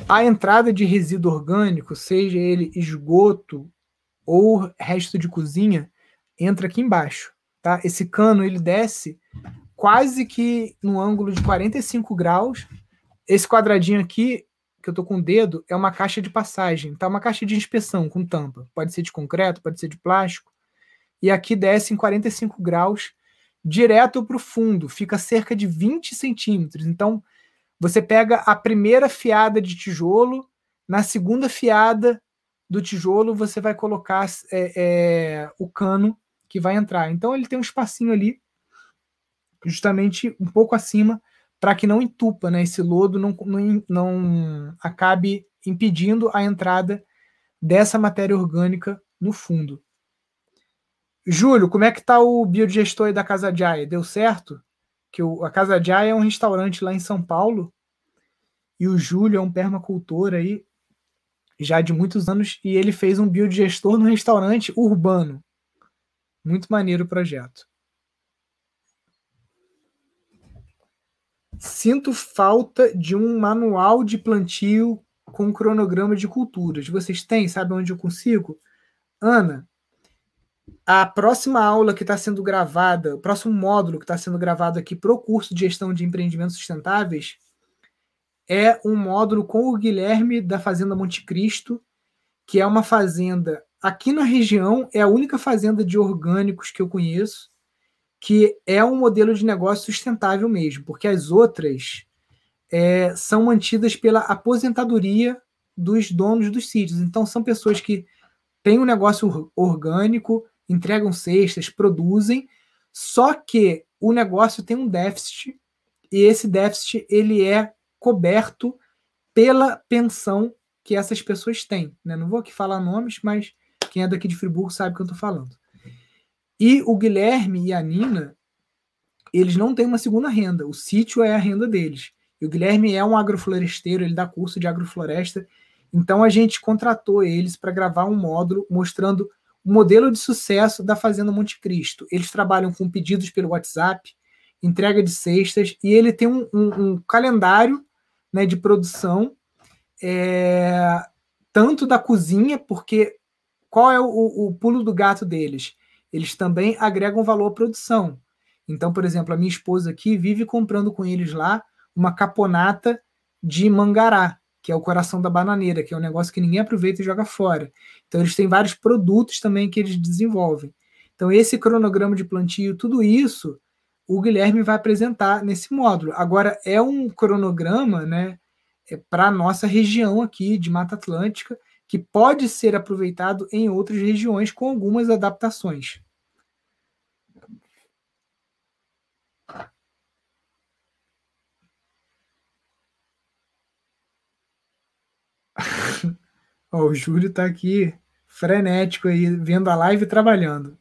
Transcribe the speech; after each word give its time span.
a 0.07 0.23
entrada 0.23 0.71
de 0.73 0.85
resíduo 0.85 1.31
orgânico, 1.31 1.95
seja 1.95 2.37
ele 2.37 2.71
esgoto 2.75 3.71
ou 4.25 4.71
resto 4.79 5.17
de 5.17 5.27
cozinha, 5.27 5.91
entra 6.39 6.67
aqui 6.67 6.81
embaixo, 6.81 7.33
tá? 7.61 7.79
Esse 7.83 8.05
cano 8.05 8.43
ele 8.43 8.59
desce 8.59 9.19
quase 9.75 10.25
que 10.25 10.75
no 10.81 10.99
ângulo 10.99 11.31
de 11.31 11.41
45 11.41 12.15
graus. 12.15 12.67
Esse 13.27 13.47
quadradinho 13.47 14.01
aqui 14.01 14.45
que 14.83 14.89
eu 14.89 14.93
tô 14.93 15.03
com 15.03 15.15
o 15.15 15.21
dedo 15.21 15.63
é 15.69 15.75
uma 15.75 15.91
caixa 15.91 16.21
de 16.21 16.29
passagem, 16.29 16.93
tá? 16.93 17.07
Uma 17.07 17.21
caixa 17.21 17.45
de 17.45 17.55
inspeção 17.55 18.09
com 18.09 18.25
tampa. 18.25 18.69
Pode 18.75 18.93
ser 18.93 19.01
de 19.01 19.11
concreto, 19.11 19.61
pode 19.61 19.79
ser 19.79 19.87
de 19.87 19.97
plástico. 19.97 20.51
E 21.21 21.31
aqui 21.31 21.55
desce 21.55 21.93
em 21.93 21.97
45 21.97 22.61
graus 22.61 23.13
direto 23.63 24.25
para 24.25 24.35
o 24.35 24.39
fundo, 24.39 24.89
fica 24.89 25.17
cerca 25.17 25.55
de 25.55 25.65
20 25.65 26.13
centímetros. 26.15 26.85
Então, 26.85 27.23
você 27.79 28.01
pega 28.01 28.37
a 28.41 28.53
primeira 28.55 29.07
fiada 29.07 29.61
de 29.61 29.73
tijolo, 29.73 30.49
na 30.85 31.01
segunda 31.01 31.47
fiada 31.47 32.21
do 32.69 32.81
tijolo 32.81 33.33
você 33.33 33.61
vai 33.61 33.73
colocar 33.73 34.25
é, 34.51 34.73
é, 34.75 35.51
o 35.57 35.69
cano 35.69 36.17
que 36.49 36.59
vai 36.59 36.75
entrar. 36.75 37.09
Então 37.11 37.33
ele 37.33 37.47
tem 37.47 37.57
um 37.57 37.61
espacinho 37.61 38.11
ali, 38.11 38.41
justamente 39.65 40.35
um 40.39 40.45
pouco 40.45 40.75
acima, 40.75 41.21
para 41.63 41.75
que 41.75 41.87
não 41.87 42.01
entupa, 42.01 42.51
né? 42.51 42.61
Esse 42.61 42.81
lodo 42.81 43.17
não, 43.17 43.33
não, 43.45 43.85
não 43.87 44.75
acabe 44.81 45.47
impedindo 45.65 46.29
a 46.33 46.43
entrada 46.43 47.01
dessa 47.61 47.97
matéria 47.97 48.37
orgânica 48.37 49.01
no 49.17 49.31
fundo. 49.31 49.81
Júlio, 51.25 51.69
como 51.69 51.85
é 51.85 51.91
que 51.93 52.03
tá 52.03 52.19
o 52.19 52.45
biodigestor 52.45 53.07
aí 53.07 53.13
da 53.13 53.23
Casa 53.23 53.55
Jaya? 53.55 53.87
Deu 53.87 54.03
certo? 54.03 54.61
Que 55.09 55.23
o, 55.23 55.45
a 55.45 55.49
Casa 55.49 55.81
Jaya 55.81 56.09
é 56.09 56.13
um 56.13 56.19
restaurante 56.19 56.83
lá 56.83 56.93
em 56.93 56.99
São 56.99 57.23
Paulo 57.23 57.73
e 58.77 58.85
o 58.85 58.97
Júlio 58.97 59.37
é 59.37 59.41
um 59.41 59.49
permacultor 59.49 60.33
aí 60.33 60.65
já 61.57 61.79
de 61.79 61.93
muitos 61.93 62.27
anos 62.27 62.59
e 62.61 62.75
ele 62.75 62.91
fez 62.91 63.19
um 63.19 63.29
biodigestor 63.29 63.97
no 63.97 64.03
restaurante 64.03 64.73
urbano. 64.75 65.41
Muito 66.43 66.67
maneiro 66.69 67.05
o 67.05 67.07
projeto. 67.07 67.65
Sinto 71.65 72.13
falta 72.13 72.93
de 72.93 73.15
um 73.15 73.39
manual 73.39 74.03
de 74.03 74.17
plantio 74.17 75.01
com 75.23 75.53
cronograma 75.53 76.13
de 76.13 76.27
culturas. 76.27 76.89
Vocês 76.89 77.23
têm? 77.23 77.47
Sabe 77.47 77.71
onde 77.71 77.89
eu 77.89 77.97
consigo? 77.97 78.59
Ana, 79.21 79.65
a 80.85 81.05
próxima 81.05 81.63
aula 81.63 81.93
que 81.93 82.03
está 82.03 82.17
sendo 82.17 82.43
gravada, 82.43 83.15
o 83.15 83.19
próximo 83.19 83.53
módulo 83.53 83.97
que 83.97 84.03
está 84.03 84.17
sendo 84.17 84.37
gravado 84.37 84.77
aqui 84.77 84.93
para 84.93 85.13
o 85.13 85.17
curso 85.17 85.55
de 85.55 85.61
gestão 85.61 85.93
de 85.93 86.03
empreendimentos 86.03 86.57
sustentáveis 86.57 87.37
é 88.45 88.81
um 88.85 88.93
módulo 88.93 89.45
com 89.45 89.69
o 89.69 89.77
Guilherme 89.77 90.41
da 90.41 90.59
Fazenda 90.59 90.97
Monte 90.97 91.25
Cristo, 91.25 91.81
que 92.45 92.59
é 92.59 92.67
uma 92.67 92.83
fazenda 92.83 93.63
aqui 93.81 94.11
na 94.11 94.23
região, 94.23 94.89
é 94.93 94.99
a 94.99 95.07
única 95.07 95.37
fazenda 95.37 95.81
de 95.81 95.97
orgânicos 95.97 96.71
que 96.71 96.81
eu 96.81 96.89
conheço, 96.89 97.52
que 98.23 98.57
é 98.65 98.81
um 98.81 98.95
modelo 98.95 99.33
de 99.33 99.43
negócio 99.43 99.91
sustentável 99.91 100.47
mesmo, 100.47 100.85
porque 100.85 101.09
as 101.09 101.29
outras 101.29 102.05
é, 102.71 103.13
são 103.17 103.43
mantidas 103.43 103.97
pela 103.97 104.21
aposentadoria 104.21 105.41
dos 105.75 106.09
donos 106.09 106.49
dos 106.49 106.69
sítios. 106.69 107.01
Então, 107.01 107.25
são 107.25 107.43
pessoas 107.43 107.81
que 107.81 108.05
têm 108.63 108.79
um 108.79 108.85
negócio 108.85 109.51
orgânico, 109.53 110.45
entregam 110.69 111.11
cestas, 111.11 111.69
produzem, 111.69 112.47
só 112.93 113.33
que 113.33 113.83
o 113.99 114.13
negócio 114.13 114.63
tem 114.63 114.77
um 114.77 114.87
déficit 114.87 115.59
e 116.09 116.21
esse 116.21 116.47
déficit 116.47 117.05
ele 117.09 117.43
é 117.43 117.73
coberto 117.99 118.73
pela 119.33 119.75
pensão 119.89 120.55
que 120.81 120.95
essas 120.95 121.21
pessoas 121.21 121.65
têm. 121.65 121.93
Né? 122.05 122.15
Não 122.15 122.29
vou 122.29 122.39
aqui 122.39 122.53
falar 122.53 122.79
nomes, 122.79 123.19
mas 123.21 123.51
quem 123.91 124.03
é 124.03 124.07
daqui 124.07 124.29
de 124.29 124.35
Friburgo 124.37 124.71
sabe 124.71 124.93
o 124.93 124.95
que 124.95 125.01
eu 125.01 125.07
estou 125.07 125.19
falando. 125.19 125.61
E 126.59 126.81
o 126.83 126.95
Guilherme 126.97 127.67
e 127.67 127.73
a 127.73 127.81
Nina, 127.81 128.35
eles 129.33 129.55
não 129.55 129.73
têm 129.73 129.85
uma 129.85 129.97
segunda 129.97 130.29
renda. 130.29 130.67
O 130.67 130.73
sítio 130.73 131.23
é 131.23 131.33
a 131.33 131.37
renda 131.37 131.67
deles. 131.67 132.11
E 132.39 132.45
o 132.45 132.49
Guilherme 132.49 132.93
é 132.93 133.03
um 133.03 133.17
agrofloresteiro, 133.17 134.03
ele 134.03 134.13
dá 134.13 134.27
curso 134.27 134.59
de 134.59 134.67
agrofloresta. 134.67 135.47
Então 135.93 136.23
a 136.23 136.29
gente 136.29 136.59
contratou 136.59 137.23
eles 137.23 137.55
para 137.55 137.71
gravar 137.71 138.05
um 138.05 138.15
módulo 138.15 138.65
mostrando 138.69 139.29
o 139.63 139.71
modelo 139.71 140.11
de 140.11 140.19
sucesso 140.19 140.83
da 140.83 140.95
Fazenda 140.95 141.31
Monte 141.31 141.59
Cristo. 141.61 142.05
Eles 142.11 142.29
trabalham 142.31 142.73
com 142.73 142.89
pedidos 142.89 143.29
pelo 143.29 143.49
WhatsApp, 143.49 144.13
entrega 144.61 145.01
de 145.01 145.11
cestas, 145.11 145.77
e 145.83 145.93
ele 145.93 146.11
tem 146.11 146.27
um, 146.27 146.47
um, 146.53 146.67
um 146.81 147.01
calendário 147.07 147.83
né, 148.31 148.45
de 148.45 148.57
produção, 148.57 149.35
é, 150.01 151.01
tanto 151.51 151.85
da 151.85 151.99
cozinha, 151.99 152.57
porque 152.57 153.17
qual 153.69 153.91
é 153.91 153.99
o, 153.99 154.05
o 154.05 154.53
pulo 154.53 154.83
do 154.83 154.93
gato 154.93 155.25
deles? 155.25 155.75
Eles 156.13 156.35
também 156.35 156.77
agregam 156.79 157.23
valor 157.23 157.47
à 157.47 157.51
produção. 157.51 158.19
Então, 158.67 158.93
por 158.93 159.03
exemplo, 159.03 159.33
a 159.33 159.37
minha 159.37 159.49
esposa 159.49 159.89
aqui 159.89 160.15
vive 160.15 160.45
comprando 160.45 160.93
com 160.93 161.03
eles 161.03 161.33
lá 161.33 161.63
uma 161.95 162.13
caponata 162.13 163.01
de 163.41 163.69
mangará, 163.69 164.37
que 164.61 164.71
é 164.71 164.75
o 164.75 164.79
coração 164.79 165.21
da 165.21 165.29
bananeira, 165.29 165.83
que 165.83 165.93
é 165.93 165.97
um 165.97 165.99
negócio 165.99 166.31
que 166.31 166.39
ninguém 166.39 166.59
aproveita 166.59 167.01
e 167.01 167.05
joga 167.05 167.25
fora. 167.25 167.71
Então, 168.07 168.21
eles 168.21 168.35
têm 168.35 168.47
vários 168.47 168.75
produtos 168.75 169.39
também 169.39 169.69
que 169.69 169.79
eles 169.79 169.97
desenvolvem. 169.97 170.73
Então, 171.15 171.31
esse 171.31 171.57
cronograma 171.57 172.15
de 172.15 172.23
plantio, 172.23 172.77
tudo 172.77 173.01
isso, 173.03 173.59
o 174.07 174.21
Guilherme 174.21 174.61
vai 174.61 174.75
apresentar 174.75 175.43
nesse 175.43 175.73
módulo. 175.73 176.13
Agora, 176.13 176.57
é 176.65 176.81
um 176.81 177.09
cronograma 177.09 178.05
né, 178.05 178.39
é 178.89 178.97
para 178.97 179.27
a 179.27 179.31
nossa 179.31 179.65
região 179.65 180.21
aqui 180.21 180.57
de 180.57 180.69
Mata 180.69 180.95
Atlântica, 180.95 181.57
que 181.87 181.99
pode 181.99 182.49
ser 182.49 182.75
aproveitado 182.75 183.47
em 183.51 183.69
outras 183.69 183.99
regiões 183.99 184.51
com 184.51 184.69
algumas 184.69 185.09
adaptações. 185.09 186.01
oh, 196.71 196.85
o 196.85 196.95
Júlio 196.95 197.29
está 197.29 197.45
aqui 197.45 197.93
frenético 198.27 199.07
aí, 199.07 199.27
vendo 199.35 199.69
a 199.69 199.75
live 199.75 200.03
e 200.03 200.07
trabalhando. 200.07 200.77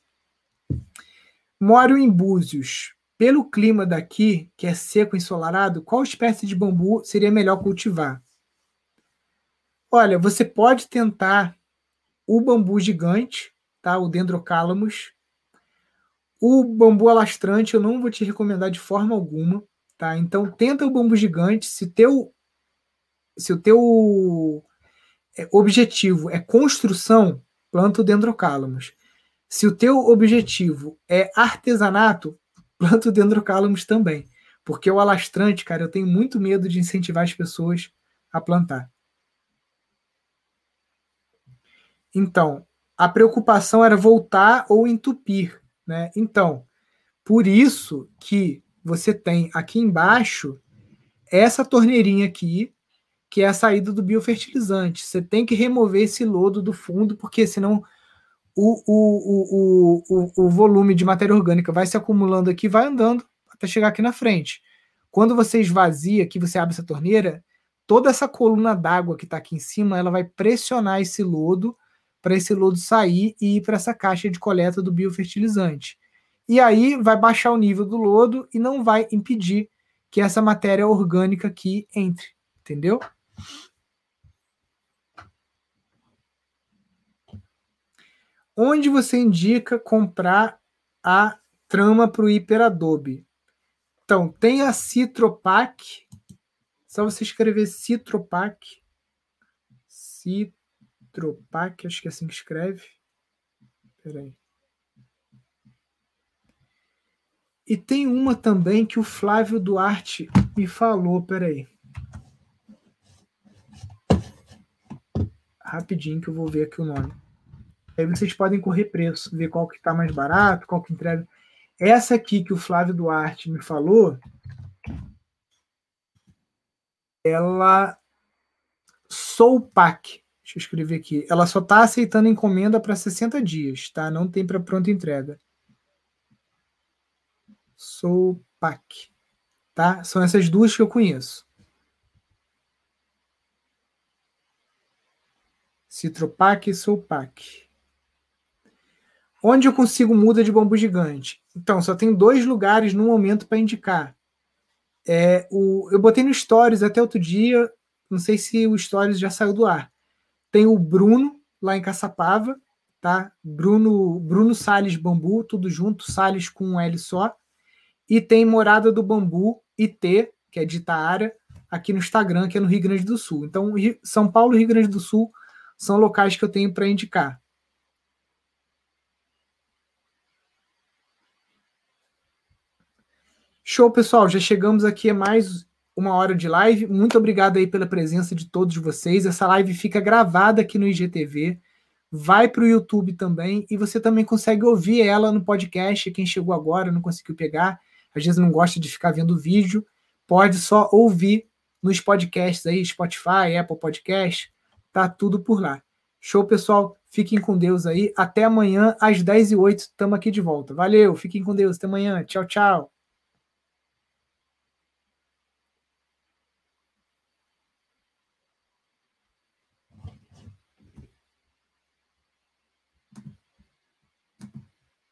Moro 1.60 1.98
em 1.98 2.10
Búzios. 2.10 2.94
Pelo 3.18 3.48
clima 3.48 3.86
daqui, 3.86 4.50
que 4.56 4.66
é 4.66 4.74
seco 4.74 5.14
e 5.14 5.18
ensolarado, 5.18 5.82
qual 5.82 6.02
espécie 6.02 6.44
de 6.46 6.56
bambu 6.56 7.04
seria 7.04 7.30
melhor 7.30 7.62
cultivar? 7.62 8.20
Olha, 9.94 10.18
você 10.18 10.42
pode 10.42 10.88
tentar 10.88 11.54
o 12.26 12.40
bambu 12.40 12.80
gigante, 12.80 13.52
tá? 13.82 13.98
O 13.98 14.08
Dendrocalamus. 14.08 15.12
O 16.40 16.64
bambu 16.64 17.10
alastrante 17.10 17.74
eu 17.74 17.80
não 17.80 18.00
vou 18.00 18.10
te 18.10 18.24
recomendar 18.24 18.70
de 18.70 18.80
forma 18.80 19.14
alguma, 19.14 19.62
tá? 19.98 20.16
Então 20.16 20.50
tenta 20.50 20.86
o 20.86 20.90
bambu 20.90 21.14
gigante, 21.14 21.66
se 21.66 21.86
teu 21.88 22.34
se 23.38 23.52
o 23.52 23.60
teu 23.60 24.64
é, 25.36 25.46
objetivo 25.52 26.30
é 26.30 26.40
construção, 26.40 27.42
planta 27.70 28.00
o 28.00 28.04
Dendrocalamus. 28.04 28.94
Se 29.46 29.66
o 29.66 29.76
teu 29.76 29.98
objetivo 29.98 30.98
é 31.06 31.30
artesanato, 31.36 32.38
planta 32.78 33.10
o 33.10 33.12
Dendrocalamus 33.12 33.84
também. 33.84 34.26
Porque 34.64 34.90
o 34.90 34.98
alastrante, 34.98 35.66
cara, 35.66 35.82
eu 35.82 35.90
tenho 35.90 36.06
muito 36.06 36.40
medo 36.40 36.66
de 36.66 36.78
incentivar 36.78 37.24
as 37.24 37.34
pessoas 37.34 37.92
a 38.32 38.40
plantar. 38.40 38.90
Então, 42.14 42.66
a 42.96 43.08
preocupação 43.08 43.84
era 43.84 43.96
voltar 43.96 44.66
ou 44.68 44.86
entupir, 44.86 45.60
né? 45.86 46.10
Então, 46.14 46.64
por 47.24 47.46
isso 47.46 48.08
que 48.20 48.62
você 48.84 49.14
tem 49.14 49.50
aqui 49.54 49.78
embaixo 49.78 50.58
essa 51.30 51.64
torneirinha 51.64 52.26
aqui, 52.26 52.72
que 53.30 53.42
é 53.42 53.46
a 53.46 53.54
saída 53.54 53.92
do 53.92 54.02
biofertilizante. 54.02 55.04
Você 55.04 55.22
tem 55.22 55.46
que 55.46 55.54
remover 55.54 56.02
esse 56.02 56.24
lodo 56.24 56.60
do 56.60 56.72
fundo, 56.72 57.16
porque 57.16 57.46
senão 57.46 57.82
o, 58.54 58.82
o, 58.86 60.02
o, 60.06 60.32
o, 60.36 60.44
o 60.44 60.50
volume 60.50 60.94
de 60.94 61.04
matéria 61.04 61.34
orgânica 61.34 61.72
vai 61.72 61.86
se 61.86 61.96
acumulando 61.96 62.50
aqui, 62.50 62.68
vai 62.68 62.86
andando 62.86 63.24
até 63.50 63.66
chegar 63.66 63.88
aqui 63.88 64.02
na 64.02 64.12
frente. 64.12 64.60
Quando 65.10 65.34
você 65.34 65.60
esvazia, 65.60 66.26
que 66.26 66.38
você 66.38 66.58
abre 66.58 66.74
essa 66.74 66.84
torneira, 66.84 67.42
toda 67.86 68.10
essa 68.10 68.28
coluna 68.28 68.74
d'água 68.74 69.16
que 69.16 69.24
está 69.24 69.38
aqui 69.38 69.56
em 69.56 69.58
cima, 69.58 69.98
ela 69.98 70.10
vai 70.10 70.24
pressionar 70.24 71.00
esse 71.00 71.22
lodo 71.22 71.76
para 72.22 72.36
esse 72.36 72.54
lodo 72.54 72.76
sair 72.76 73.34
e 73.40 73.56
ir 73.56 73.62
para 73.62 73.76
essa 73.76 73.92
caixa 73.92 74.30
de 74.30 74.38
coleta 74.38 74.80
do 74.80 74.92
biofertilizante. 74.92 75.98
E 76.48 76.60
aí 76.60 76.96
vai 76.96 77.16
baixar 77.16 77.50
o 77.50 77.58
nível 77.58 77.84
do 77.84 77.96
lodo 77.96 78.48
e 78.54 78.58
não 78.58 78.84
vai 78.84 79.08
impedir 79.10 79.68
que 80.10 80.20
essa 80.20 80.40
matéria 80.40 80.86
orgânica 80.86 81.48
aqui 81.48 81.88
entre, 81.94 82.26
entendeu? 82.60 83.00
Onde 88.56 88.88
você 88.88 89.18
indica 89.18 89.78
comprar 89.78 90.60
a 91.02 91.38
trama 91.66 92.06
para 92.06 92.24
o 92.24 92.30
hiperadobe? 92.30 93.26
Então, 94.04 94.28
tem 94.28 94.60
a 94.60 94.72
Citropac, 94.74 96.06
só 96.86 97.02
você 97.02 97.24
escrever 97.24 97.66
Citropac, 97.66 98.58
Citropac, 99.88 100.61
acho 101.86 102.00
que 102.00 102.08
é 102.08 102.10
assim 102.10 102.26
que 102.26 102.34
escreve. 102.34 102.82
Peraí. 104.02 104.36
E 107.66 107.76
tem 107.76 108.06
uma 108.06 108.34
também 108.34 108.84
que 108.84 108.98
o 108.98 109.04
Flávio 109.04 109.60
Duarte 109.60 110.28
me 110.56 110.66
falou, 110.66 111.22
peraí. 111.22 111.66
Rapidinho 115.64 116.20
que 116.20 116.28
eu 116.28 116.34
vou 116.34 116.48
ver 116.48 116.64
aqui 116.64 116.80
o 116.80 116.84
nome. 116.84 117.14
Aí 117.96 118.06
vocês 118.06 118.32
podem 118.32 118.60
correr 118.60 118.86
preço, 118.86 119.34
ver 119.36 119.48
qual 119.48 119.68
que 119.68 119.76
está 119.76 119.94
mais 119.94 120.12
barato, 120.12 120.66
qual 120.66 120.82
que 120.82 120.92
entrega. 120.92 121.26
Essa 121.78 122.14
aqui 122.14 122.42
que 122.42 122.52
o 122.52 122.58
Flávio 122.58 122.94
Duarte 122.94 123.50
me 123.50 123.62
falou, 123.62 124.18
ela 127.24 127.96
Soupac. 129.08 130.21
Deixa 130.42 130.58
eu 130.58 130.60
escrever 130.60 130.96
aqui. 130.96 131.26
Ela 131.30 131.46
só 131.46 131.60
está 131.60 131.82
aceitando 131.82 132.28
encomenda 132.28 132.80
para 132.80 132.96
60 132.96 133.40
dias, 133.42 133.90
tá? 133.90 134.10
Não 134.10 134.28
tem 134.28 134.46
para 134.46 134.58
pronta 134.58 134.90
entrega. 134.90 135.38
Soupac. 137.76 139.10
Tá? 139.74 140.02
São 140.04 140.22
essas 140.22 140.48
duas 140.48 140.74
que 140.74 140.82
eu 140.82 140.88
conheço. 140.88 141.46
Citropac 145.88 146.70
e 146.70 146.74
Soupac. 146.74 147.68
Onde 149.42 149.68
eu 149.68 149.72
consigo 149.72 150.14
muda 150.14 150.42
de 150.42 150.50
bambu 150.50 150.76
gigante? 150.76 151.42
Então, 151.54 151.82
só 151.82 151.94
tem 151.94 152.14
dois 152.14 152.46
lugares 152.46 152.94
no 152.94 153.04
momento 153.04 153.46
para 153.46 153.58
indicar. 153.58 154.16
É, 155.06 155.46
o, 155.50 155.88
eu 155.92 155.98
botei 155.98 156.24
no 156.24 156.32
Stories 156.32 156.82
até 156.82 157.00
outro 157.00 157.18
dia, 157.18 157.70
não 158.08 158.18
sei 158.18 158.38
se 158.38 158.66
o 158.66 158.78
Stories 158.78 159.18
já 159.18 159.30
saiu 159.30 159.52
do 159.52 159.66
ar. 159.66 159.91
Tem 160.52 160.66
o 160.66 160.78
Bruno, 160.78 161.40
lá 161.60 161.76
em 161.76 161.82
Caçapava, 161.82 162.54
tá? 163.00 163.32
Bruno, 163.42 164.20
Bruno 164.20 164.54
Sales 164.54 164.96
Bambu, 164.96 165.42
tudo 165.42 165.68
junto, 165.68 166.12
Sales 166.12 166.48
com 166.48 166.64
um 166.64 166.80
L 166.80 166.96
só. 166.98 167.34
E 168.08 168.20
tem 168.20 168.44
Morada 168.44 168.92
do 168.92 169.02
Bambu, 169.02 169.62
IT, 169.78 170.30
que 170.50 170.60
é 170.60 170.64
de 170.64 170.76
Itaara, 170.76 171.34
aqui 171.70 171.92
no 171.92 171.98
Instagram, 171.98 172.48
que 172.48 172.58
é 172.58 172.60
no 172.60 172.66
Rio 172.66 172.82
Grande 172.82 173.02
do 173.02 173.16
Sul. 173.16 173.46
Então, 173.46 173.72
São 174.04 174.30
Paulo 174.30 174.54
e 174.54 174.58
Rio 174.58 174.68
Grande 174.68 174.88
do 174.88 175.00
Sul 175.00 175.32
são 175.78 175.96
locais 175.96 176.36
que 176.36 176.44
eu 176.44 176.48
tenho 176.50 176.72
para 176.72 176.86
indicar. 176.86 177.42
Show, 183.64 183.90
pessoal. 183.90 184.28
Já 184.28 184.38
chegamos 184.38 184.84
aqui 184.84 185.08
a 185.08 185.14
mais 185.14 185.66
uma 185.96 186.14
hora 186.14 186.34
de 186.34 186.48
live. 186.48 186.86
Muito 186.86 187.16
obrigado 187.18 187.56
aí 187.56 187.66
pela 187.66 187.86
presença 187.86 188.34
de 188.34 188.50
todos 188.50 188.76
vocês. 188.76 189.26
Essa 189.26 189.46
live 189.46 189.74
fica 189.74 190.00
gravada 190.00 190.62
aqui 190.62 190.78
no 190.78 190.86
IGTV, 190.86 191.58
vai 192.10 192.48
para 192.48 192.64
o 192.64 192.66
YouTube 192.66 193.12
também 193.14 193.66
e 193.70 193.76
você 193.76 194.00
também 194.00 194.24
consegue 194.24 194.64
ouvir 194.64 195.02
ela 195.02 195.32
no 195.32 195.44
podcast. 195.44 196.10
Quem 196.10 196.26
chegou 196.26 196.54
agora 196.54 196.92
não 196.92 197.00
conseguiu 197.00 197.34
pegar, 197.34 197.78
às 198.14 198.24
vezes 198.24 198.38
não 198.38 198.50
gosta 198.50 198.80
de 198.80 198.88
ficar 198.88 199.12
vendo 199.12 199.34
o 199.34 199.38
vídeo, 199.38 199.84
pode 200.26 200.56
só 200.58 200.88
ouvir 200.92 201.46
nos 201.82 202.00
podcasts 202.00 202.64
aí, 202.66 202.84
Spotify, 202.84 203.56
Apple 203.58 203.78
Podcast, 203.78 204.52
tá 204.92 205.08
tudo 205.08 205.40
por 205.40 205.60
lá. 205.60 205.82
Show, 206.20 206.44
pessoal. 206.44 206.96
Fiquem 207.10 207.40
com 207.40 207.58
Deus 207.58 207.84
aí. 207.84 208.12
Até 208.16 208.44
amanhã, 208.44 208.96
às 209.00 209.22
10 209.22 209.52
e 209.52 209.56
08 209.56 209.78
estamos 209.80 210.16
aqui 210.16 210.30
de 210.30 210.40
volta. 210.40 210.72
Valeu, 210.72 211.16
fiquem 211.16 211.42
com 211.42 211.54
Deus. 211.54 211.76
Até 211.76 211.86
amanhã. 211.86 212.22
Tchau, 212.24 212.46
tchau. 212.46 212.91